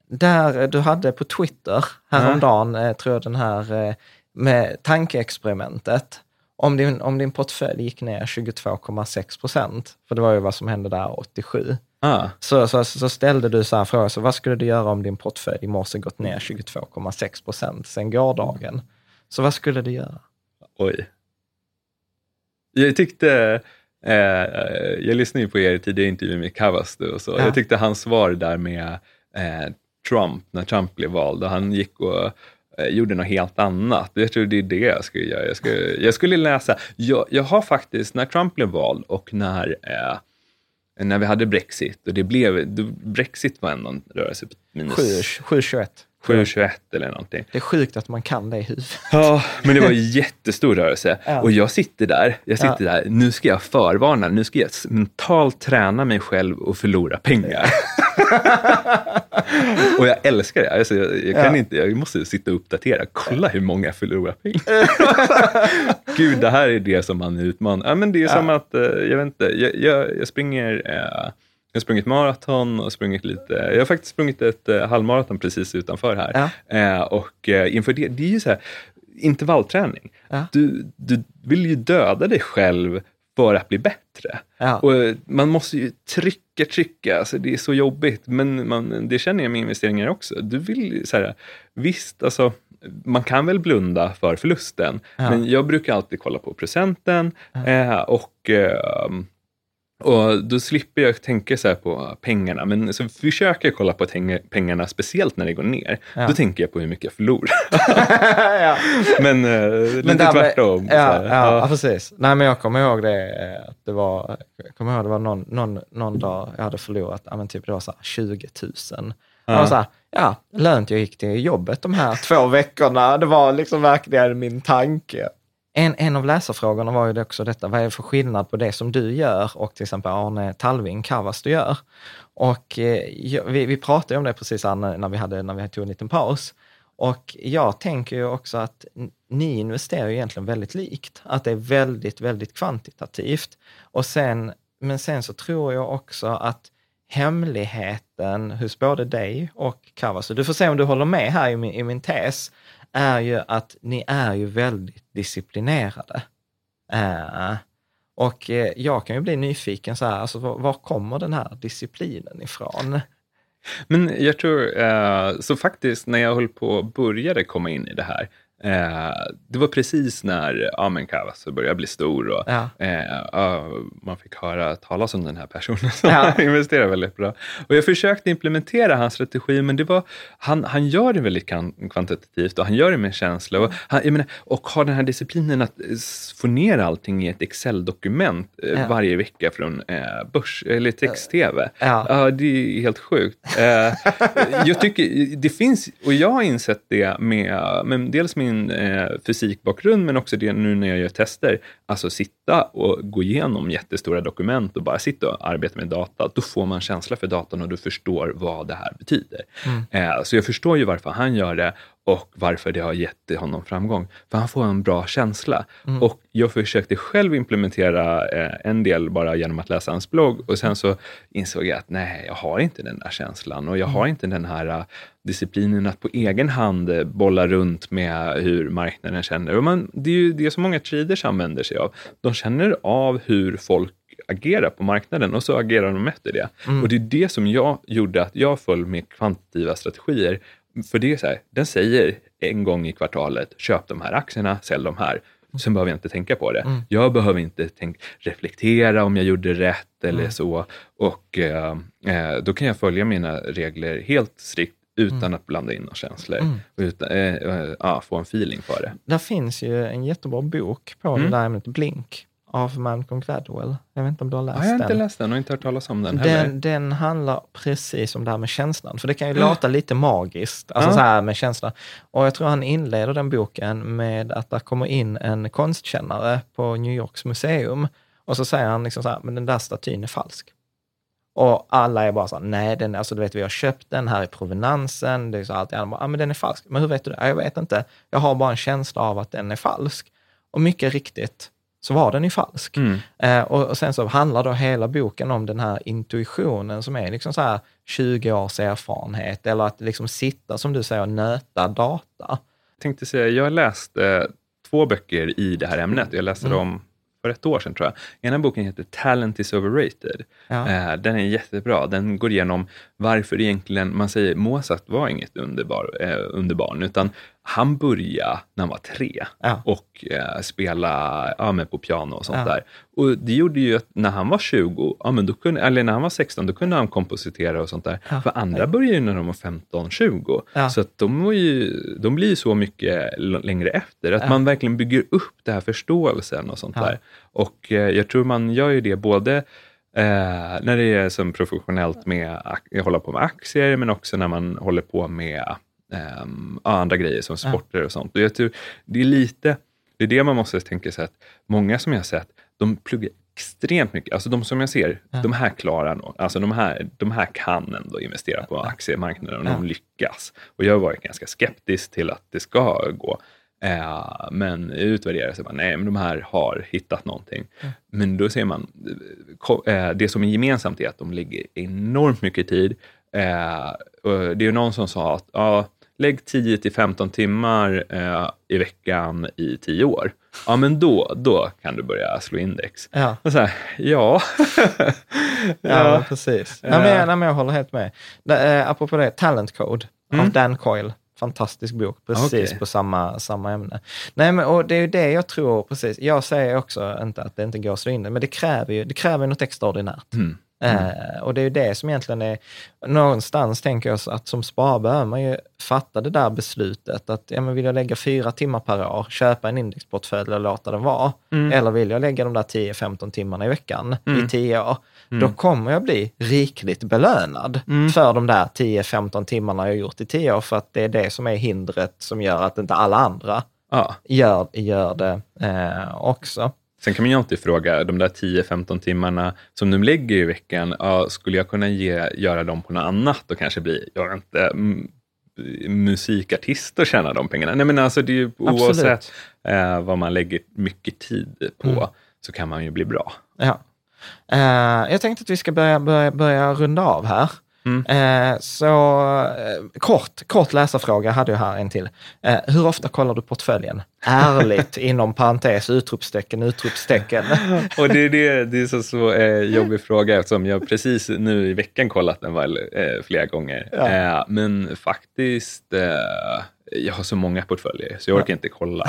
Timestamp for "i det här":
167.89-168.29, 305.41-305.78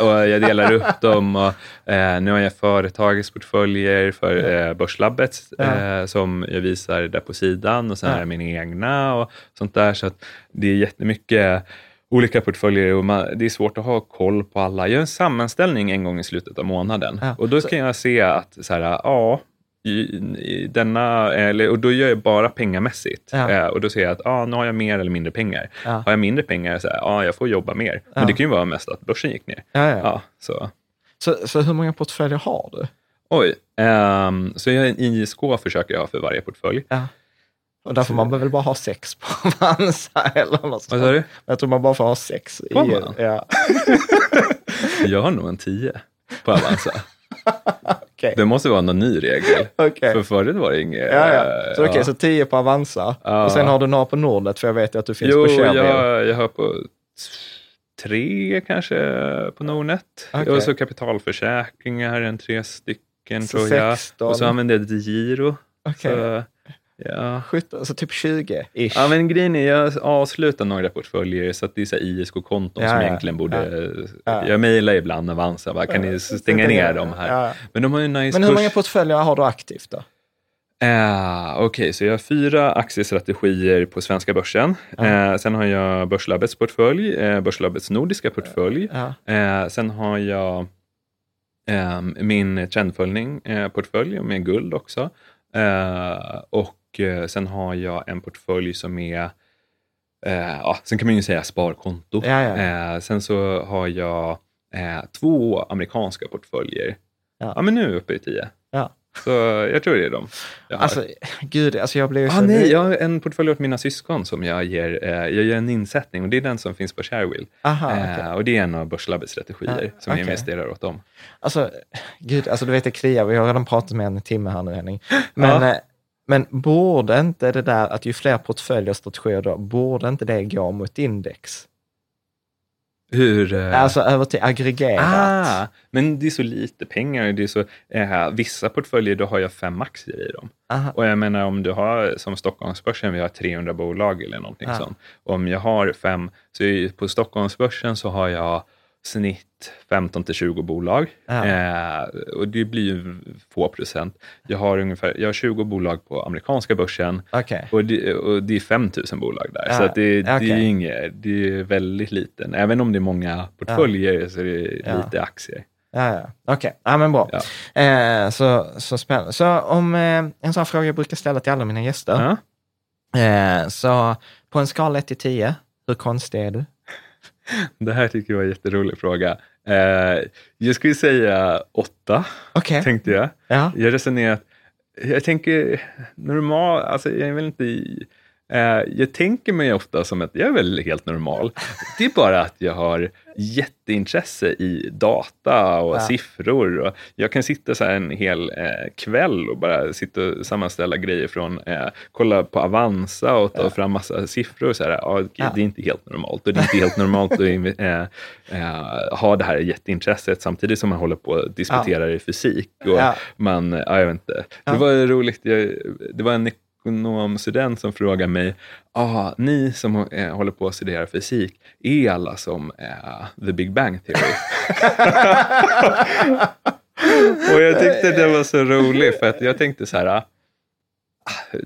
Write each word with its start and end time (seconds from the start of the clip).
Och 0.00 0.06
jag 0.06 0.40
delar 0.42 0.72
upp 0.72 0.84
dem 1.00 1.36
och 1.36 1.52
eh, 1.92 2.20
nu 2.20 2.30
har 2.30 2.38
jag 2.38 2.52
företagets 2.56 3.30
portföljer 3.30 4.12
för 4.12 4.66
eh, 4.68 4.74
Börslabbet 4.74 5.36
eh, 5.58 6.04
som 6.06 6.46
jag 6.48 6.60
visar 6.60 7.02
där 7.02 7.20
på 7.20 7.34
sidan 7.34 7.90
och 7.90 7.98
sen 7.98 8.10
har 8.10 8.18
jag 8.18 8.28
mina 8.28 8.44
egna 8.44 9.14
och 9.14 9.30
sånt 9.58 9.74
där. 9.74 9.94
Så 9.94 10.06
att 10.06 10.24
det 10.52 10.66
är 10.66 10.74
jättemycket 10.74 11.64
olika 12.10 12.40
portföljer 12.40 12.94
och 12.94 13.04
man, 13.04 13.38
det 13.38 13.44
är 13.44 13.48
svårt 13.50 13.78
att 13.78 13.84
ha 13.84 14.00
koll 14.00 14.44
på 14.44 14.60
alla. 14.60 14.82
Jag 14.82 14.92
gör 14.92 15.00
en 15.00 15.06
sammanställning 15.06 15.90
en 15.90 16.04
gång 16.04 16.18
i 16.18 16.24
slutet 16.24 16.58
av 16.58 16.64
månaden 16.64 17.20
och 17.38 17.48
då 17.48 17.60
kan 17.60 17.78
jag 17.78 17.96
se 17.96 18.20
att 18.20 18.58
så 18.60 18.74
här, 18.74 18.80
ja, 18.80 19.40
i, 19.84 19.90
i 20.38 20.70
denna, 20.70 21.34
eller, 21.34 21.70
och 21.70 21.78
då 21.78 21.92
gör 21.92 22.08
jag 22.08 22.18
bara 22.18 22.48
pengamässigt. 22.48 23.30
Ja. 23.32 23.50
Eh, 23.50 23.66
och 23.66 23.80
då 23.80 23.90
ser 23.90 24.00
jag 24.00 24.12
att 24.12 24.26
ah, 24.26 24.44
nu 24.44 24.56
har 24.56 24.66
jag 24.66 24.74
mer 24.74 24.98
eller 24.98 25.10
mindre 25.10 25.30
pengar. 25.30 25.70
Ja. 25.84 25.90
Har 25.90 26.12
jag 26.12 26.18
mindre 26.18 26.44
pengar, 26.44 26.78
så 26.78 26.88
här, 26.88 27.00
ah, 27.02 27.24
jag 27.24 27.34
får 27.34 27.48
jobba 27.48 27.74
mer. 27.74 28.02
Ja. 28.04 28.10
Men 28.14 28.26
det 28.26 28.32
kan 28.32 28.44
ju 28.44 28.50
vara 28.50 28.64
mest 28.64 28.88
att 28.88 29.00
börsen 29.00 29.30
gick 29.30 29.46
ner. 29.46 29.64
Ja, 29.72 30.22
så. 30.40 30.70
Så, 31.18 31.48
så 31.48 31.60
hur 31.60 31.72
många 31.72 31.92
portföljer 31.92 32.38
har 32.38 32.68
du? 32.72 32.86
Oj, 33.30 33.54
ehm, 33.76 34.52
så 34.56 34.70
jag, 34.70 34.88
en 34.88 34.98
ISK 34.98 35.40
försöker 35.62 35.94
jag 35.94 36.00
ha 36.00 36.06
för 36.06 36.20
varje 36.20 36.40
portfölj. 36.40 36.84
Och 37.84 37.94
där 37.94 38.02
får 38.02 38.14
man 38.14 38.30
väl 38.30 38.50
bara 38.50 38.62
ha 38.62 38.74
sex 38.74 39.14
på 39.14 39.26
Avanza 39.48 40.20
eller 40.34 40.68
något 40.68 40.82
sånt. 40.82 40.90
Vad 40.90 41.00
sa 41.00 41.12
du? 41.12 41.22
Jag 41.46 41.58
tror 41.58 41.68
man 41.68 41.82
bara 41.82 41.94
får 41.94 42.04
ha 42.04 42.16
sex. 42.16 42.62
Får 42.72 42.84
man? 42.84 43.14
Ja. 43.18 43.46
Jag 45.06 45.22
har 45.22 45.30
nog 45.30 45.48
en 45.48 45.56
10 45.56 45.92
på 46.44 46.52
Avanza. 46.52 46.92
Okej. 48.18 48.34
Det 48.36 48.44
måste 48.44 48.68
vara 48.68 48.80
någon 48.80 48.98
ny 48.98 49.16
regel. 49.18 49.66
Okej. 49.76 50.12
För 50.12 50.22
förut 50.22 50.56
var 50.56 50.70
det 50.72 50.80
inget. 50.80 51.12
Ja, 51.12 51.34
ja. 51.34 51.74
Så 51.76 51.84
eh, 51.84 51.90
okej, 51.90 52.04
så 52.04 52.14
10 52.14 52.44
på 52.44 52.56
Avanza. 52.56 53.16
Ja. 53.24 53.44
Och 53.44 53.52
sen 53.52 53.66
har 53.66 53.78
du 53.78 53.86
några 53.86 54.04
på 54.04 54.16
Nordnet, 54.16 54.58
för 54.58 54.66
jag 54.66 54.74
vet 54.74 54.94
ju 54.94 54.98
att 54.98 55.06
du 55.06 55.14
finns 55.14 55.30
Jo, 55.34 55.44
på 55.44 55.50
Shareville. 55.50 55.84
jag, 55.84 56.26
jag 56.26 56.34
har 56.36 56.48
på 56.48 56.74
tre 58.02 58.60
kanske 58.66 58.96
på 59.56 59.64
Nordnet. 59.64 60.02
Okej. 60.32 60.52
Och 60.52 60.62
så 60.62 60.74
kapitalförsäkringar, 60.74 62.20
en 62.20 62.38
tre 62.38 62.64
stycken 62.64 63.42
Så 63.46 63.58
tror 63.58 63.74
jag. 63.74 63.98
16. 63.98 64.28
Och 64.28 64.36
så 64.36 64.44
använder 64.44 64.74
jag 64.78 64.84
giro. 64.84 65.56
Okej. 65.88 66.12
Så, 66.12 66.42
ja. 67.04 67.42
17, 67.46 67.86
så 67.86 67.94
typ 67.94 68.10
20-ish. 68.10 68.92
ja, 68.94 69.08
men 69.08 69.28
grejen 69.28 69.56
är 69.56 69.68
jag 69.68 69.92
avslutar 70.02 70.64
några 70.64 70.88
portföljer 70.90 71.52
så 71.52 71.64
att 71.66 71.74
det 71.74 71.80
är 71.82 71.86
så 71.86 71.96
ISK-konton 71.96 72.82
Ja, 72.82 72.88
som 72.88 72.98
ja. 73.00 73.02
egentligen 73.06 73.36
borde... 73.36 73.90
Ja. 74.24 74.48
Jag 74.48 74.60
mejlar 74.60 74.94
ibland 74.94 75.30
Avanza, 75.30 75.74
bara, 75.74 75.86
kan 75.86 76.00
ni 76.02 76.20
stänga 76.20 76.66
ner 76.68 76.92
dem 76.94 77.12
här? 77.12 77.28
Ja. 77.44 77.52
Men 77.72 77.82
de 77.82 77.92
har 77.92 78.00
ju 78.00 78.08
nice 78.08 78.38
Men 78.38 78.42
hur 78.42 78.50
kurs. 78.50 78.58
många 78.60 78.70
portföljer 78.70 79.16
har 79.16 79.36
du 79.36 79.44
aktivt 79.44 79.90
då? 79.90 80.02
Eh, 80.86 81.58
Okej, 81.60 81.92
så 81.92 82.04
jag 82.04 82.12
har 82.12 82.18
fyra 82.18 82.72
aktiestrategier 82.72 83.86
på 83.86 84.00
svenska 84.00 84.34
börsen. 84.34 84.74
Eh, 84.98 85.36
sen 85.36 85.54
har 85.54 85.64
jag 85.64 86.08
Börslabbets 86.08 86.54
portfölj, 86.54 87.14
eh, 87.14 87.40
Börslabbets 87.40 87.90
nordiska 87.90 88.30
portfölj. 88.30 88.88
Sen 89.68 89.90
har 89.90 90.18
jag 90.18 90.66
eh, 91.70 92.00
min 92.20 92.68
trendföljning-portfölj 92.70 94.20
med 94.20 94.44
guld 94.44 94.74
också. 94.74 95.10
Och 96.50 96.74
sen 97.28 97.46
har 97.46 97.74
jag 97.74 98.08
en 98.08 98.20
portfölj 98.20 98.74
som 98.74 98.98
är, 98.98 99.30
eh, 100.26 100.58
ja, 100.62 100.78
sen 100.84 100.98
kan 100.98 101.06
man 101.06 101.16
ju 101.16 101.22
säga 101.22 101.42
sparkonto. 101.42 102.22
Ja, 102.24 102.42
ja. 102.42 102.56
Eh, 102.94 103.00
sen 103.00 103.20
så 103.22 103.62
har 103.64 103.88
jag 103.88 104.38
eh, 104.74 105.04
två 105.20 105.62
amerikanska 105.62 106.28
portföljer. 106.28 106.96
Ja. 107.38 107.52
Ja. 107.56 107.62
men 107.62 107.74
nu 107.74 107.84
är 107.84 107.88
vi 107.88 107.96
uppe 107.96 108.12
i 108.14 108.18
tio. 108.18 108.48
Ja. 108.70 108.94
Så 109.24 109.30
jag 109.72 109.82
tror 109.82 109.94
det 109.94 110.06
är 110.06 110.10
dem 110.10 110.28
jag. 110.68 110.80
Alltså, 110.80 111.04
gud, 111.40 111.76
alltså 111.76 111.98
jag 111.98 112.10
blev 112.10 112.24
ju 112.24 112.30
så... 112.30 112.36
Ah, 112.36 112.40
nej, 112.40 112.70
jag 112.70 112.84
har 112.84 112.96
en 112.96 113.20
portfölj 113.20 113.50
åt 113.50 113.58
mina 113.58 113.78
syskon 113.78 114.24
som 114.24 114.44
jag 114.44 114.64
ger. 114.64 115.04
Eh, 115.04 115.10
jag 115.10 115.44
gör 115.44 115.56
en 115.56 115.68
insättning 115.68 116.22
och 116.22 116.28
det 116.28 116.36
är 116.36 116.40
den 116.40 116.58
som 116.58 116.74
finns 116.74 116.92
på 116.92 117.02
Shareville. 117.02 117.46
Aha, 117.62 117.90
eh, 117.92 118.12
okej. 118.12 118.32
Och 118.32 118.44
det 118.44 118.56
är 118.56 118.62
en 118.62 118.74
av 118.74 118.86
Börslabbets 118.86 119.32
strategier 119.32 119.82
Ja, 119.82 119.90
som 120.00 120.10
jag 120.10 120.12
okej. 120.12 120.20
investerar 120.20 120.68
åt 120.68 120.80
dem. 120.80 121.00
Alltså, 121.40 121.70
gud, 122.18 122.48
alltså 122.48 122.66
du 122.66 122.72
vet 122.72 122.84
det 122.84 122.90
kliar. 122.90 123.24
Vi 123.24 123.36
har 123.36 123.46
redan 123.46 123.64
pratat 123.64 123.92
med 123.92 124.06
en 124.06 124.20
timme 124.20 124.50
här 124.50 124.62
nu 124.62 124.72
Henning. 124.72 125.02
Men, 125.34 125.62
Ja. 125.62 125.74
Men 126.28 126.46
borde 126.50 127.20
inte 127.20 127.52
det 127.52 127.62
där 127.62 127.88
att 127.88 128.06
ju 128.06 128.12
fler 128.12 128.38
portföljer 128.38 128.90
och 128.90 128.96
strategier 128.96 129.42
då, 129.42 129.56
borde 129.56 130.08
inte 130.08 130.24
det 130.24 130.44
gå 130.44 130.72
mot 130.72 130.98
index? 130.98 131.68
Hur... 133.12 133.54
eh, 133.54 133.82
Alltså 133.82 134.00
över 134.00 134.24
till 134.24 134.42
aggregerat. 134.42 135.04
ah, 135.06 135.66
men 135.90 136.18
det 136.18 136.26
är 136.26 136.30
så 136.30 136.42
lite 136.42 136.86
pengar. 136.86 137.32
Det 137.32 137.42
är 137.42 137.46
så, 137.46 137.64
eh, 137.88 138.30
vissa 138.30 138.68
portföljer, 138.68 139.14
då 139.14 139.26
har 139.26 139.38
jag 139.38 139.52
fem 139.52 139.82
aktier 139.82 140.28
i 140.28 140.32
dem. 140.32 140.48
Aha. 140.72 140.90
Och 140.94 141.06
jag 141.06 141.18
menar 141.18 141.44
om 141.44 141.62
du 141.62 141.72
har, 141.72 142.14
som 142.16 142.36
Stockholmsbörsen, 142.36 143.12
vi 143.12 143.20
har 143.20 143.28
300 143.28 143.74
bolag 143.74 144.22
eller 144.22 144.40
någonting 144.40 144.68
Ja. 144.68 144.74
sånt. 144.78 144.98
Om 145.24 145.48
jag 145.48 145.60
har 145.60 145.92
fem, 145.92 146.30
så 146.52 146.64
på 146.96 147.08
Stockholmsbörsen 147.08 147.96
så 147.96 148.08
har 148.10 148.28
jag 148.28 148.62
snitt 149.10 149.72
15 149.88 150.24
till 150.24 150.34
20 150.34 150.62
bolag. 150.62 151.06
Ja. 151.26 151.44
Eh, 151.46 152.02
och 152.36 152.48
det 152.48 152.64
blir 152.64 152.82
ju 152.82 153.14
få 153.54 153.68
procent. 153.68 154.16
Jag 154.46 154.58
har 154.58 154.78
ungefär 154.78 155.14
jag 155.18 155.28
har 155.28 155.32
20 155.32 155.64
bolag 155.64 156.04
på 156.08 156.22
amerikanska 156.22 156.74
börsen 156.74 157.22
Okej. 157.32 157.68
och 157.72 157.84
det, 157.84 158.14
och 158.14 158.42
det 158.42 158.56
är 158.56 158.60
5 158.60 158.90
000 159.12 159.20
bolag 159.20 159.46
där. 159.54 159.66
Ja, 159.68 159.74
Så 159.76 159.82
det, 159.94 160.22
det, 160.22 160.36
okej. 160.36 160.50
är 160.50 160.56
inget, 160.56 161.22
det 161.22 161.48
är 161.48 161.62
väldigt 161.62 162.10
liten. 162.12 162.54
Även 162.54 162.80
om 162.80 162.92
det 162.92 162.98
är 162.98 163.00
många 163.00 163.48
portföljer 163.58 164.28
så 164.28 164.40
är 164.40 164.44
det 164.44 164.82
Ja. 164.86 164.96
lite 165.04 165.22
aktier. 165.22 165.64
Ja, 165.92 166.14
ja. 166.14 166.54
Okej, 166.54 166.72
ja, 166.84 166.96
men 166.96 167.12
bra. 167.12 167.30
Ja. 167.74 167.82
Eh, 167.82 168.30
så, 168.30 168.66
så 168.76 168.98
spännande. 168.98 169.32
Så 169.32 169.58
om 169.60 169.94
eh, 169.94 170.24
en 170.40 170.52
sån 170.52 170.66
fråga 170.66 170.86
jag 170.86 170.94
brukar 170.94 171.16
ställa 171.16 171.40
till 171.40 171.52
alla 171.52 171.64
mina 171.64 171.82
gäster. 171.82 172.36
Ja. 173.12 173.20
Eh, 173.20 173.68
så 173.68 174.16
på 174.50 174.58
en 174.58 174.66
skala 174.66 174.98
1 174.98 175.06
till 175.06 175.16
10, 175.16 175.54
hur 175.86 175.94
konstig 175.94 176.40
är 176.40 176.50
du? 176.50 176.64
Det 177.78 177.92
här 177.92 178.08
tycker 178.08 178.32
jag 178.32 178.38
var 178.38 178.44
en 178.44 178.50
jätterolig 178.50 178.98
fråga. 178.98 179.38
Eh, 179.66 180.24
jag 180.58 180.74
skulle 180.74 180.94
säga 180.94 181.62
åtta, 181.72 182.24
Okej. 182.52 182.82
tänkte 182.82 183.10
jag. 183.10 183.28
Ja. 183.48 183.72
Jag 183.76 183.94
resonerar 183.94 184.38
jag 185.02 185.24
tänker 185.24 185.82
normal, 186.14 186.82
alltså 186.82 187.10
jag 187.10 187.28
är 187.28 187.32
väl 187.32 187.44
inte 187.44 187.64
i, 187.64 188.06
jag 188.96 189.12
tänker 189.14 189.52
mig 189.52 189.72
ofta 189.72 190.04
som 190.04 190.22
att 190.22 190.30
jag 190.32 190.48
är 190.48 190.52
väl 190.52 190.78
helt 190.84 191.06
normal. 191.06 191.52
Det 191.98 192.04
är 192.04 192.10
bara 192.14 192.40
att 192.40 192.54
jag 192.58 192.74
har 192.74 193.10
jätteintresse 193.36 194.46
i 194.48 194.88
data 194.92 195.80
och 195.80 195.96
Ja. 195.96 196.00
siffror. 196.00 196.78
Och 196.78 196.96
jag 197.14 197.32
kan 197.32 197.42
sitta 197.42 197.74
så 197.74 197.84
en 197.84 198.10
hel 198.10 198.50
eh, 198.50 198.92
kväll 198.94 199.48
och 199.48 199.58
bara 199.58 199.92
sitta 199.92 200.22
och 200.28 200.46
sammanställa 200.46 200.96
grejer 200.96 201.28
från, 201.28 201.58
eh, 201.58 201.88
kolla 202.12 202.42
på 202.42 202.60
Avanza 202.60 203.34
och 203.36 203.52
ta 203.54 203.70
fram 203.70 203.90
massa 203.90 204.26
siffror. 204.26 204.68
Och 204.68 204.76
så 204.76 204.84
här, 204.84 204.90
ja, 204.90 205.20
okej, 205.20 205.28
Ja. 205.34 205.52
Det 205.54 205.60
är 205.60 205.64
inte 205.64 205.82
helt 205.82 206.06
normalt 206.10 206.46
och 206.46 206.52
det 206.52 206.60
är 206.60 206.62
inte 206.62 206.76
helt 206.76 206.96
normalt 206.96 207.32
att 207.32 207.40
eh, 207.40 208.00
eh, 208.50 209.18
ha 209.18 209.36
det 209.36 209.44
här 209.44 209.56
jätteintresset 209.58 210.42
samtidigt 210.42 210.78
som 210.78 210.88
man 210.88 210.98
håller 210.98 211.16
på 211.16 211.30
och 211.30 211.50
disputerar 211.54 212.08
i 212.10 212.18
fysik. 212.18 212.70
Och 212.84 212.90
Ja. 212.90 213.14
man, 213.36 213.72
ja, 213.72 213.98
jag 213.98 214.06
vet 214.06 214.12
inte. 214.14 214.44
Ja. 214.64 214.72
Det 214.72 214.78
var 214.78 215.06
roligt, 215.06 215.40
jag, 215.42 215.68
det 216.14 216.22
var 216.22 216.32
en 216.32 216.44
ekonomstudent 216.88 217.80
som 217.80 217.92
frågade 217.92 218.26
mig, 218.32 218.54
ah, 218.92 219.32
ni 219.38 219.72
som 219.72 220.06
eh, 220.12 220.36
håller 220.36 220.52
på 220.52 220.66
att 220.66 220.74
studera 220.74 221.06
fysik, 221.06 221.54
är 221.84 222.10
alla 222.10 222.36
som 222.36 222.72
eh, 222.78 223.44
the 223.46 223.52
big 223.52 223.72
bang 223.72 224.00
theory? 224.04 224.32
och 227.54 227.62
jag 227.62 227.78
tyckte 227.80 228.12
det 228.12 228.28
var 228.28 228.44
så 228.44 228.58
roligt, 228.64 229.18
för 229.18 229.28
att 229.28 229.40
jag 229.40 229.58
tänkte 229.58 229.86
så 229.86 229.96
här, 229.96 230.06
ah, 230.06 230.22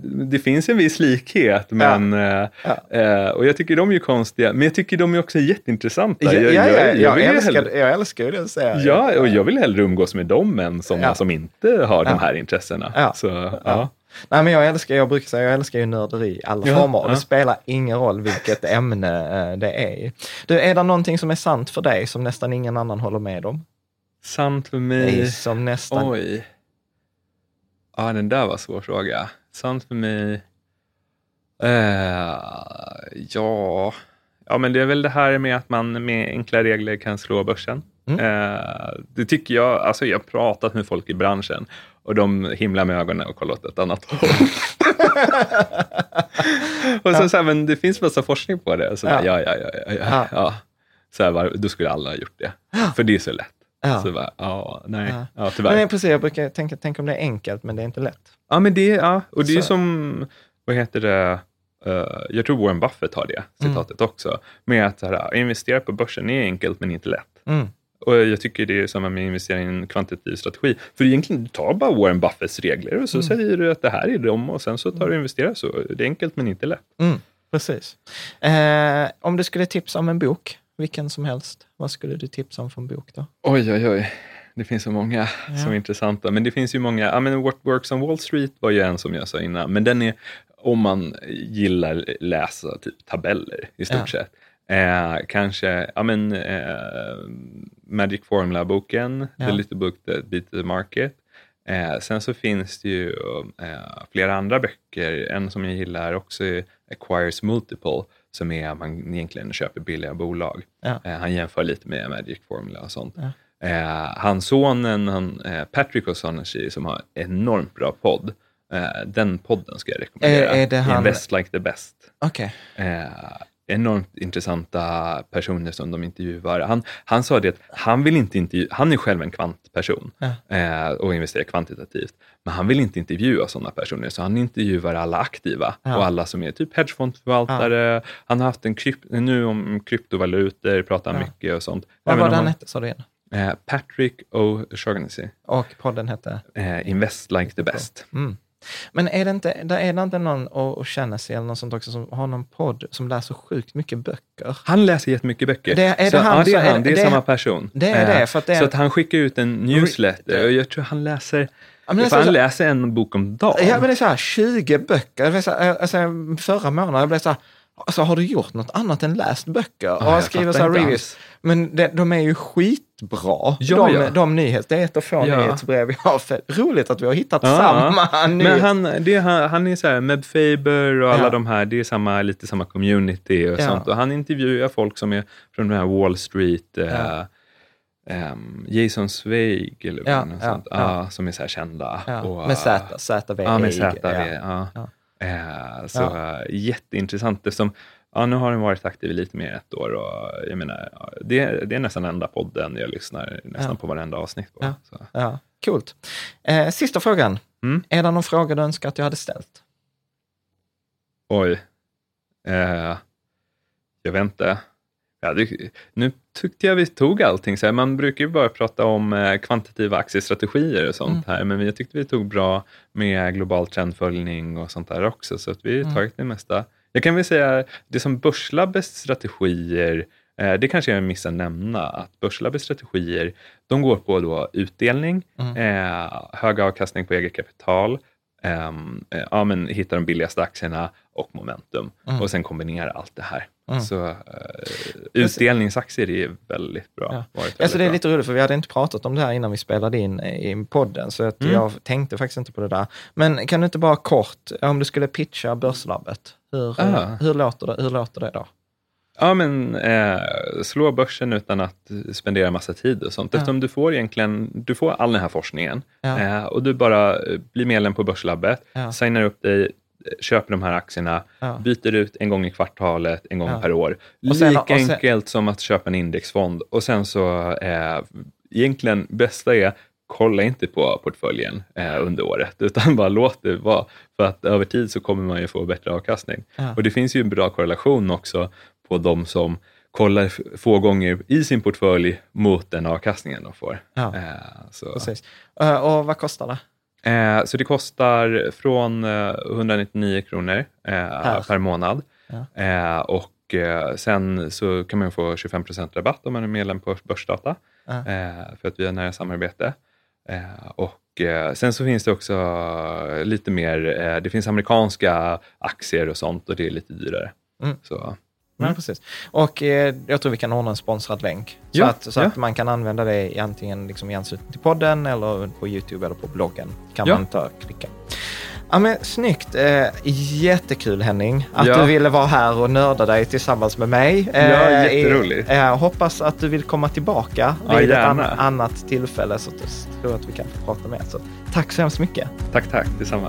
det 0.02 0.38
finns 0.38 0.68
en 0.68 0.76
viss 0.76 1.00
likhet, 1.00 1.66
men, 1.70 2.12
eh, 2.12 2.48
eh, 2.90 3.28
och 3.28 3.46
jag 3.46 3.56
tycker 3.56 3.76
de 3.76 3.88
är 3.88 3.92
ju 3.92 4.00
konstiga, 4.00 4.52
men 4.52 4.62
jag 4.62 4.74
tycker 4.74 4.96
de 4.96 5.14
är 5.14 5.18
också 5.18 5.38
jätteintressanta. 5.38 6.24
Ja, 6.24 6.32
Jag- 6.32 6.42
ja, 6.42 6.66
jag- 6.66 6.66
ja, 6.76 6.86
jag 6.86 6.96
jag, 6.96 7.18
ju 7.18 7.24
älskar, 7.24 7.52
hellre- 7.52 7.78
jag 7.78 7.92
älskar 7.92 8.24
ju 8.24 8.30
den 8.30 8.48
serien. 8.48 8.82
Ja, 8.84 9.18
och 9.18 9.28
jag 9.28 9.44
vill 9.44 9.58
hellre 9.58 9.82
umgås 9.82 10.14
med 10.14 10.26
dem 10.26 10.58
än 10.58 10.82
sådana 10.82 11.06
Ja. 11.06 11.14
som 11.14 11.30
inte 11.30 11.84
har 11.84 12.04
Ja. 12.04 12.10
de 12.10 12.18
här 12.18 12.34
intressena. 12.34 12.92
Ja. 12.96 13.12
Så, 13.16 13.28
ja. 13.64 13.88
Nej, 14.28 14.42
men 14.42 14.52
jag 14.52 14.66
älskar, 14.66 14.94
jag 14.94 15.08
brukar 15.08 15.28
säga, 15.28 15.42
jag 15.42 15.54
älskar 15.54 15.78
ju 15.78 15.86
nörderi 15.86 16.28
i 16.28 16.40
alla 16.44 16.66
Ja, 16.66 16.76
former. 16.76 16.98
Och 16.98 17.10
det 17.10 17.16
spelar 17.16 17.56
ingen 17.64 17.98
roll 17.98 18.20
vilket 18.20 18.64
ämne 18.64 19.50
eh, 19.52 19.58
det 19.58 19.72
är. 19.72 20.12
Du, 20.46 20.60
är 20.60 20.74
det 20.74 20.82
någonting 20.82 21.18
som 21.18 21.30
är 21.30 21.34
sant 21.34 21.70
för 21.70 21.82
dig 21.82 22.06
som 22.06 22.24
nästan 22.24 22.52
ingen 22.52 22.76
annan 22.76 23.00
håller 23.00 23.18
med 23.18 23.46
om? 23.46 23.64
Sant 24.24 24.68
för 24.68 24.78
Nej. 24.78 25.16
mig. 25.16 25.32
Som 25.32 25.64
nästan... 25.64 26.10
Oj. 26.10 26.46
Ja, 27.96 28.12
den 28.12 28.28
där 28.28 28.46
var 28.46 28.56
svår 28.56 28.80
fråga. 28.80 29.30
Sant 29.52 29.84
för 29.84 29.94
mig. 29.94 30.42
Eh, 31.62 32.38
ja. 33.28 33.94
ja, 34.46 34.58
men 34.58 34.72
det 34.72 34.80
är 34.80 34.86
väl 34.86 35.02
det 35.02 35.08
här 35.08 35.38
med 35.38 35.56
att 35.56 35.68
man 35.68 36.04
med 36.04 36.28
enkla 36.28 36.64
regler 36.64 36.96
kan 36.96 37.18
slå 37.18 37.44
börsen. 37.44 37.82
Mm. 38.06 38.20
Eh, 38.20 38.60
det 39.08 39.24
tycker 39.24 39.54
jag, 39.54 39.80
alltså 39.80 40.06
jag 40.06 40.18
har 40.18 40.24
pratat 40.24 40.74
med 40.74 40.86
folk 40.86 41.08
i 41.10 41.14
branschen 41.14 41.66
och 42.04 42.14
de 42.14 42.44
himlar 42.44 42.84
med 42.84 42.96
ögonen 42.98 43.26
och 43.26 43.36
kollar 43.36 43.54
åt 43.54 43.64
ett 43.64 43.78
annat 43.78 44.04
håll. 44.04 44.30
och 47.02 47.14
så, 47.16 47.28
så 47.28 47.36
här, 47.36 47.42
men 47.44 47.66
det 47.66 47.76
finns 47.76 48.00
massa 48.00 48.22
forskning 48.22 48.58
på 48.58 48.76
det. 48.76 48.96
Så 48.96 49.06
Ja. 49.06 49.24
ja. 49.24 49.40
Ja, 49.40 49.56
ja, 49.56 49.70
ja, 49.74 49.92
ja, 49.92 49.94
Ja. 50.10 50.28
ja. 50.32 50.54
Så 51.16 51.22
här, 51.22 51.52
då 51.54 51.68
skulle 51.68 51.90
alla 51.90 52.10
ha 52.10 52.16
gjort 52.16 52.38
det. 52.38 52.52
För 52.96 53.02
det 53.04 53.14
är 53.14 53.18
så 53.18 53.32
lätt. 53.32 53.46
Ja. 53.82 54.02
Så 54.02 54.12
bara, 54.12 54.30
ja, 54.36 54.84
nej, 54.86 55.10
Ja. 55.10 55.26
ja, 55.44 55.50
tyvärr. 55.50 55.76
Men 55.76 55.88
precis, 55.88 56.10
jag 56.10 56.20
brukar 56.20 56.48
tänka, 56.48 56.76
tänk 56.76 56.98
om 56.98 57.06
det 57.06 57.14
är 57.14 57.18
enkelt, 57.20 57.62
men 57.62 57.76
det 57.76 57.82
är 57.82 57.84
inte 57.84 58.00
lätt. 58.00 58.32
Ja, 58.50 58.60
men 58.60 58.74
det, 58.74 58.86
ja, 58.86 59.22
och 59.30 59.44
det 59.44 59.52
är 59.52 59.60
Så- 59.60 59.66
som, 59.66 60.26
vad 60.64 60.76
heter 60.76 61.00
det, 61.00 61.38
uh, 61.86 62.06
jag 62.30 62.46
tror 62.46 62.56
Warren 62.56 62.80
Buffett 62.80 63.14
har 63.14 63.26
det 63.26 63.42
citatet 63.66 64.00
mm. 64.00 64.10
också, 64.10 64.38
med 64.64 64.86
att 64.86 65.02
här, 65.02 65.34
investera 65.34 65.80
på 65.80 65.92
börsen 65.92 66.30
är 66.30 66.42
enkelt 66.42 66.80
men 66.80 66.90
inte 66.90 67.08
lätt. 67.08 67.26
Mm. 67.46 67.68
Och 68.06 68.16
jag 68.16 68.40
tycker 68.40 68.66
det 68.66 68.82
är 68.82 68.86
samma 68.86 69.08
med 69.08 69.26
investering 69.26 69.64
i 69.64 69.68
en 69.68 69.86
kvantitativ 69.86 70.36
strategi. 70.36 70.74
För 70.98 71.04
egentligen, 71.04 71.44
du 71.44 71.48
tar 71.48 71.74
bara 71.74 71.92
Warren 71.92 72.20
Buffetts 72.20 72.60
regler 72.60 73.02
och 73.02 73.08
så 73.08 73.16
mm. 73.16 73.22
säger 73.22 73.56
du 73.56 73.70
att 73.70 73.82
det 73.82 73.90
här 73.90 74.08
är 74.08 74.18
dem 74.18 74.50
och 74.50 74.62
sen 74.62 74.78
så 74.78 74.90
tar 74.90 75.06
du 75.06 75.12
och 75.12 75.16
investerar 75.16 75.54
så. 75.54 75.82
Det 75.90 76.04
är 76.04 76.08
enkelt 76.08 76.36
men 76.36 76.48
inte 76.48 76.66
lätt. 76.66 76.80
Mm, 77.00 77.18
precis. 77.50 77.96
Eh, 78.40 79.10
om 79.20 79.36
du 79.36 79.44
skulle 79.44 79.66
tipsa 79.66 79.98
om 79.98 80.08
en 80.08 80.18
bok, 80.18 80.58
vilken 80.78 81.10
som 81.10 81.24
helst, 81.24 81.66
vad 81.76 81.90
skulle 81.90 82.16
du 82.16 82.26
tipsa 82.26 82.62
om 82.62 82.70
för 82.70 82.80
en 82.80 82.86
bok 82.86 83.10
då? 83.14 83.26
Oj, 83.42 83.72
oj, 83.72 83.88
oj. 83.88 84.12
Det 84.54 84.64
finns 84.64 84.82
så 84.82 84.90
många 84.90 85.28
ja. 85.48 85.56
som 85.56 85.72
är 85.72 85.76
intressanta. 85.76 86.30
Men 86.30 86.44
det 86.44 86.50
finns 86.50 86.74
ju 86.74 86.78
många. 86.78 87.04
Ja, 87.04 87.20
men 87.20 87.42
What 87.42 87.56
Works 87.62 87.92
on 87.92 88.00
Wall 88.00 88.18
Street 88.18 88.52
var 88.60 88.70
ju 88.70 88.80
en 88.80 88.98
som 88.98 89.14
jag 89.14 89.28
sa 89.28 89.40
innan. 89.40 89.72
Men 89.72 89.84
den 89.84 90.02
är, 90.02 90.14
om 90.58 90.78
man 90.78 91.14
gillar 91.30 92.16
läsa 92.20 92.78
typ 92.78 93.06
tabeller 93.06 93.68
i 93.76 93.84
stort 93.84 93.98
ja. 93.98 94.06
sett. 94.06 94.30
Eh, 94.68 95.16
kanske, 95.28 95.90
ja 95.94 96.02
men 96.02 96.32
eh, 96.32 97.16
Magic 97.86 98.24
Formula-boken, 98.24 99.26
ja. 99.36 99.46
The 99.46 99.52
Little 99.52 99.76
Book 99.76 99.94
That 100.06 100.26
Beat 100.26 100.50
the 100.50 100.62
Market. 100.62 101.16
Eh, 101.68 101.98
sen 101.98 102.20
så 102.20 102.34
finns 102.34 102.80
det 102.80 102.88
ju 102.88 103.10
eh, 103.62 104.04
flera 104.12 104.34
andra 104.34 104.60
böcker. 104.60 105.32
En 105.32 105.50
som 105.50 105.64
jag 105.64 105.74
gillar 105.74 106.12
också 106.12 106.44
är 106.44 106.64
Acquires 106.90 107.42
Multiple, 107.42 108.02
som 108.30 108.52
är 108.52 108.68
att 108.68 108.78
man 108.78 109.14
egentligen 109.14 109.52
köper 109.52 109.80
billiga 109.80 110.14
bolag. 110.14 110.62
Ja. 110.82 111.00
Eh, 111.04 111.12
han 111.12 111.32
jämför 111.32 111.64
lite 111.64 111.88
med 111.88 112.10
Magic 112.10 112.38
Formula 112.48 112.80
och 112.80 112.90
sånt. 112.90 113.14
Ja. 113.16 113.32
Eh, 113.68 114.12
hans 114.16 114.46
sonen, 114.46 115.08
han, 115.08 115.42
Patrick 115.72 116.06
O'Shaughnessy, 116.06 116.70
som 116.70 116.86
har 116.86 117.02
enormt 117.14 117.74
bra 117.74 117.92
podd. 118.02 118.34
den 119.06 119.38
podden 119.38 119.78
ska 119.78 119.92
jag 119.92 120.00
rekommendera. 120.00 120.50
Är, 120.50 120.62
är 120.62 120.66
det 120.66 120.76
han... 120.78 120.98
Invest 120.98 121.32
like 121.32 121.50
the 121.50 121.58
best. 121.58 121.96
Okay 122.20 122.50
enormt 123.66 124.18
intressanta 124.18 125.22
personer 125.30 125.72
som 125.72 125.90
de 125.90 126.04
intervjuar. 126.04 126.60
Han, 126.60 126.82
han 127.04 127.22
sa 127.22 127.40
det 127.40 127.48
att 127.48 127.60
han 127.70 128.04
vill 128.04 128.16
inte 128.16 128.38
intervjua, 128.38 128.68
han 128.70 128.92
är 128.92 128.96
själv 128.96 129.22
en 129.22 129.30
kvantperson 129.30 130.10
ja. 130.18 130.56
eh, 130.56 130.90
och 130.90 131.14
investerar 131.14 131.44
kvantitativt, 131.44 132.14
men 132.44 132.54
han 132.54 132.66
vill 132.66 132.80
inte 132.80 132.98
intervjua 132.98 133.48
sådana 133.48 133.70
personer, 133.70 134.08
så 134.08 134.22
han 134.22 134.36
intervjuar 134.36 134.94
alla 134.94 135.18
aktiva 135.18 135.74
ja. 135.82 135.96
och 135.96 136.04
alla 136.04 136.26
som 136.26 136.42
är 136.42 136.52
typ 136.52 136.76
hedgefondförvaltare. 136.76 137.94
Ja. 137.94 138.00
Han 138.24 138.40
har 138.40 138.46
haft 138.46 138.66
en 138.66 138.74
krypt, 138.74 139.04
nu 139.10 139.44
om 139.44 139.80
kryptovalutor, 139.86 140.82
pratar 140.82 141.18
mycket 141.18 141.54
och 141.54 141.62
sånt. 141.62 141.86
Vad 142.02 142.18
var 142.18 142.30
det 142.30 142.36
han 142.36 142.46
hette, 142.46 142.66
sa 142.66 142.80
du 142.80 142.86
igen? 142.86 143.02
Eh, 143.32 143.54
Patrick 143.66 144.22
O'Shaughnessy. 144.30 145.28
Och 145.46 145.66
podden 145.78 146.08
hette? 146.08 146.40
Eh, 146.54 146.88
Invest 146.88 147.32
like 147.32 147.50
the 147.50 147.62
best. 147.62 148.06
Mm. 148.12 148.36
Men 148.92 149.08
är 149.08 149.24
det 149.24 149.30
inte, 149.30 149.56
där 149.64 149.78
är 149.78 149.92
det 149.92 150.02
inte 150.02 150.18
någon 150.18 150.78
att 150.80 150.86
känna 150.86 151.18
sig 151.18 151.36
eller 151.36 151.46
något 151.46 151.58
sånt 151.58 151.74
också 151.74 151.90
som 151.90 152.08
har 152.12 152.26
någon 152.26 152.44
podd 152.44 152.84
som 152.90 153.08
läser 153.08 153.34
sjukt 153.34 153.74
mycket 153.74 153.98
böcker? 153.98 154.56
Han 154.64 154.86
läser 154.86 155.12
jättemycket 155.12 155.48
böcker. 155.48 155.74
Det, 155.74 155.94
är 155.98 156.10
det, 156.10 156.18
han, 156.18 156.38
ja, 156.38 156.44
det 156.44 156.54
är, 156.54 156.78
det 156.78 156.90
är, 156.90 156.96
det, 156.96 157.02
samma 157.02 157.22
person. 157.22 157.70
Det 157.74 157.90
är 157.90 158.20
det. 158.20 158.26
För 158.26 158.38
att 158.38 158.46
det 158.46 158.54
är, 158.54 158.58
så 158.58 158.64
att 158.64 158.74
han 158.74 158.90
skickar 158.90 159.18
ut 159.18 159.38
en 159.38 159.54
newsletter 159.54 160.44
och 160.44 160.52
jag 160.52 160.68
tror 160.68 160.84
han 160.84 161.04
läser 161.04 161.48
Ja, 161.86 161.92
men 161.92 162.10
han 162.10 162.32
läser 162.32 162.68
en 162.68 162.94
bok 162.94 163.14
om 163.14 163.36
dagen. 163.36 163.68
Ja, 163.68 163.78
men 163.78 163.82
det 163.82 163.92
är 163.92 163.94
så 163.94 164.04
här, 164.04 164.16
20 164.16 164.78
böcker. 164.78 165.24
Alltså, 165.24 165.98
förra 166.38 166.70
månaden 166.70 167.00
jag 167.00 167.08
blev 167.08 167.18
så 167.18 167.28
här, 167.28 167.38
alltså, 167.86 168.02
har 168.02 168.16
du 168.16 168.26
gjort 168.26 168.54
något 168.54 168.70
annat 168.74 169.02
än 169.02 169.14
läst 169.14 169.46
böcker? 169.46 169.94
och 169.94 170.02
han 170.02 170.22
skriver 170.22 170.52
så 170.52 170.58
här 170.58 170.70
reviews. 170.70 171.16
Men 171.40 171.76
det, 171.76 171.90
de 171.94 172.12
är 172.12 172.18
ju 172.18 172.34
skitbra, 172.34 173.56
ja, 173.60 173.76
de, 173.76 173.94
ja. 173.94 174.10
de 174.10 174.36
nyheter. 174.36 174.76
Det 174.76 174.80
är 174.80 174.84
ett 174.84 174.96
av 174.96 175.00
få 175.00 175.24
ja. 175.26 175.36
nyhetsbrev 175.36 175.88
vi 175.88 175.96
har. 175.98 176.18
För, 176.18 176.40
roligt 176.48 176.90
att 176.90 177.02
vi 177.02 177.06
har 177.06 177.14
hittat 177.14 177.42
ja. 177.42 177.56
samma 177.56 178.28
Men 178.28 178.60
han, 178.60 178.82
det, 178.82 179.18
han, 179.18 179.50
han 179.50 179.66
är 179.66 179.76
så 179.76 179.88
här, 179.88 180.00
Meb 180.00 180.24
Faber 180.24 181.00
och 181.00 181.14
alla 181.14 181.30
de 181.30 181.46
här, 181.46 181.64
det 181.64 181.80
är 181.80 181.84
samma, 181.84 182.22
lite 182.22 182.46
samma 182.46 182.64
community 182.64 183.48
och 183.48 183.60
sånt. 183.60 183.88
Och 183.88 183.96
han 183.96 184.12
intervjuar 184.12 184.68
folk 184.68 184.98
som 184.98 185.12
är 185.12 185.24
från 185.54 185.68
den 185.68 185.78
här 185.78 185.86
Wall 185.86 186.16
Street, 186.16 186.78
uh, 186.78 187.22
um, 188.32 188.66
Jason 188.68 189.08
Zweig 189.08 189.84
eller 189.84 190.02
ja, 190.06 190.24
något 190.24 190.42
sånt, 190.42 190.66
uh, 190.74 191.08
som 191.08 191.28
är 191.28 191.32
så 191.32 191.42
här 191.42 191.48
kända. 191.48 192.20
Och, 192.24 192.46
med 192.46 192.58
Z, 192.58 192.98
ZV. 192.98 193.42
Ja, 193.42 193.58
med 193.58 193.74
ZV. 193.74 194.06
Ja. 194.42 194.88
Uh, 195.22 195.86
så 195.86 196.16
uh, 196.16 196.40
jätteintressant 196.50 197.46
eftersom 197.46 197.72
Ja, 198.14 198.26
nu 198.26 198.36
har 198.36 198.50
den 198.50 198.60
varit 198.60 198.84
aktiv 198.84 199.10
i 199.10 199.14
lite 199.14 199.36
mer 199.36 199.48
än 199.48 199.56
ett 199.56 199.74
år 199.74 199.90
och 199.92 200.48
jag 200.48 200.58
menar, 200.58 200.88
det, 201.20 201.68
det 201.68 201.74
är 201.74 201.78
nästan 201.78 202.04
enda 202.04 202.26
podden 202.26 202.76
jag 202.76 202.90
lyssnar 202.90 203.40
nästan 203.44 203.70
ja. 203.72 203.76
på 203.76 203.86
varenda 203.86 204.16
avsnitt 204.16 204.54
på. 204.54 204.64
Ja, 204.64 204.74
så. 204.82 205.06
ja. 205.12 205.38
Coolt. 205.64 205.96
Eh, 206.42 206.70
sista 206.70 207.00
frågan. 207.00 207.38
Mm? 207.62 207.84
Är 207.88 208.02
det 208.02 208.10
någon 208.10 208.22
fråga 208.22 208.54
du 208.54 208.62
önskar 208.62 208.88
att 208.88 208.98
jag 208.98 209.04
hade 209.04 209.16
ställt? 209.16 209.62
Oj. 211.28 211.62
Eh, 212.48 212.96
jag 214.02 214.12
vet 214.12 214.22
inte. 214.22 214.58
Ja, 215.24 215.34
det, 215.34 215.70
nu 215.94 216.12
tyckte 216.40 216.66
jag 216.66 216.76
vi 216.76 216.86
tog 216.86 217.22
allting. 217.22 217.56
Så 217.56 217.66
här, 217.66 217.72
man 217.72 217.96
brukar 217.96 218.24
ju 218.24 218.30
bara 218.30 218.48
prata 218.48 218.84
om 218.84 219.12
eh, 219.12 219.38
kvantitativa 219.38 219.96
aktiestrategier 219.96 220.88
och 220.88 220.94
sånt 220.94 221.26
mm. 221.26 221.36
här, 221.36 221.44
men 221.44 221.66
jag 221.66 221.76
tyckte 221.76 221.98
vi 221.98 222.04
tog 222.04 222.26
bra 222.26 222.64
med 222.92 223.34
global 223.34 223.66
trendföljning 223.66 224.56
och 224.56 224.70
sånt 224.70 224.88
där 224.88 225.04
också, 225.04 225.38
så 225.38 225.50
att 225.50 225.58
vi 225.62 225.74
har 225.74 225.82
mm. 225.82 225.94
tagit 225.94 226.16
det 226.16 226.24
mesta. 226.24 226.64
Jag 226.92 227.02
kan 227.02 227.14
väl 227.14 227.24
säga, 227.24 227.64
det 227.88 228.00
som 228.00 228.18
Börslabbets 228.18 228.96
strategier, 229.00 230.06
eh, 230.40 230.54
det 230.54 230.68
kanske 230.68 230.92
jag 230.92 231.02
missar 231.02 231.30
nämna, 231.30 231.82
att 231.82 232.20
Börslabbets 232.20 232.64
strategier, 232.64 233.32
de 233.66 233.82
går 233.82 233.96
på 233.96 234.20
då 234.20 234.48
utdelning, 234.52 235.22
mm. 235.38 235.56
eh, 235.56 236.22
hög 236.32 236.60
avkastning 236.60 237.06
på 237.06 237.14
eget 237.14 237.32
kapital, 237.32 237.98
eh, 238.42 238.72
ja, 239.30 239.44
men 239.44 239.66
hitta 239.66 239.96
de 239.96 240.04
billigaste 240.04 240.42
aktierna 240.42 240.90
och 241.14 241.30
momentum 241.32 241.90
mm. 242.08 242.22
och 242.22 242.30
sen 242.30 242.42
kombinera 242.42 242.90
allt 242.90 243.16
det 243.16 243.22
här. 243.22 243.46
Mm. 243.70 243.82
Så 243.82 244.06
uh, 244.06 244.14
utdelningsaktier 245.12 246.10
är 246.10 246.36
väldigt 246.48 246.94
bra. 246.94 247.08
Ja. 247.12 247.40
Väldigt 247.40 247.60
alltså 247.60 247.78
det 247.78 247.84
är 247.84 247.90
lite 247.90 248.08
roligt, 248.08 248.26
för 248.26 248.32
vi 248.32 248.40
hade 248.40 248.54
inte 248.54 248.68
pratat 248.68 249.06
om 249.06 249.14
det 249.14 249.20
här 249.20 249.32
innan 249.32 249.50
vi 249.50 249.56
spelade 249.56 249.98
in 249.98 250.20
i 250.20 250.66
podden, 250.70 251.10
så 251.10 251.24
att 251.24 251.42
mm. 251.42 251.54
jag 251.54 251.72
tänkte 251.82 252.18
faktiskt 252.18 252.36
inte 252.36 252.52
på 252.52 252.60
det 252.60 252.68
där. 252.68 252.86
Men 253.14 253.46
kan 253.46 253.60
du 253.60 253.64
inte 253.64 253.78
bara 253.78 253.96
kort, 253.96 254.52
om 254.62 254.78
du 254.78 254.84
skulle 254.84 255.06
pitcha 255.06 255.56
Börslabbet, 255.56 256.34
hur, 256.52 256.74
hur, 257.20 257.34
låter, 257.34 257.66
det, 257.66 257.82
hur 257.82 257.90
låter 257.90 258.20
det 258.20 258.30
då? 258.30 258.46
Ja, 259.22 259.34
men 259.34 259.74
eh, 259.74 260.20
slå 260.62 260.92
börsen 260.92 261.32
utan 261.32 261.60
att 261.60 261.90
spendera 262.12 262.50
massa 262.50 262.74
tid 262.74 263.02
och 263.02 263.12
sånt. 263.12 263.34
Ja. 263.34 263.38
Eftersom 263.38 263.60
du 263.60 263.68
får 263.68 263.94
egentligen, 263.94 264.50
du 264.54 264.74
får 264.74 264.90
all 264.90 265.12
den 265.12 265.20
här 265.20 265.28
forskningen 265.28 265.82
ja. 266.00 266.18
eh, 266.18 266.44
och 266.44 266.62
du 266.62 266.74
bara 266.74 267.18
blir 267.52 267.66
medlem 267.66 267.94
på 267.94 268.04
Börslabbet, 268.04 268.62
ja. 268.72 268.92
signar 268.92 269.22
upp 269.22 269.42
dig, 269.42 269.70
köper 270.20 270.50
de 270.50 270.62
här 270.62 270.72
aktierna, 270.72 271.22
ja. 271.38 271.60
byter 271.64 271.94
ut 271.94 272.16
en 272.20 272.28
gång 272.28 272.46
i 272.46 272.50
kvartalet, 272.50 273.26
en 273.30 273.38
gång 273.38 273.62
per 273.62 273.72
år. 273.72 273.98
Sen, 274.38 274.48
Lika 274.48 274.78
sen, 274.78 274.90
enkelt 274.90 275.28
som 275.28 275.48
att 275.48 275.60
köpa 275.60 275.90
en 275.90 275.94
indexfond. 275.94 276.62
Och 276.70 276.82
sen 276.82 277.04
så, 277.06 277.52
eh, 277.52 278.00
egentligen 278.50 279.06
bästa 279.10 279.56
är, 279.56 279.72
kolla 280.06 280.42
inte 280.42 280.66
på 280.66 281.00
portföljen 281.04 281.62
eh, 281.74 282.06
under 282.06 282.22
året, 282.22 282.56
utan 282.62 282.96
bara 282.96 283.08
låt 283.08 283.42
det 283.42 283.56
vara. 283.56 283.86
För 284.16 284.24
att 284.24 284.44
över 284.44 284.64
tid 284.64 284.90
så 284.90 285.00
kommer 285.00 285.22
man 285.22 285.40
ju 285.40 285.46
få 285.46 285.64
bättre 285.64 285.90
avkastning. 285.90 286.44
Ja. 286.56 286.74
Och 286.76 286.82
det 286.82 286.90
finns 286.90 287.16
ju 287.16 287.20
en 287.20 287.28
bra 287.28 287.50
korrelation 287.50 288.10
också 288.10 288.50
på 288.88 288.98
de 288.98 289.26
som 289.26 289.58
kollar 289.90 290.56
få 290.56 290.78
gånger 290.78 291.22
i 291.28 291.44
sin 291.44 291.60
portfölj 291.60 292.20
mot 292.32 292.70
den 292.70 292.86
avkastningen 292.86 293.42
de 293.42 293.52
får. 293.52 293.84
Ja. 293.94 294.16
Eh, 294.16 294.70
så. 294.70 294.92
Precis. 294.92 295.22
Uh, 295.62 295.74
och 295.74 296.04
vad 296.04 296.18
kostar 296.18 296.46
det? 296.46 296.58
Eh, 297.10 297.44
så 297.44 297.56
det 297.56 297.64
kostar 297.64 298.50
från 298.50 299.04
eh, 299.04 299.34
199 299.50 300.22
kronor 300.22 300.64
eh, 300.88 301.46
per 301.46 301.58
månad. 301.58 302.02
Ja. 302.26 302.62
Eh, 302.62 302.98
och 302.98 303.54
eh, 303.54 303.94
sen 303.94 304.50
så 304.50 304.84
kan 304.84 304.98
man 304.98 305.12
få 305.12 305.34
25% 305.34 305.94
rabatt 305.94 306.26
om 306.26 306.32
man 306.32 306.42
är 306.42 306.48
medlem 306.48 306.80
på 306.80 306.96
Börsdata, 307.02 307.56
ja. 307.86 307.98
Eh, 307.98 308.56
för 308.60 308.68
att 308.68 308.80
vi 308.80 308.84
har 308.86 308.92
nära 308.92 309.12
samarbete. 309.12 309.74
och 310.74 310.98
sen 311.54 311.72
så 311.72 311.84
finns 311.84 312.04
det 312.04 312.12
också 312.12 312.34
lite 313.24 313.50
mer, 313.50 313.80
det 314.20 314.30
finns 314.30 314.46
amerikanska 314.46 315.40
aktier 315.58 316.08
och 316.08 316.16
sånt 316.16 316.48
och 316.48 316.56
det 316.56 316.66
är 316.66 316.70
lite 316.70 316.92
dyrare. 316.92 317.32
Mm. 317.62 317.76
Så. 317.82 318.16
Mm. 318.58 318.68
Ja, 318.70 318.74
precis. 318.74 319.02
Och 319.30 319.62
eh, 319.62 319.94
jag 320.06 320.20
tror 320.20 320.30
vi 320.30 320.36
kan 320.36 320.52
ordna 320.52 320.70
en 320.70 320.76
sponsrad 320.76 321.22
länk. 321.22 321.58
Så, 321.70 321.78
ja, 321.78 321.86
att, 321.86 322.12
så 322.12 322.20
ja. 322.20 322.26
att 322.26 322.36
man 322.36 322.54
kan 322.54 322.68
använda 322.68 323.04
det 323.04 323.38
antingen 323.38 323.86
liksom 323.86 324.10
i 324.10 324.14
anslutning 324.14 324.52
till 324.52 324.60
podden 324.60 325.06
eller 325.06 325.50
på 325.60 325.68
YouTube 325.68 326.06
eller 326.06 326.16
på 326.16 326.26
bloggen. 326.26 326.68
kan 326.94 327.08
ja. 327.08 327.14
man 327.14 327.26
ta 327.26 327.48
klicka. 327.60 327.88
Ja, 328.72 328.78
men, 328.78 328.96
snyggt. 329.02 329.54
Eh, 329.54 329.84
jättekul 330.04 331.02
Henning 331.02 331.48
att 331.54 331.66
ja. 331.66 331.80
du 331.80 331.86
ville 331.86 332.08
vara 332.08 332.26
här 332.26 332.58
och 332.58 332.70
nörda 332.70 333.06
dig 333.06 333.24
tillsammans 333.24 333.78
med 333.78 333.88
mig. 333.88 334.28
Eh, 334.32 334.50
ja, 334.50 334.70
jätteroligt. 334.70 335.50
Eh, 335.50 335.76
hoppas 335.78 336.20
att 336.20 336.38
du 336.38 336.48
vill 336.48 336.62
komma 336.62 336.88
tillbaka 336.88 337.56
ja, 337.68 337.76
vid 337.76 337.88
gärna. 337.88 338.32
ett 338.32 338.38
annat 338.38 338.88
tillfälle 338.88 339.38
så 339.38 339.50
att 339.50 339.56
jag 339.60 340.02
tror 340.02 340.14
att 340.14 340.28
vi 340.28 340.32
kan 340.32 340.46
få 340.46 340.64
prata 340.64 340.88
mer. 340.88 341.02
Så, 341.08 341.20
tack 341.52 341.72
så 341.72 341.82
hemskt 341.82 341.98
mycket. 341.98 342.28
Tack, 342.52 342.70
tack. 342.70 342.86
Detsamma. 342.98 343.28